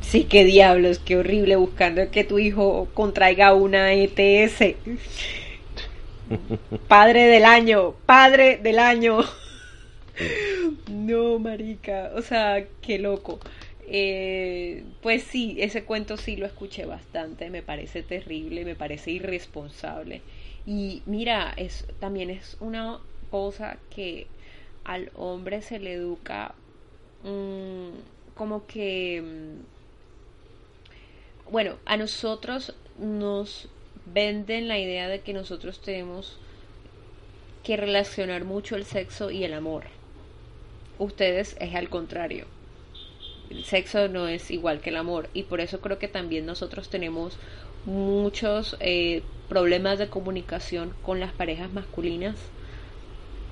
Sí, 0.00 0.24
qué 0.24 0.44
diablos, 0.44 0.98
qué 1.00 1.16
horrible 1.16 1.56
buscando 1.56 2.10
que 2.10 2.22
tu 2.24 2.38
hijo 2.38 2.88
contraiga 2.94 3.54
una 3.54 3.92
ETS. 3.92 4.76
Padre 6.88 7.26
del 7.26 7.44
año, 7.44 7.94
padre 8.06 8.58
del 8.58 8.78
año. 8.78 9.18
No, 10.88 11.38
marica, 11.38 12.12
o 12.14 12.22
sea, 12.22 12.66
qué 12.80 12.98
loco. 12.98 13.38
Eh, 13.88 14.82
pues 15.02 15.22
sí, 15.22 15.56
ese 15.60 15.84
cuento 15.84 16.16
sí 16.16 16.36
lo 16.36 16.46
escuché 16.46 16.86
bastante, 16.86 17.50
me 17.50 17.62
parece 17.62 18.02
terrible, 18.02 18.64
me 18.64 18.74
parece 18.74 19.12
irresponsable. 19.12 20.22
Y 20.66 21.02
mira, 21.06 21.52
es 21.56 21.86
también 22.00 22.30
es 22.30 22.56
una 22.60 22.98
cosa 23.30 23.78
que 23.94 24.26
al 24.84 25.10
hombre 25.14 25.62
se 25.62 25.78
le 25.78 25.92
educa 25.94 26.54
mmm, 27.22 27.90
como 28.34 28.66
que 28.66 29.22
mm, 29.22 29.76
bueno, 31.50 31.76
a 31.84 31.96
nosotros 31.96 32.74
nos 32.98 33.68
venden 34.12 34.68
la 34.68 34.78
idea 34.78 35.08
de 35.08 35.20
que 35.20 35.32
nosotros 35.32 35.80
tenemos 35.80 36.38
que 37.62 37.76
relacionar 37.76 38.44
mucho 38.44 38.76
el 38.76 38.84
sexo 38.84 39.30
y 39.30 39.44
el 39.44 39.52
amor. 39.52 39.84
Ustedes 40.98 41.56
es 41.60 41.74
al 41.74 41.88
contrario. 41.88 42.46
El 43.50 43.64
sexo 43.64 44.08
no 44.08 44.28
es 44.28 44.50
igual 44.50 44.80
que 44.80 44.90
el 44.90 44.96
amor 44.96 45.28
y 45.34 45.44
por 45.44 45.60
eso 45.60 45.80
creo 45.80 45.98
que 45.98 46.08
también 46.08 46.46
nosotros 46.46 46.88
tenemos 46.88 47.36
muchos 47.84 48.76
eh, 48.80 49.22
problemas 49.48 49.98
de 49.98 50.08
comunicación 50.08 50.94
con 51.02 51.20
las 51.20 51.32
parejas 51.32 51.72
masculinas 51.72 52.36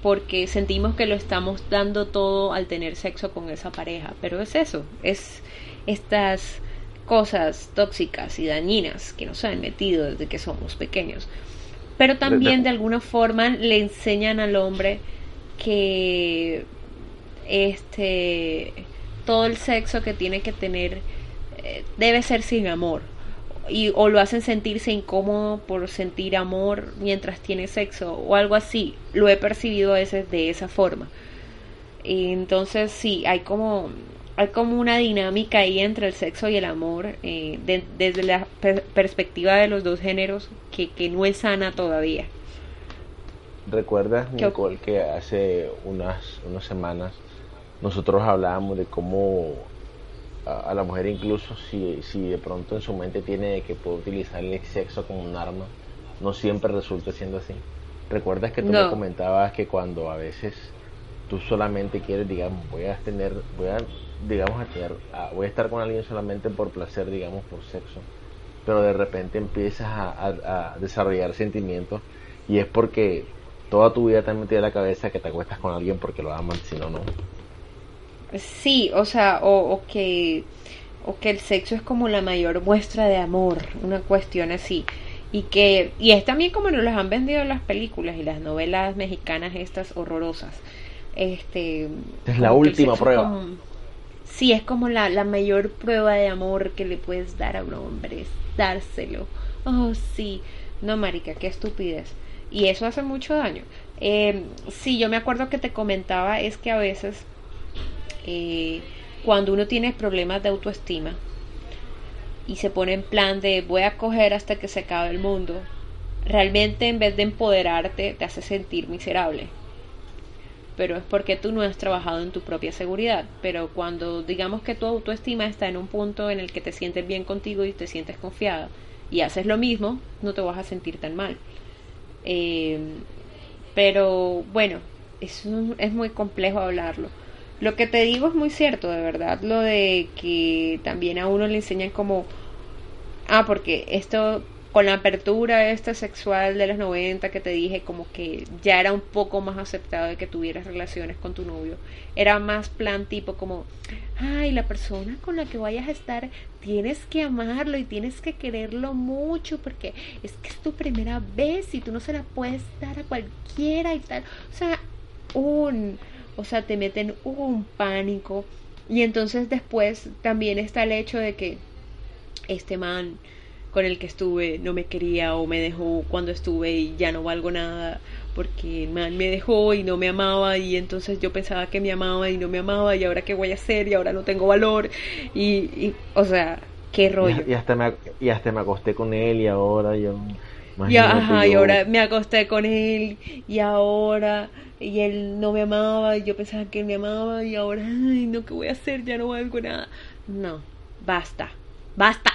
porque 0.02 0.46
sentimos 0.48 0.96
que 0.96 1.06
lo 1.06 1.14
estamos 1.14 1.62
dando 1.70 2.08
todo 2.08 2.52
al 2.52 2.66
tener 2.66 2.94
sexo 2.94 3.32
con 3.32 3.48
esa 3.48 3.72
pareja, 3.72 4.12
pero 4.20 4.40
es 4.40 4.54
eso, 4.54 4.84
es 5.02 5.42
estas 5.86 6.60
cosas 7.06 7.70
tóxicas 7.74 8.38
y 8.38 8.46
dañinas 8.46 9.12
que 9.12 9.26
nos 9.26 9.44
han 9.44 9.60
metido 9.60 10.04
desde 10.04 10.26
que 10.26 10.38
somos 10.38 10.74
pequeños. 10.74 11.28
Pero 11.98 12.18
también 12.18 12.62
de 12.62 12.70
alguna 12.70 13.00
forma 13.00 13.50
le 13.50 13.78
enseñan 13.78 14.40
al 14.40 14.56
hombre 14.56 14.98
que 15.58 16.64
este 17.48 18.72
todo 19.26 19.46
el 19.46 19.56
sexo 19.56 20.02
que 20.02 20.12
tiene 20.12 20.40
que 20.40 20.52
tener 20.52 21.00
eh, 21.62 21.84
debe 21.96 22.22
ser 22.22 22.42
sin 22.42 22.66
amor. 22.66 23.02
Y 23.68 23.92
o 23.94 24.10
lo 24.10 24.20
hacen 24.20 24.42
sentirse 24.42 24.92
incómodo 24.92 25.58
por 25.58 25.88
sentir 25.88 26.36
amor 26.36 26.92
mientras 26.98 27.40
tiene 27.40 27.66
sexo 27.66 28.14
o 28.14 28.34
algo 28.34 28.54
así. 28.54 28.94
Lo 29.14 29.28
he 29.28 29.36
percibido 29.36 29.92
a 29.92 29.98
veces 29.98 30.30
de 30.30 30.50
esa 30.50 30.68
forma. 30.68 31.08
Y 32.02 32.32
entonces 32.32 32.92
sí 32.92 33.24
hay 33.24 33.40
como 33.40 33.88
hay 34.36 34.48
como 34.48 34.80
una 34.80 34.98
dinámica 34.98 35.58
ahí 35.58 35.78
entre 35.78 36.08
el 36.08 36.12
sexo 36.12 36.48
y 36.48 36.56
el 36.56 36.64
amor 36.64 37.16
eh, 37.22 37.58
desde 37.98 38.22
la 38.22 38.46
perspectiva 38.94 39.54
de 39.54 39.68
los 39.68 39.84
dos 39.84 40.00
géneros 40.00 40.48
que, 40.72 40.90
que, 40.90 41.08
no 41.08 41.24
es 41.24 41.38
sana 41.38 41.72
todavía. 41.72 42.24
¿Recuerdas, 43.70 44.32
Nicole, 44.32 44.76
que 44.76 45.02
hace 45.02 45.70
unas, 45.84 46.40
unas 46.48 46.64
semanas 46.64 47.12
nosotros 47.80 48.22
hablábamos 48.22 48.76
de 48.76 48.84
cómo 48.86 49.52
a, 50.46 50.70
a, 50.70 50.74
la 50.74 50.82
mujer 50.82 51.06
incluso 51.06 51.54
si, 51.70 52.00
si 52.02 52.28
de 52.28 52.38
pronto 52.38 52.74
en 52.74 52.82
su 52.82 52.92
mente 52.94 53.22
tiene 53.22 53.62
que 53.62 53.74
puede 53.74 53.98
utilizar 53.98 54.44
el 54.44 54.60
sexo 54.64 55.06
como 55.06 55.22
un 55.22 55.36
arma, 55.36 55.64
no 56.20 56.32
siempre 56.32 56.72
resulta 56.72 57.12
siendo 57.12 57.38
así? 57.38 57.54
¿Recuerdas 58.10 58.52
que 58.52 58.62
tú 58.62 58.72
no. 58.72 58.84
me 58.84 58.90
comentabas 58.90 59.52
que 59.52 59.66
cuando 59.66 60.10
a 60.10 60.16
veces 60.16 60.54
tú 61.28 61.38
solamente 61.38 62.00
quieres, 62.00 62.28
digamos, 62.28 62.68
voy 62.70 62.84
a 62.84 62.96
tener, 62.98 63.32
voy 63.56 63.68
a 63.68 63.78
digamos, 64.28 64.60
a 64.60 64.64
tener, 64.66 64.92
a, 65.12 65.30
voy 65.34 65.46
a 65.46 65.48
estar 65.48 65.68
con 65.68 65.80
alguien 65.80 66.04
solamente 66.04 66.50
por 66.50 66.70
placer, 66.70 67.10
digamos, 67.10 67.42
por 67.44 67.62
sexo, 67.64 68.00
pero 68.64 68.82
de 68.82 68.92
repente 68.92 69.38
empiezas 69.38 69.88
a, 69.88 70.76
desarrollar 70.80 71.34
sentimientos 71.34 72.00
y 72.48 72.58
es 72.58 72.66
porque 72.66 73.24
toda 73.70 73.92
tu 73.92 74.06
vida 74.06 74.22
te 74.22 74.30
ha 74.30 74.34
metido 74.34 74.56
en 74.58 74.62
la 74.62 74.72
cabeza 74.72 75.10
que 75.10 75.18
te 75.18 75.28
acuestas 75.28 75.58
con 75.58 75.74
alguien 75.74 75.98
porque 75.98 76.22
lo 76.22 76.32
aman, 76.32 76.56
si 76.58 76.76
no, 76.76 76.90
no. 76.90 77.00
Sí, 78.38 78.90
o 78.94 79.04
sea, 79.04 79.40
o, 79.42 79.72
o, 79.72 79.82
que, 79.86 80.44
o 81.06 81.16
que 81.18 81.30
el 81.30 81.38
sexo 81.38 81.74
es 81.74 81.82
como 81.82 82.08
la 82.08 82.20
mayor 82.20 82.62
muestra 82.62 83.06
de 83.06 83.16
amor, 83.16 83.58
una 83.82 84.00
cuestión 84.00 84.50
así. 84.50 84.84
Y 85.32 85.42
que, 85.42 85.92
y 85.98 86.12
es 86.12 86.24
también 86.24 86.52
como 86.52 86.70
nos 86.70 86.84
las 86.84 86.96
han 86.96 87.10
vendido 87.10 87.42
las 87.44 87.60
películas 87.60 88.16
y 88.16 88.22
las 88.22 88.40
novelas 88.40 88.96
mexicanas 88.96 89.54
estas 89.56 89.96
horrorosas. 89.96 90.54
Este, 91.16 91.88
es 92.26 92.38
la 92.38 92.52
última 92.52 92.94
prueba. 92.96 93.24
Como, 93.24 93.56
sí, 94.36 94.52
es 94.52 94.62
como 94.62 94.88
la, 94.88 95.08
la 95.08 95.24
mayor 95.24 95.70
prueba 95.72 96.14
de 96.14 96.28
amor 96.28 96.72
que 96.72 96.84
le 96.84 96.96
puedes 96.96 97.38
dar 97.38 97.56
a 97.56 97.64
un 97.64 97.74
hombre, 97.74 98.22
es 98.22 98.28
dárselo. 98.56 99.26
Oh, 99.64 99.94
sí. 99.94 100.42
No, 100.80 100.96
marica, 100.96 101.34
qué 101.34 101.46
estupidez. 101.46 102.12
Y 102.50 102.66
eso 102.66 102.86
hace 102.86 103.02
mucho 103.02 103.34
daño. 103.34 103.62
Eh, 103.96 104.44
sí, 104.70 104.98
yo 104.98 105.08
me 105.08 105.16
acuerdo 105.16 105.48
que 105.48 105.58
te 105.58 105.72
comentaba 105.72 106.40
es 106.40 106.56
que 106.58 106.70
a 106.70 106.76
veces 106.76 107.24
eh, 108.24 108.82
cuando 109.24 109.52
uno 109.52 109.66
tiene 109.66 109.92
problemas 109.92 110.42
de 110.42 110.50
autoestima 110.50 111.16
y 112.46 112.56
se 112.56 112.70
pone 112.70 112.92
en 112.92 113.02
plan 113.02 113.40
de 113.40 113.62
voy 113.62 113.82
a 113.82 113.96
coger 113.96 114.34
hasta 114.34 114.56
que 114.56 114.68
se 114.68 114.80
acabe 114.80 115.10
el 115.10 115.18
mundo, 115.18 115.62
realmente 116.24 116.88
en 116.88 116.98
vez 116.98 117.16
de 117.16 117.22
empoderarte 117.22 118.14
te 118.14 118.24
hace 118.24 118.42
sentir 118.42 118.88
miserable 118.88 119.48
pero 120.76 120.96
es 120.96 121.04
porque 121.04 121.36
tú 121.36 121.52
no 121.52 121.62
has 121.62 121.78
trabajado 121.78 122.22
en 122.22 122.32
tu 122.32 122.40
propia 122.40 122.72
seguridad. 122.72 123.26
Pero 123.42 123.68
cuando 123.68 124.22
digamos 124.22 124.62
que 124.62 124.74
tu 124.74 124.86
autoestima 124.86 125.46
está 125.46 125.68
en 125.68 125.76
un 125.76 125.86
punto 125.88 126.30
en 126.30 126.40
el 126.40 126.52
que 126.52 126.60
te 126.60 126.72
sientes 126.72 127.06
bien 127.06 127.24
contigo 127.24 127.64
y 127.64 127.72
te 127.72 127.86
sientes 127.86 128.16
confiada 128.18 128.70
y 129.10 129.20
haces 129.20 129.46
lo 129.46 129.58
mismo, 129.58 130.00
no 130.22 130.34
te 130.34 130.40
vas 130.40 130.58
a 130.58 130.64
sentir 130.64 130.98
tan 130.98 131.14
mal. 131.16 131.36
Eh, 132.24 132.78
pero 133.74 134.44
bueno, 134.52 134.80
es, 135.20 135.44
es 135.78 135.92
muy 135.92 136.10
complejo 136.10 136.60
hablarlo. 136.60 137.08
Lo 137.60 137.76
que 137.76 137.86
te 137.86 138.02
digo 138.02 138.28
es 138.28 138.34
muy 138.34 138.50
cierto, 138.50 138.90
de 138.90 139.00
verdad, 139.00 139.40
lo 139.42 139.60
de 139.60 140.08
que 140.20 140.80
también 140.84 141.18
a 141.18 141.28
uno 141.28 141.46
le 141.46 141.56
enseñan 141.56 141.90
como, 141.90 142.26
ah, 143.28 143.44
porque 143.46 143.84
esto 143.88 144.42
con 144.74 144.86
la 144.86 144.94
apertura 144.94 145.70
esta 145.70 145.94
sexual 145.94 146.58
de 146.58 146.66
los 146.66 146.76
90 146.78 147.28
que 147.28 147.38
te 147.38 147.50
dije, 147.50 147.82
como 147.82 148.10
que 148.10 148.42
ya 148.60 148.80
era 148.80 148.92
un 148.92 149.00
poco 149.00 149.40
más 149.40 149.56
aceptado 149.56 150.08
de 150.08 150.16
que 150.16 150.26
tuvieras 150.26 150.66
relaciones 150.66 151.16
con 151.16 151.32
tu 151.32 151.44
novio. 151.44 151.76
Era 152.16 152.40
más 152.40 152.70
plan 152.70 153.06
tipo 153.06 153.34
como, 153.34 153.66
ay, 154.18 154.50
la 154.50 154.64
persona 154.64 155.16
con 155.20 155.36
la 155.36 155.44
que 155.44 155.58
vayas 155.58 155.86
a 155.86 155.92
estar, 155.92 156.28
tienes 156.60 156.98
que 157.08 157.22
amarlo 157.22 157.78
y 157.78 157.84
tienes 157.84 158.20
que 158.20 158.32
quererlo 158.32 158.94
mucho 158.94 159.58
porque 159.58 159.94
es 160.24 160.32
que 160.32 160.48
es 160.48 160.56
tu 160.56 160.72
primera 160.72 161.22
vez 161.36 161.72
y 161.72 161.80
tú 161.80 161.92
no 161.92 162.00
se 162.00 162.12
la 162.12 162.24
puedes 162.34 162.62
dar 162.80 162.98
a 162.98 163.04
cualquiera 163.04 163.94
y 163.94 164.00
tal. 164.00 164.24
O 164.52 164.56
sea, 164.56 164.80
un, 165.34 166.00
o 166.34 166.42
sea, 166.42 166.62
te 166.62 166.76
meten 166.76 167.14
un 167.22 167.62
pánico. 167.62 168.44
Y 168.88 169.02
entonces 169.02 169.48
después 169.48 170.08
también 170.20 170.58
está 170.58 170.82
el 170.82 170.90
hecho 170.90 171.18
de 171.18 171.36
que 171.36 171.58
este 172.48 172.76
man 172.76 173.18
con 173.74 173.84
el 173.84 173.98
que 173.98 174.06
estuve 174.06 174.58
no 174.60 174.72
me 174.74 174.86
quería 174.86 175.36
o 175.36 175.46
me 175.46 175.60
dejó 175.60 176.06
cuando 176.08 176.32
estuve 176.32 176.72
y 176.72 176.96
ya 176.96 177.12
no 177.12 177.22
valgo 177.24 177.50
nada 177.50 178.02
porque 178.34 178.88
man 178.88 179.16
me 179.18 179.28
dejó 179.30 179.74
y 179.74 179.84
no 179.84 179.96
me 179.98 180.08
amaba 180.08 180.58
y 180.58 180.76
entonces 180.76 181.20
yo 181.20 181.32
pensaba 181.32 181.68
que 181.70 181.80
me 181.82 181.92
amaba 181.92 182.30
y 182.30 182.38
no 182.38 182.48
me 182.48 182.58
amaba 182.58 182.96
y 182.96 183.04
ahora 183.04 183.22
qué 183.22 183.34
voy 183.34 183.52
a 183.52 183.54
hacer 183.54 183.88
y 183.88 183.94
ahora 183.94 184.12
no 184.14 184.24
tengo 184.24 184.46
valor 184.48 184.90
y, 185.34 185.56
y 185.86 185.96
o 186.14 186.24
sea 186.24 186.62
qué 186.92 187.08
rollo. 187.10 187.46
y, 187.46 187.52
hasta 187.54 187.74
me 187.76 187.98
y 188.18 188.28
hasta 188.30 188.52
me 188.52 188.60
acosté 188.60 188.94
con 188.94 189.14
él 189.14 189.40
y 189.40 189.46
ahora 189.48 189.96
yo 189.96 190.38
y, 190.86 190.96
ajá, 190.98 191.46
yo... 191.46 191.46
y 191.46 191.54
ahora 191.54 191.84
me 191.86 192.00
acosté 192.00 192.46
con 192.48 192.64
él 192.66 193.18
y 193.46 193.58
ahora 193.60 194.52
y 194.78 195.00
él 195.00 195.40
no 195.40 195.52
me 195.52 195.62
amaba 195.62 196.16
y 196.16 196.24
yo 196.24 196.36
pensaba 196.36 196.66
que 196.66 196.80
él 196.80 196.86
me 196.86 196.96
amaba 196.96 197.44
y 197.44 197.56
ahora 197.56 197.82
ay 197.86 198.26
no 198.26 198.44
qué 198.44 198.54
voy 198.54 198.68
a 198.68 198.72
hacer 198.72 199.04
ya 199.04 199.16
no 199.18 199.28
valgo 199.28 199.60
nada 199.60 199.88
no 200.26 200.64
basta 201.00 201.58
Basta, 201.96 202.32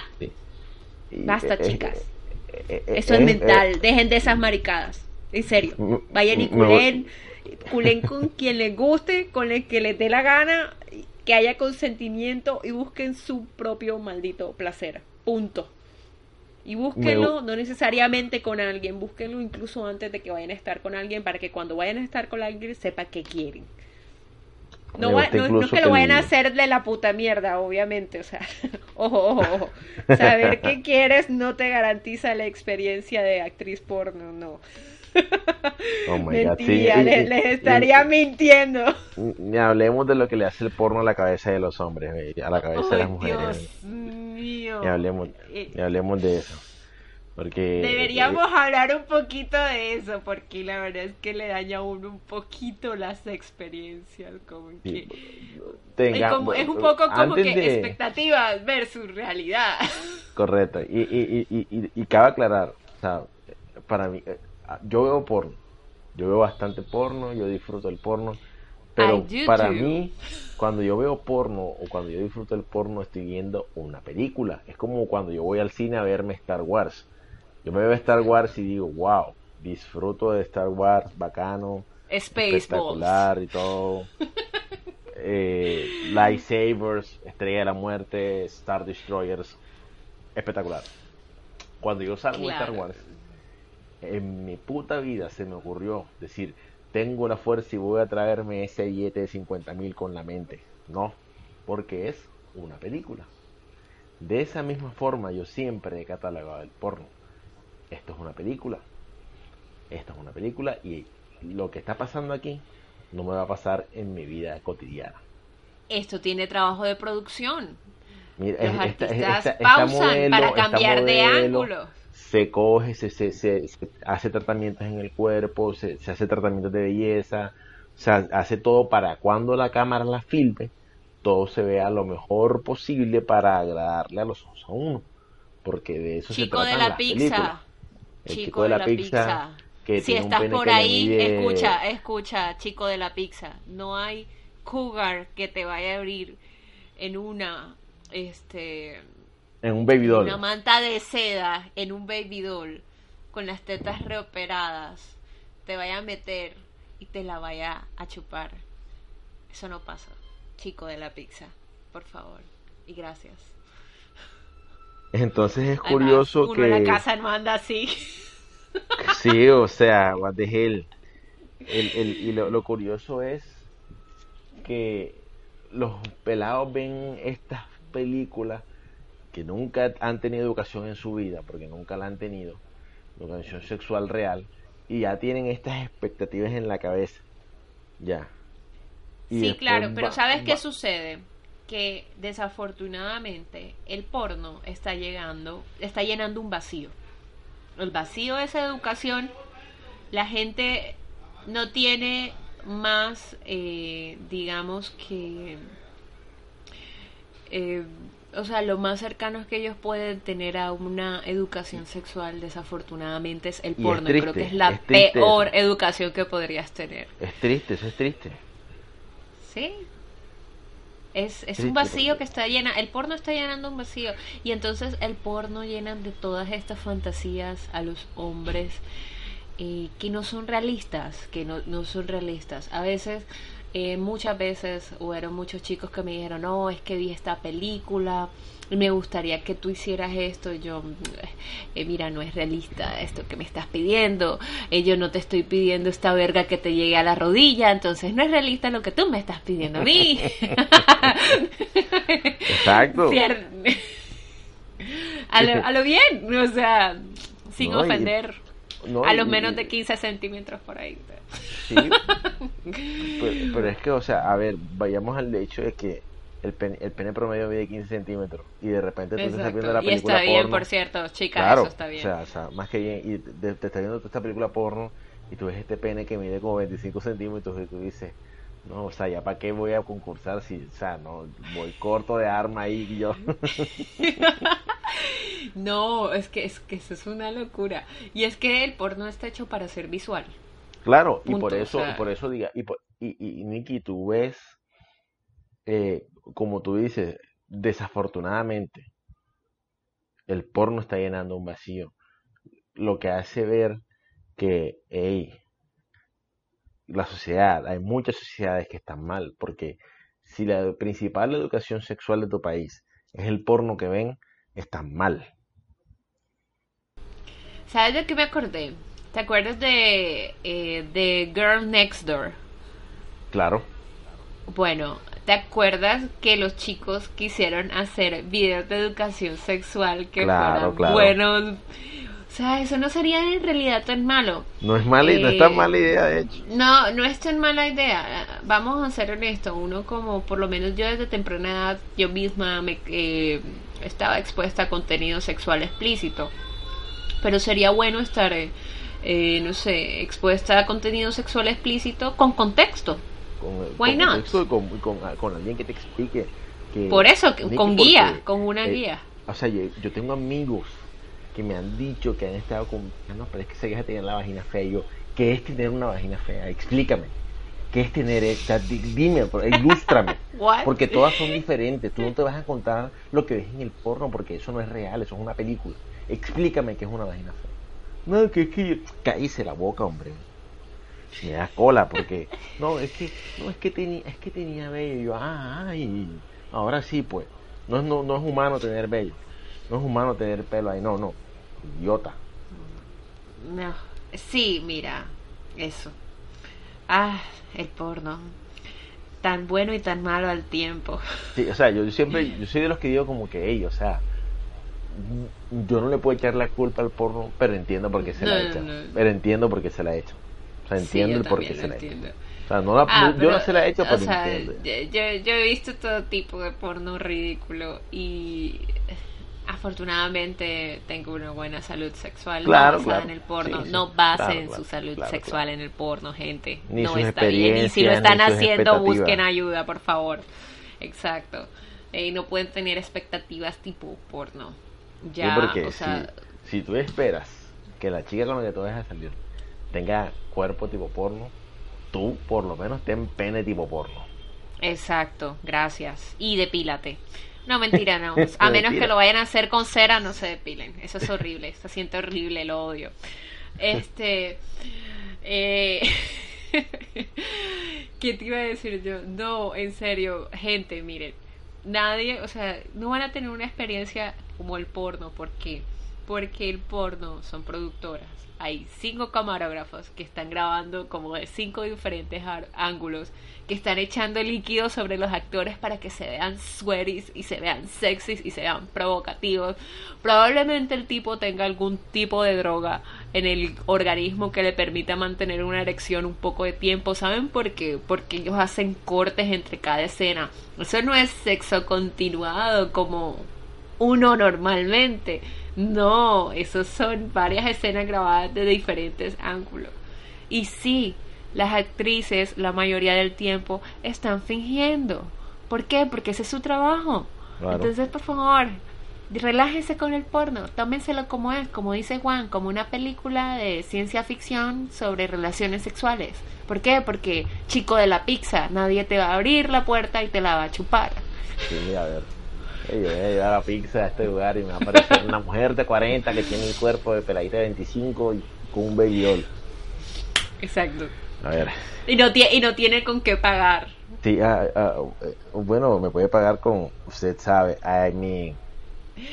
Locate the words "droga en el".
482.38-483.54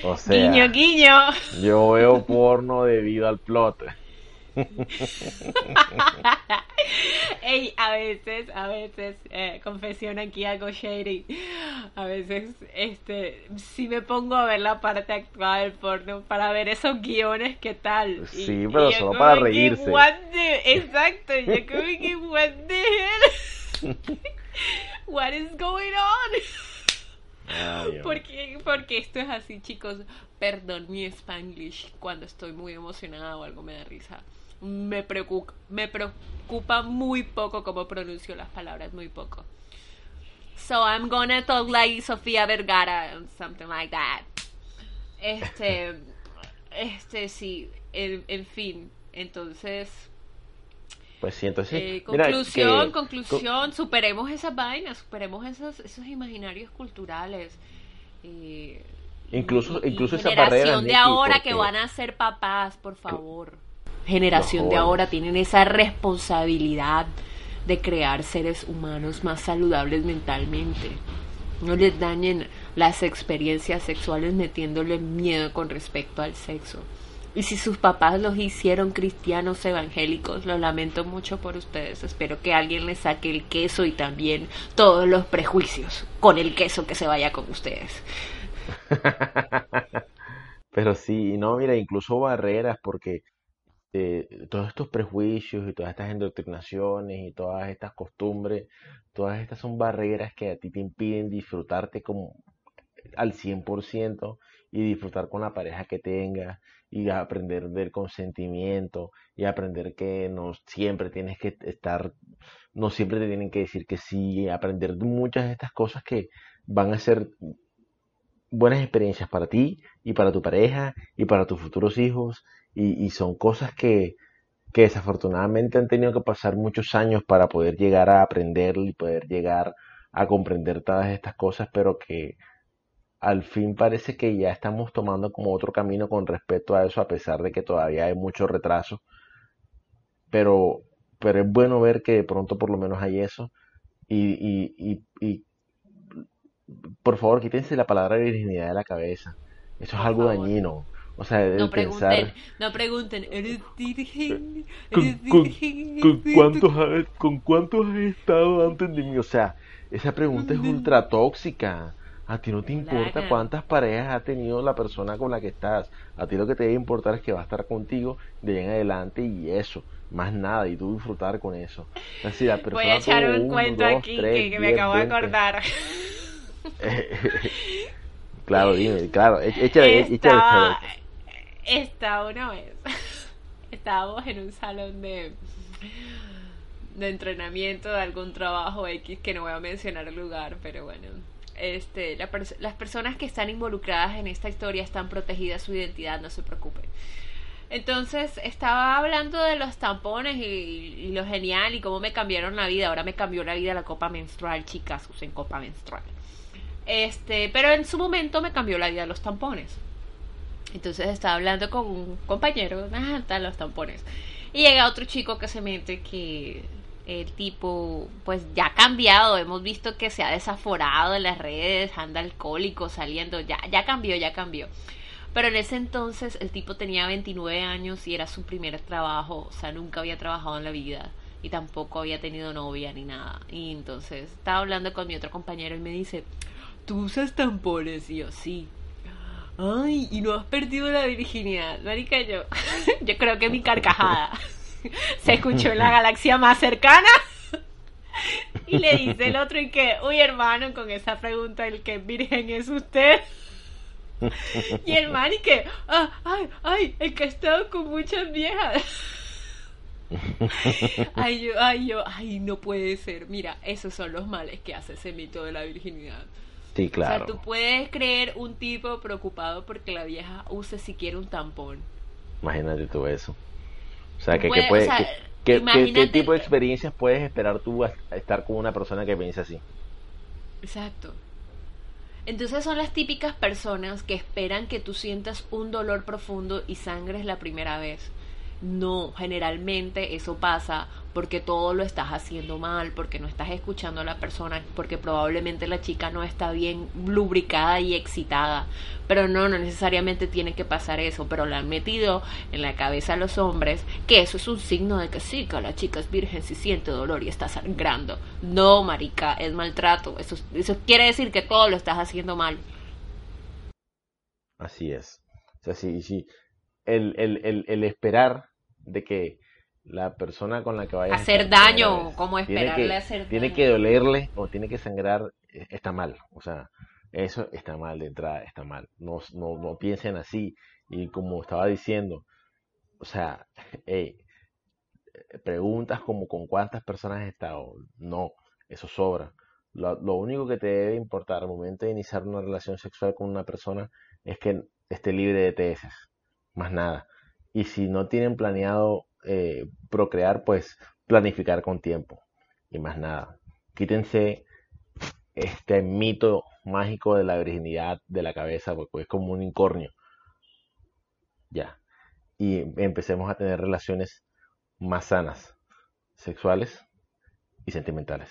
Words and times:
o 0.03 0.15
sea, 0.15 0.35
guiño, 0.35 0.71
guiño. 0.71 1.13
yo 1.61 1.91
veo 1.91 2.23
porno 2.25 2.83
debido 2.85 3.27
al 3.27 3.39
plot. 3.39 3.83
Ey, 7.41 7.73
a 7.77 7.91
veces, 7.91 8.49
a 8.53 8.67
veces, 8.67 9.15
eh, 9.29 9.61
confesión 9.63 10.19
aquí 10.19 10.45
algo 10.45 10.69
shady. 10.69 11.25
A 11.95 12.05
veces, 12.05 12.55
este, 12.73 13.47
sí 13.57 13.87
me 13.87 14.01
pongo 14.01 14.35
a 14.35 14.45
ver 14.45 14.59
la 14.59 14.81
parte 14.81 15.11
actuada 15.13 15.59
del 15.59 15.71
porno 15.73 16.21
para 16.21 16.51
ver 16.51 16.67
esos 16.69 17.01
guiones, 17.01 17.57
¿qué 17.59 17.73
tal? 17.73 18.23
Y- 18.33 18.45
Sí, 18.45 18.67
pero 18.71 18.91
solo 18.91 19.17
para 19.17 19.35
que, 19.35 19.41
reírse. 19.43 19.89
what 19.89 20.13
the- 20.31 20.73
exacto, 20.73 21.33
yo 21.39 21.65
como 21.67 21.83
que, 21.83 22.15
what 22.17 22.49
the 22.67 22.81
hell? 22.81 23.97
What 25.07 25.31
is 25.33 25.51
going 25.57 25.93
on? 25.93 26.41
Ay. 27.47 27.99
Porque, 28.03 28.57
porque 28.63 28.97
esto 28.97 29.19
es 29.19 29.29
así, 29.29 29.61
chicos. 29.61 29.97
Perdón 30.39 30.87
mi 30.89 31.05
spanglish 31.05 31.91
cuando 31.99 32.25
estoy 32.25 32.51
muy 32.51 32.73
emocionada 32.73 33.37
o 33.37 33.43
algo 33.43 33.63
me 33.63 33.73
da 33.73 33.83
risa. 33.85 34.21
Me 34.61 35.03
preocupa, 35.03 35.53
me 35.69 35.87
preocupa 35.87 36.81
muy 36.81 37.23
poco 37.23 37.63
cómo 37.63 37.87
pronuncio 37.87 38.35
las 38.35 38.49
palabras, 38.49 38.93
muy 38.93 39.07
poco. 39.09 39.43
So 40.55 40.83
I'm 40.85 41.07
gonna 41.09 41.45
talk 41.45 41.69
like 41.69 42.01
Sofía 42.01 42.45
Vergara 42.47 43.21
something 43.37 43.67
like 43.67 43.91
that. 43.91 44.21
Este, 45.21 45.95
este 46.71 47.29
sí, 47.29 47.69
en, 47.93 48.23
en 48.27 48.45
fin, 48.45 48.91
entonces 49.13 49.89
Pues 51.21 51.35
sí, 51.35 51.47
entonces, 51.47 51.73
eh, 51.73 52.03
mira, 52.07 52.25
conclusión, 52.25 52.87
que- 52.87 52.91
conclusión, 52.93 53.73
superemos 53.73 54.29
esas 54.31 54.53
vainas, 54.55 54.97
superemos 54.99 55.45
esos, 55.45 55.79
esos 55.79 56.05
imaginarios 56.05 56.69
culturales. 56.71 57.57
Eh, 58.23 58.83
Incluso, 59.31 59.81
incluso 59.85 60.15
esa 60.15 60.29
barrera, 60.33 60.81
de 60.81 60.95
ahora 60.95 61.41
que 61.41 61.53
van 61.53 61.75
a 61.75 61.87
ser 61.87 62.15
papás, 62.15 62.77
por 62.77 62.95
favor. 62.95 63.57
Generación 64.07 64.69
de 64.69 64.77
ahora 64.77 65.09
tienen 65.09 65.35
esa 65.35 65.65
responsabilidad 65.65 67.07
de 67.65 67.81
crear 67.81 68.23
seres 68.23 68.63
humanos 68.63 69.25
más 69.25 69.41
saludables 69.41 70.05
mentalmente. 70.05 70.91
No 71.61 71.75
les 71.75 71.99
dañen 71.99 72.47
las 72.77 73.03
experiencias 73.03 73.83
sexuales 73.83 74.33
metiéndole 74.33 74.97
miedo 74.97 75.51
con 75.51 75.69
respecto 75.69 76.21
al 76.21 76.35
sexo. 76.35 76.79
Y 77.35 77.43
si 77.43 77.57
sus 77.57 77.77
papás 77.77 78.21
los 78.21 78.37
hicieron 78.37 78.91
cristianos 78.91 79.63
evangélicos, 79.65 80.45
lo 80.45 80.57
lamento 80.57 81.03
mucho 81.03 81.37
por 81.39 81.57
ustedes. 81.57 82.03
Espero 82.03 82.41
que 82.41 82.53
alguien 82.53 82.85
les 82.85 82.99
saque 82.99 83.29
el 83.29 83.43
queso 83.43 83.83
y 83.83 83.91
también 83.91 84.47
todos 84.75 85.05
los 85.05 85.25
prejuicios 85.25 86.05
con 86.21 86.37
el 86.37 86.55
queso 86.55 86.87
que 86.87 86.95
se 86.95 87.07
vaya 87.07 87.33
con 87.33 87.43
ustedes. 87.51 88.01
Pero 90.71 90.95
sí, 90.95 91.37
no, 91.37 91.57
mira, 91.57 91.75
incluso 91.75 92.19
barreras, 92.19 92.77
porque 92.81 93.21
eh, 93.99 94.47
todos 94.49 94.67
estos 94.67 94.89
prejuicios 94.89 95.67
y 95.67 95.73
todas 95.73 95.89
estas 95.89 96.11
indoctrinaciones 96.11 97.17
y 97.19 97.31
todas 97.33 97.69
estas 97.69 97.93
costumbres, 97.93 98.67
todas 99.11 99.39
estas 99.39 99.57
son 99.57 99.79
barreras 99.79 100.33
que 100.35 100.51
a 100.51 100.57
ti 100.57 100.69
te 100.69 100.79
impiden 100.79 101.29
disfrutarte 101.29 102.03
como 102.03 102.35
al 103.15 103.33
100% 103.33 104.37
y 104.71 104.83
disfrutar 104.83 105.29
con 105.29 105.41
la 105.41 105.53
pareja 105.53 105.85
que 105.85 105.97
tengas 105.97 106.59
y 106.91 107.09
aprender 107.09 107.69
del 107.69 107.91
consentimiento 107.91 109.11
y 109.35 109.45
aprender 109.45 109.95
que 109.95 110.29
no 110.29 110.53
siempre 110.67 111.09
tienes 111.09 111.39
que 111.39 111.57
estar, 111.61 112.13
no 112.73 112.91
siempre 112.91 113.19
te 113.19 113.27
tienen 113.27 113.49
que 113.49 113.59
decir 113.59 113.87
que 113.87 113.97
sí, 113.97 114.47
aprender 114.47 114.95
de 114.95 115.05
muchas 115.05 115.45
de 115.45 115.53
estas 115.53 115.71
cosas 115.71 116.03
que 116.03 116.29
van 116.67 116.93
a 116.93 116.99
ser 116.99 117.29
buenas 118.51 118.81
experiencias 118.81 119.27
para 119.27 119.47
ti 119.47 119.81
y 120.03 120.13
para 120.13 120.31
tu 120.31 120.41
pareja 120.41 120.93
y 121.15 121.25
para 121.25 121.47
tus 121.47 121.59
futuros 121.59 121.97
hijos 121.97 122.43
y, 122.77 123.05
y 123.05 123.09
son 123.09 123.35
cosas 123.37 123.73
que, 123.75 124.15
que 124.73 124.83
desafortunadamente 124.83 125.79
han 125.79 125.87
tenido 125.87 126.13
que 126.13 126.21
pasar 126.21 126.55
muchos 126.55 126.95
años 126.95 127.23
para 127.25 127.47
poder 127.49 127.75
llegar 127.77 128.09
a 128.09 128.21
aprender 128.21 128.77
y 128.77 128.93
poder 128.93 129.27
llegar 129.27 129.73
a 130.11 130.27
comprender 130.27 130.83
todas 130.83 131.07
estas 131.07 131.35
cosas, 131.35 131.69
pero 131.73 131.97
que 131.97 132.37
al 133.19 133.43
fin 133.43 133.75
parece 133.75 134.17
que 134.17 134.37
ya 134.37 134.51
estamos 134.51 134.93
tomando 134.93 135.31
como 135.31 135.53
otro 135.53 135.71
camino 135.73 136.09
con 136.09 136.27
respecto 136.27 136.75
a 136.75 136.85
eso, 136.85 137.01
a 137.01 137.07
pesar 137.07 137.41
de 137.43 137.51
que 137.51 137.63
todavía 137.63 138.05
hay 138.05 138.15
mucho 138.15 138.47
retraso, 138.47 139.01
pero, 140.29 140.81
pero 141.19 141.41
es 141.41 141.51
bueno 141.51 141.81
ver 141.81 142.01
que 142.03 142.13
de 142.13 142.23
pronto 142.23 142.57
por 142.57 142.69
lo 142.69 142.77
menos 142.77 143.01
hay 143.01 143.19
eso 143.19 143.51
y, 144.07 144.33
y, 144.33 144.75
y, 144.77 145.05
y 145.21 145.45
por 147.03 147.17
favor, 147.17 147.39
quítense 147.41 147.75
la 147.75 147.87
palabra 147.87 148.17
virginidad 148.17 148.67
de 148.67 148.73
la 148.73 148.83
cabeza. 148.83 149.37
Eso 149.79 149.95
es 149.97 150.03
algo 150.03 150.25
dañino. 150.25 150.85
O 151.17 151.23
sea, 151.25 151.41
No 151.59 151.65
pensar 151.69 152.17
pregunten, 152.17 152.33
no 152.59 152.71
pregunten, 152.71 153.27
¿eres 153.31 153.59
virgen? 153.75 154.65
con, 154.91 155.03
¿Eres 155.03 155.21
con- 155.27 155.57
virgen? 155.61 155.83
con 155.99 156.23
cuántos 156.29 156.71
has, 156.77 157.05
con 157.17 157.41
cuántos 157.41 157.87
has 157.87 157.95
estado 157.97 158.67
antes 158.67 158.89
de 158.95 159.03
mí. 159.03 159.17
O 159.17 159.23
sea, 159.23 159.55
esa 159.89 160.13
pregunta 160.13 160.53
es 160.53 160.59
ultra 160.59 161.09
tóxica. 161.09 161.95
A 162.25 162.41
ti 162.41 162.51
no 162.51 162.63
te 162.63 162.73
importa 162.73 163.23
cuántas 163.23 163.65
parejas 163.65 164.09
ha 164.13 164.23
tenido 164.23 164.61
la 164.61 164.75
persona 164.75 165.17
con 165.17 165.31
la 165.31 165.39
que 165.41 165.47
estás. 165.49 165.89
A 166.15 166.27
ti 166.27 166.35
lo 166.35 166.45
que 166.45 166.55
te 166.55 166.63
debe 166.63 166.75
importar 166.75 167.15
es 167.15 167.21
que 167.21 167.31
va 167.33 167.39
a 167.39 167.43
estar 167.43 167.65
contigo 167.67 168.17
de 168.41 168.59
ahí 168.59 168.65
en 168.65 168.69
adelante 168.71 169.21
y 169.23 169.49
eso. 169.49 169.85
Más 170.09 170.33
nada, 170.33 170.67
y 170.67 170.75
tú 170.77 170.93
disfrutar 170.95 171.39
con 171.39 171.55
eso. 171.55 171.83
O 171.83 171.89
sea, 172.21 172.31
si 172.33 172.45
la 172.45 172.61
persona 172.61 172.71
Voy 172.71 172.85
a 172.85 172.95
echar 172.97 173.29
un 173.29 173.45
uno, 173.45 173.75
cuento 173.75 173.83
dos, 173.83 174.05
aquí 174.07 174.11
tres, 174.13 174.45
que, 174.45 174.49
que 174.49 174.59
me 174.59 174.67
diez, 174.67 174.69
acabo 174.69 174.93
de 174.95 175.01
20. 175.01 175.15
acordar. 175.15 175.63
claro, 178.45 178.75
dime, 178.75 179.09
claro, 179.11 179.39
échale, 179.41 180.13
échale, 180.13 180.39
échale. 180.39 180.77
Estaba 181.67 182.29
una 182.29 182.51
vez, 182.51 182.73
estábamos 183.71 184.25
en 184.25 184.39
un 184.39 184.51
salón 184.51 185.01
de, 185.01 185.33
de 186.95 187.09
entrenamiento 187.09 187.89
de 187.89 188.01
algún 188.01 188.33
trabajo 188.33 188.87
X 188.87 189.19
que 189.19 189.33
no 189.33 189.41
voy 189.41 189.51
a 189.51 189.59
mencionar 189.59 190.07
el 190.07 190.15
lugar, 190.15 190.57
pero 190.61 190.85
bueno. 190.85 191.07
Este, 191.55 192.17
las 192.17 192.73
personas 192.75 193.17
que 193.17 193.25
están 193.25 193.49
involucradas 193.49 194.15
en 194.17 194.27
esta 194.27 194.47
historia 194.47 194.83
están 194.83 195.09
protegidas 195.09 195.63
su 195.63 195.73
identidad, 195.73 196.21
no 196.21 196.29
se 196.29 196.43
preocupen. 196.43 196.85
Entonces 197.69 198.39
estaba 198.43 198.97
hablando 198.97 199.43
de 199.43 199.55
los 199.57 199.75
tampones 199.77 200.37
y, 200.37 200.39
y 200.39 201.11
lo 201.11 201.25
genial 201.25 201.73
y 201.73 201.81
cómo 201.81 201.99
me 201.99 202.13
cambiaron 202.13 202.55
la 202.55 202.67
vida. 202.67 202.87
Ahora 202.87 203.03
me 203.03 203.13
cambió 203.13 203.43
la 203.43 203.55
vida 203.55 203.73
la 203.73 203.83
copa 203.83 204.07
menstrual, 204.07 204.65
chicas, 204.65 205.09
usen 205.09 205.31
copa 205.31 205.59
menstrual. 205.59 206.03
Este, 206.85 207.49
pero 207.49 207.71
en 207.71 207.85
su 207.85 207.97
momento 207.97 208.41
me 208.41 208.53
cambió 208.53 208.77
la 208.77 208.89
vida 208.89 209.05
los 209.05 209.21
tampones. 209.21 209.75
Entonces 210.73 211.07
estaba 211.07 211.35
hablando 211.35 211.69
con 211.69 211.85
un 211.85 212.17
compañero, 212.25 212.89
ah, 212.93 213.21
tal, 213.27 213.43
los 213.43 213.57
tampones. 213.57 214.03
Y 214.53 214.63
llega 214.63 214.87
otro 214.87 215.05
chico 215.05 215.37
que 215.37 215.47
se 215.47 215.61
mete 215.61 216.01
que 216.01 216.65
el 217.05 217.31
tipo, 217.31 218.09
pues 218.25 218.43
ya 218.53 218.67
ha 218.67 218.73
cambiado, 218.73 219.37
hemos 219.37 219.63
visto 219.63 219.97
que 219.97 220.09
se 220.09 220.23
ha 220.23 220.31
desaforado 220.31 221.15
en 221.15 221.23
las 221.23 221.37
redes, 221.37 221.91
anda 221.97 222.19
alcohólico, 222.19 222.89
saliendo, 222.89 223.39
ya, 223.39 223.59
ya 223.71 223.85
cambió, 223.85 224.15
ya 224.15 224.33
cambió. 224.33 224.67
Pero 225.33 225.47
en 225.47 225.55
ese 225.55 225.75
entonces 225.77 226.37
el 226.41 226.49
tipo 226.49 226.75
tenía 226.75 227.07
29 227.07 227.61
años 227.61 228.07
y 228.07 228.15
era 228.15 228.27
su 228.27 228.43
primer 228.43 228.79
trabajo, 228.81 229.47
o 229.49 229.51
sea, 229.53 229.71
nunca 229.71 230.01
había 230.01 230.17
trabajado 230.17 230.57
en 230.57 230.63
la 230.65 230.71
vida 230.71 231.11
y 231.41 231.49
tampoco 231.49 231.99
había 231.99 232.19
tenido 232.19 232.53
novia 232.53 232.91
ni 232.91 233.05
nada. 233.05 233.41
Y 233.49 233.71
entonces 233.71 234.31
estaba 234.31 234.59
hablando 234.59 234.93
con 234.93 235.07
mi 235.07 235.15
otro 235.15 235.29
compañero 235.29 235.75
y 235.75 235.79
me 235.79 235.91
dice, 235.91 236.23
¿tú 236.85 237.03
usas 237.05 237.35
tampones? 237.35 238.09
Y 238.09 238.17
yo, 238.17 238.31
sí. 238.31 238.67
Ay, 239.57 240.07
y 240.11 240.21
no 240.21 240.33
has 240.33 240.45
perdido 240.45 240.89
la 240.91 241.05
virginidad. 241.05 241.79
Marica, 241.81 242.21
yo, 242.21 242.43
yo 243.01 243.17
creo 243.17 243.39
que 243.39 243.49
mi 243.49 243.61
carcajada 243.61 244.31
se 245.23 245.33
escuchó 245.33 245.71
en 245.71 245.79
la 245.79 245.91
galaxia 245.91 246.37
más 246.37 246.59
cercana. 246.59 247.09
Y 248.65 248.79
le 248.79 248.97
dice 248.97 249.27
el 249.27 249.35
otro 249.35 249.59
y 249.61 249.69
que, 249.69 249.93
uy 250.03 250.19
hermano, 250.19 250.73
con 250.73 250.89
esa 250.89 251.19
pregunta, 251.19 251.67
el 251.67 251.83
que 251.83 251.99
virgen 251.99 252.49
es 252.49 252.67
usted. 252.67 253.21
Y 254.85 254.93
el 254.93 255.09
man 255.09 255.31
y 255.31 255.37
que, 255.37 255.65
ah, 255.87 256.09
ay, 256.25 256.49
ay, 256.63 256.95
el 256.99 257.13
que 257.13 257.25
ha 257.25 257.27
estado 257.27 257.69
con 257.69 257.87
muchas 257.87 258.31
viejas. 258.31 258.83
Ay, 261.13 261.41
yo, 261.41 261.53
ay, 261.59 261.87
yo, 261.87 262.03
ay, 262.07 262.39
no 262.39 262.57
puede 262.57 262.97
ser. 262.97 263.27
Mira, 263.27 263.57
esos 263.63 263.93
son 263.93 264.11
los 264.11 264.27
males 264.27 264.59
que 264.61 264.73
hace 264.73 264.93
ese 264.93 265.13
mito 265.13 265.45
de 265.45 265.51
la 265.51 265.63
virginidad. 265.63 266.25
Sí, 266.77 266.85
O 266.85 266.89
sea, 266.89 266.93
claro. 266.93 267.25
tú 267.25 267.39
puedes 267.41 267.89
creer 267.89 268.33
un 268.35 268.55
tipo 268.55 268.99
preocupado 269.01 269.65
porque 269.65 269.91
la 269.91 270.05
vieja 270.05 270.45
use 270.49 270.79
siquiera 270.79 271.17
un 271.17 271.27
tampón. 271.27 271.79
Imagínate 272.41 272.87
tú 272.87 273.05
eso. 273.07 273.35
O 274.19 274.21
sea, 274.23 274.37
que, 274.39 274.47
puede, 274.47 274.69
o 274.71 274.85
sea, 274.85 274.97
que- 275.43 275.59
que- 275.59 275.65
que- 275.65 275.93
¿qué 275.93 276.07
tipo 276.07 276.31
de 276.31 276.37
experiencias 276.37 276.93
puedes 276.93 277.21
esperar 277.23 277.59
tú 277.59 277.83
a, 277.83 277.91
a 278.11 278.15
estar 278.15 278.45
con 278.45 278.55
una 278.57 278.71
persona 278.71 279.05
que 279.05 279.17
piensa 279.17 279.41
así? 279.41 279.59
Exacto. 280.61 281.13
Entonces 282.25 282.63
son 282.63 282.77
las 282.77 282.91
típicas 282.93 283.33
personas 283.35 284.03
que 284.03 284.13
esperan 284.13 284.67
que 284.67 284.79
tú 284.79 284.93
sientas 284.93 285.45
un 285.49 285.71
dolor 285.71 286.03
profundo 286.03 286.61
y 286.67 286.75
sangres 286.75 287.23
la 287.25 287.37
primera 287.39 287.79
vez. 287.79 288.11
No, 288.61 289.13
generalmente 289.15 290.15
eso 290.15 290.37
pasa 290.37 290.87
porque 291.13 291.39
todo 291.39 291.73
lo 291.73 291.81
estás 291.81 292.09
haciendo 292.09 292.59
mal, 292.59 292.91
porque 292.91 293.17
no 293.19 293.27
estás 293.27 293.49
escuchando 293.49 294.01
a 294.01 294.03
la 294.03 294.17
persona, 294.17 294.63
porque 294.75 294.99
probablemente 294.99 295.67
la 295.67 295.81
chica 295.81 296.11
no 296.11 296.21
está 296.23 296.51
bien 296.51 296.89
lubricada 297.07 297.79
y 297.79 297.95
excitada. 297.95 298.67
Pero 299.07 299.27
no, 299.27 299.49
no 299.49 299.57
necesariamente 299.57 300.27
tiene 300.27 300.53
que 300.53 300.63
pasar 300.63 300.99
eso, 300.99 301.27
pero 301.27 301.47
le 301.47 301.55
han 301.55 301.69
metido 301.69 302.21
en 302.51 302.61
la 302.61 302.75
cabeza 302.75 303.13
a 303.13 303.17
los 303.17 303.39
hombres 303.39 303.83
que 304.05 304.21
eso 304.21 304.37
es 304.37 304.47
un 304.47 304.59
signo 304.59 304.97
de 304.97 305.09
que 305.09 305.19
sí, 305.19 305.47
que 305.47 305.59
la 305.59 305.73
chica 305.73 305.99
es 305.99 306.11
virgen 306.11 306.43
si 306.43 306.53
siente 306.53 306.91
dolor 306.91 307.23
y 307.23 307.29
está 307.29 307.47
sangrando. 307.47 308.19
No, 308.43 308.83
marica, 308.83 309.33
es 309.33 309.53
maltrato. 309.53 310.17
Eso, 310.19 310.37
quiere 310.85 311.05
decir 311.05 311.31
que 311.31 311.41
todo 311.41 311.67
lo 311.67 311.77
estás 311.77 311.97
haciendo 311.97 312.35
mal. 312.35 312.59
Así 314.59 314.91
es. 314.91 315.19
O 315.61 315.63
sea, 315.63 315.73
sí, 315.73 316.01
sí. 316.01 316.27
El, 316.87 317.13
el, 317.17 317.45
el, 317.45 317.65
el 317.67 317.83
esperar 317.83 318.45
de 318.79 319.03
que 319.03 319.39
la 319.83 320.15
persona 320.15 320.63
con 320.63 320.77
la 320.77 320.87
que 320.87 320.95
vayas 320.95 321.17
a 321.19 321.21
Hacer 321.21 321.41
estar 321.41 321.49
daño, 321.49 322.13
como 322.15 322.37
tiene 322.45 322.61
esperarle 322.61 322.87
que, 322.87 322.93
hacer 322.95 323.29
tiene 323.29 323.47
daño. 323.47 323.55
que 323.55 323.67
dolerle 323.67 324.31
o 324.35 324.47
tiene 324.49 324.67
que 324.69 324.77
sangrar, 324.77 325.33
eh, 325.53 325.67
está 325.69 325.91
mal. 325.91 326.17
O 326.31 326.41
sea, 326.41 326.69
eso 327.11 327.49
está 327.51 327.77
mal 327.77 327.99
de 327.99 328.07
entrada, 328.07 328.43
está 328.43 328.63
mal. 328.63 328.89
No, 328.97 329.19
no, 329.33 329.57
no 329.57 329.77
piensen 329.77 330.17
así. 330.17 330.55
Y 330.89 331.07
como 331.09 331.41
estaba 331.41 331.65
diciendo, 331.67 332.25
o 332.99 333.05
sea, 333.05 333.47
hey, 333.85 334.17
preguntas 335.43 336.01
como 336.01 336.27
con 336.27 336.47
cuántas 336.47 336.83
personas 336.83 337.21
has 337.21 337.29
estado. 337.29 337.73
No, 337.97 338.31
eso 338.69 338.87
sobra. 338.87 339.33
Lo, 339.73 339.99
lo 340.01 340.15
único 340.15 340.47
que 340.47 340.57
te 340.57 340.67
debe 340.67 340.95
importar 340.95 341.43
al 341.43 341.49
momento 341.49 341.85
de 341.85 341.91
iniciar 341.91 342.23
una 342.27 342.41
relación 342.41 342.77
sexual 342.77 343.13
con 343.15 343.29
una 343.29 343.43
persona 343.43 343.89
es 344.23 344.37
que 344.39 344.61
esté 344.89 345.13
libre 345.13 345.39
de 345.41 345.53
TS, 345.53 345.87
más 346.57 346.71
nada. 346.71 347.07
Y 347.53 347.63
si 347.65 347.87
no 347.87 348.07
tienen 348.07 348.35
planeado 348.35 349.05
eh, 349.23 349.69
procrear, 349.89 350.43
pues 350.43 350.77
planificar 351.05 351.61
con 351.61 351.79
tiempo 351.79 352.23
y 352.69 352.79
más 352.79 352.97
nada. 352.97 353.37
Quítense 353.75 354.45
este 355.35 355.81
mito 355.81 356.43
mágico 356.65 357.15
de 357.15 357.23
la 357.23 357.37
virginidad 357.37 358.01
de 358.07 358.23
la 358.23 358.33
cabeza, 358.33 358.75
porque 358.75 359.01
es 359.01 359.07
como 359.07 359.31
un 359.31 359.41
incornio. 359.41 359.91
Ya. 361.49 361.79
Y 362.37 362.59
empecemos 362.81 363.29
a 363.29 363.35
tener 363.35 363.59
relaciones 363.61 364.23
más 364.79 365.05
sanas, 365.05 365.55
sexuales 366.15 366.83
y 367.65 367.71
sentimentales. 367.71 368.29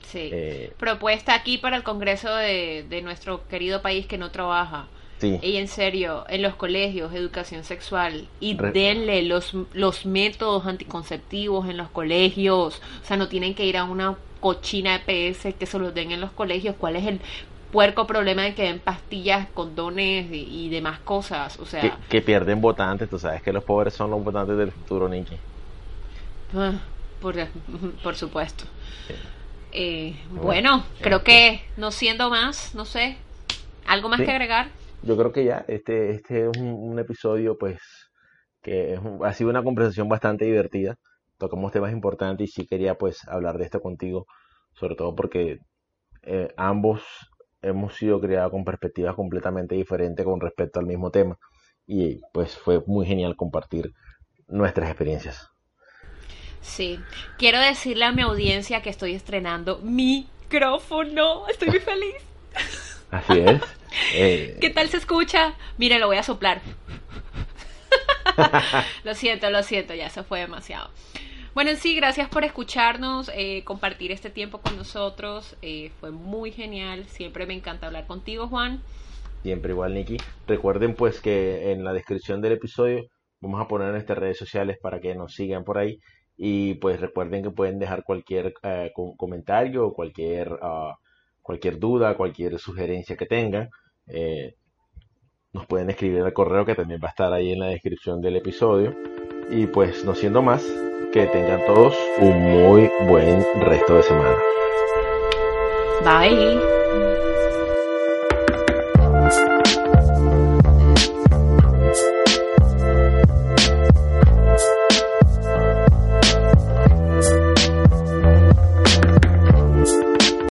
Sí. 0.00 0.30
Eh, 0.32 0.72
Propuesta 0.78 1.34
aquí 1.34 1.58
para 1.58 1.76
el 1.76 1.82
Congreso 1.82 2.34
de, 2.34 2.84
de 2.88 3.02
nuestro 3.02 3.46
querido 3.48 3.82
país 3.82 4.06
que 4.06 4.18
no 4.18 4.30
trabaja. 4.30 4.88
Sí, 5.22 5.38
Y 5.42 5.56
en 5.56 5.68
serio, 5.68 6.24
en 6.28 6.42
los 6.42 6.54
colegios, 6.56 7.14
educación 7.14 7.64
sexual. 7.64 8.28
Y 8.40 8.56
Re- 8.58 8.72
denle 8.72 9.22
los, 9.22 9.54
los 9.72 10.04
métodos 10.04 10.66
anticonceptivos 10.66 11.68
en 11.70 11.76
los 11.78 11.88
colegios. 11.88 12.82
O 13.02 13.06
sea, 13.06 13.16
no 13.16 13.28
tienen 13.28 13.54
que 13.54 13.64
ir 13.64 13.76
a 13.78 13.84
una 13.84 14.16
cochina 14.40 14.96
EPS 15.06 15.54
que 15.58 15.66
se 15.66 15.78
los 15.78 15.94
den 15.94 16.12
en 16.12 16.20
los 16.20 16.32
colegios. 16.32 16.74
¿Cuál 16.78 16.96
es 16.96 17.06
el 17.06 17.20
puerco 17.70 18.06
problema 18.06 18.42
de 18.42 18.54
que 18.54 18.64
den 18.64 18.80
pastillas, 18.80 19.46
condones 19.54 20.30
y, 20.30 20.66
y 20.66 20.68
demás 20.68 20.98
cosas? 20.98 21.58
O 21.60 21.64
sea, 21.66 21.98
que 22.10 22.20
pierden 22.20 22.60
votantes, 22.60 23.08
tú 23.08 23.18
sabes 23.18 23.40
que 23.42 23.52
los 23.52 23.64
pobres 23.64 23.94
son 23.94 24.10
los 24.10 24.22
votantes 24.22 24.56
del 24.58 24.72
futuro, 24.72 25.08
Nicky. 25.08 25.36
ah, 26.56 26.72
por, 27.20 27.34
por 28.02 28.14
supuesto. 28.16 28.64
Sí. 29.06 29.14
Eh, 29.74 30.16
Bueno, 30.30 30.42
bueno, 30.42 30.84
creo 31.00 31.22
que 31.24 31.64
no 31.76 31.90
siendo 31.92 32.28
más, 32.28 32.74
no 32.74 32.84
sé, 32.84 33.16
¿algo 33.86 34.08
más 34.10 34.18
Sí. 34.18 34.26
que 34.26 34.32
agregar? 34.32 34.68
Yo 35.02 35.16
creo 35.16 35.32
que 35.32 35.44
ya, 35.44 35.64
este, 35.68 36.10
este 36.10 36.42
es 36.42 36.48
un, 36.48 36.68
un 36.68 36.98
episodio, 36.98 37.58
pues, 37.58 37.80
que 38.62 38.94
es 38.94 39.00
un- 39.00 39.24
ha 39.24 39.32
sido 39.34 39.50
una 39.50 39.62
conversación 39.64 40.08
bastante 40.08 40.44
divertida. 40.44 40.96
Tocamos 41.38 41.72
temas 41.72 41.92
importantes 41.92 42.48
y 42.48 42.52
sí 42.52 42.66
quería, 42.66 42.94
pues, 42.96 43.26
hablar 43.28 43.58
de 43.58 43.64
esto 43.64 43.80
contigo, 43.80 44.26
sobre 44.74 44.94
todo 44.96 45.14
porque 45.14 45.58
eh, 46.24 46.52
ambos 46.56 47.02
hemos 47.62 47.96
sido 47.96 48.20
criados 48.20 48.50
con 48.52 48.64
perspectivas 48.64 49.14
completamente 49.16 49.74
diferentes 49.76 50.24
con 50.26 50.40
respecto 50.40 50.80
al 50.80 50.86
mismo 50.86 51.10
tema. 51.10 51.38
Y, 51.86 52.20
pues, 52.32 52.56
fue 52.58 52.82
muy 52.86 53.06
genial 53.06 53.36
compartir 53.36 53.92
nuestras 54.48 54.88
experiencias. 54.90 55.48
Sí, 56.60 57.00
quiero 57.38 57.58
decirle 57.60 58.04
a 58.04 58.12
mi 58.12 58.22
audiencia 58.22 58.82
que 58.82 58.90
estoy 58.90 59.14
estrenando 59.14 59.78
micrófono. 59.78 61.46
Estoy 61.48 61.68
muy 61.70 61.80
feliz. 61.80 62.14
Así 63.12 63.38
es. 63.38 63.62
Eh, 64.14 64.56
¿Qué 64.60 64.70
tal 64.70 64.88
se 64.88 64.96
escucha? 64.96 65.54
Mire, 65.76 65.98
lo 65.98 66.06
voy 66.06 66.16
a 66.16 66.22
soplar. 66.22 66.62
lo 69.04 69.14
siento, 69.14 69.50
lo 69.50 69.62
siento, 69.62 69.94
ya 69.94 70.06
eso 70.06 70.24
fue 70.24 70.40
demasiado. 70.40 70.90
Bueno, 71.54 71.70
en 71.70 71.76
sí, 71.76 71.94
gracias 71.94 72.28
por 72.30 72.44
escucharnos, 72.44 73.30
eh, 73.34 73.62
compartir 73.64 74.12
este 74.12 74.30
tiempo 74.30 74.60
con 74.62 74.76
nosotros. 74.76 75.56
eh, 75.62 75.90
fue 76.00 76.10
muy 76.10 76.52
genial. 76.52 77.04
Siempre 77.08 77.46
me 77.46 77.54
encanta 77.54 77.86
hablar 77.88 78.06
contigo, 78.06 78.48
Juan. 78.48 78.82
Siempre 79.42 79.72
igual, 79.72 79.94
Nicky. 79.94 80.16
Recuerden 80.46 80.94
pues 80.96 81.20
que 81.20 81.72
en 81.72 81.84
la 81.84 81.92
descripción 81.92 82.40
del 82.40 82.52
episodio 82.52 83.02
vamos 83.40 83.60
a 83.60 83.68
poner 83.68 83.90
nuestras 83.92 84.18
redes 84.18 84.38
sociales 84.38 84.78
para 84.80 85.00
que 85.00 85.14
nos 85.14 85.34
sigan 85.34 85.64
por 85.64 85.78
ahí. 85.78 85.98
Y 86.36 86.74
pues 86.74 87.00
recuerden 87.00 87.42
que 87.42 87.50
pueden 87.50 87.78
dejar 87.78 88.04
cualquier 88.04 88.54
eh, 88.62 88.90
co- 88.94 89.14
comentario, 89.16 89.92
cualquier, 89.92 90.58
ah, 90.62 90.94
cualquier 91.42 91.78
duda, 91.78 92.16
cualquier 92.16 92.58
sugerencia 92.58 93.16
que 93.16 93.26
tengan. 93.26 93.68
Eh, 94.06 94.54
nos 95.52 95.66
pueden 95.66 95.90
escribir 95.90 96.22
al 96.22 96.32
correo 96.32 96.64
que 96.64 96.74
también 96.74 97.00
va 97.02 97.08
a 97.08 97.10
estar 97.10 97.32
ahí 97.32 97.52
en 97.52 97.60
la 97.60 97.66
descripción 97.66 98.20
del 98.20 98.36
episodio. 98.36 98.96
Y 99.50 99.66
pues 99.66 100.04
no 100.04 100.14
siendo 100.14 100.40
más, 100.40 100.64
que 101.12 101.26
tengan 101.26 101.64
todos 101.66 101.94
un 102.18 102.40
muy 102.40 102.90
buen 103.06 103.44
resto 103.60 103.96
de 103.96 104.02
semana. 104.02 104.36
Bye. 106.04 106.81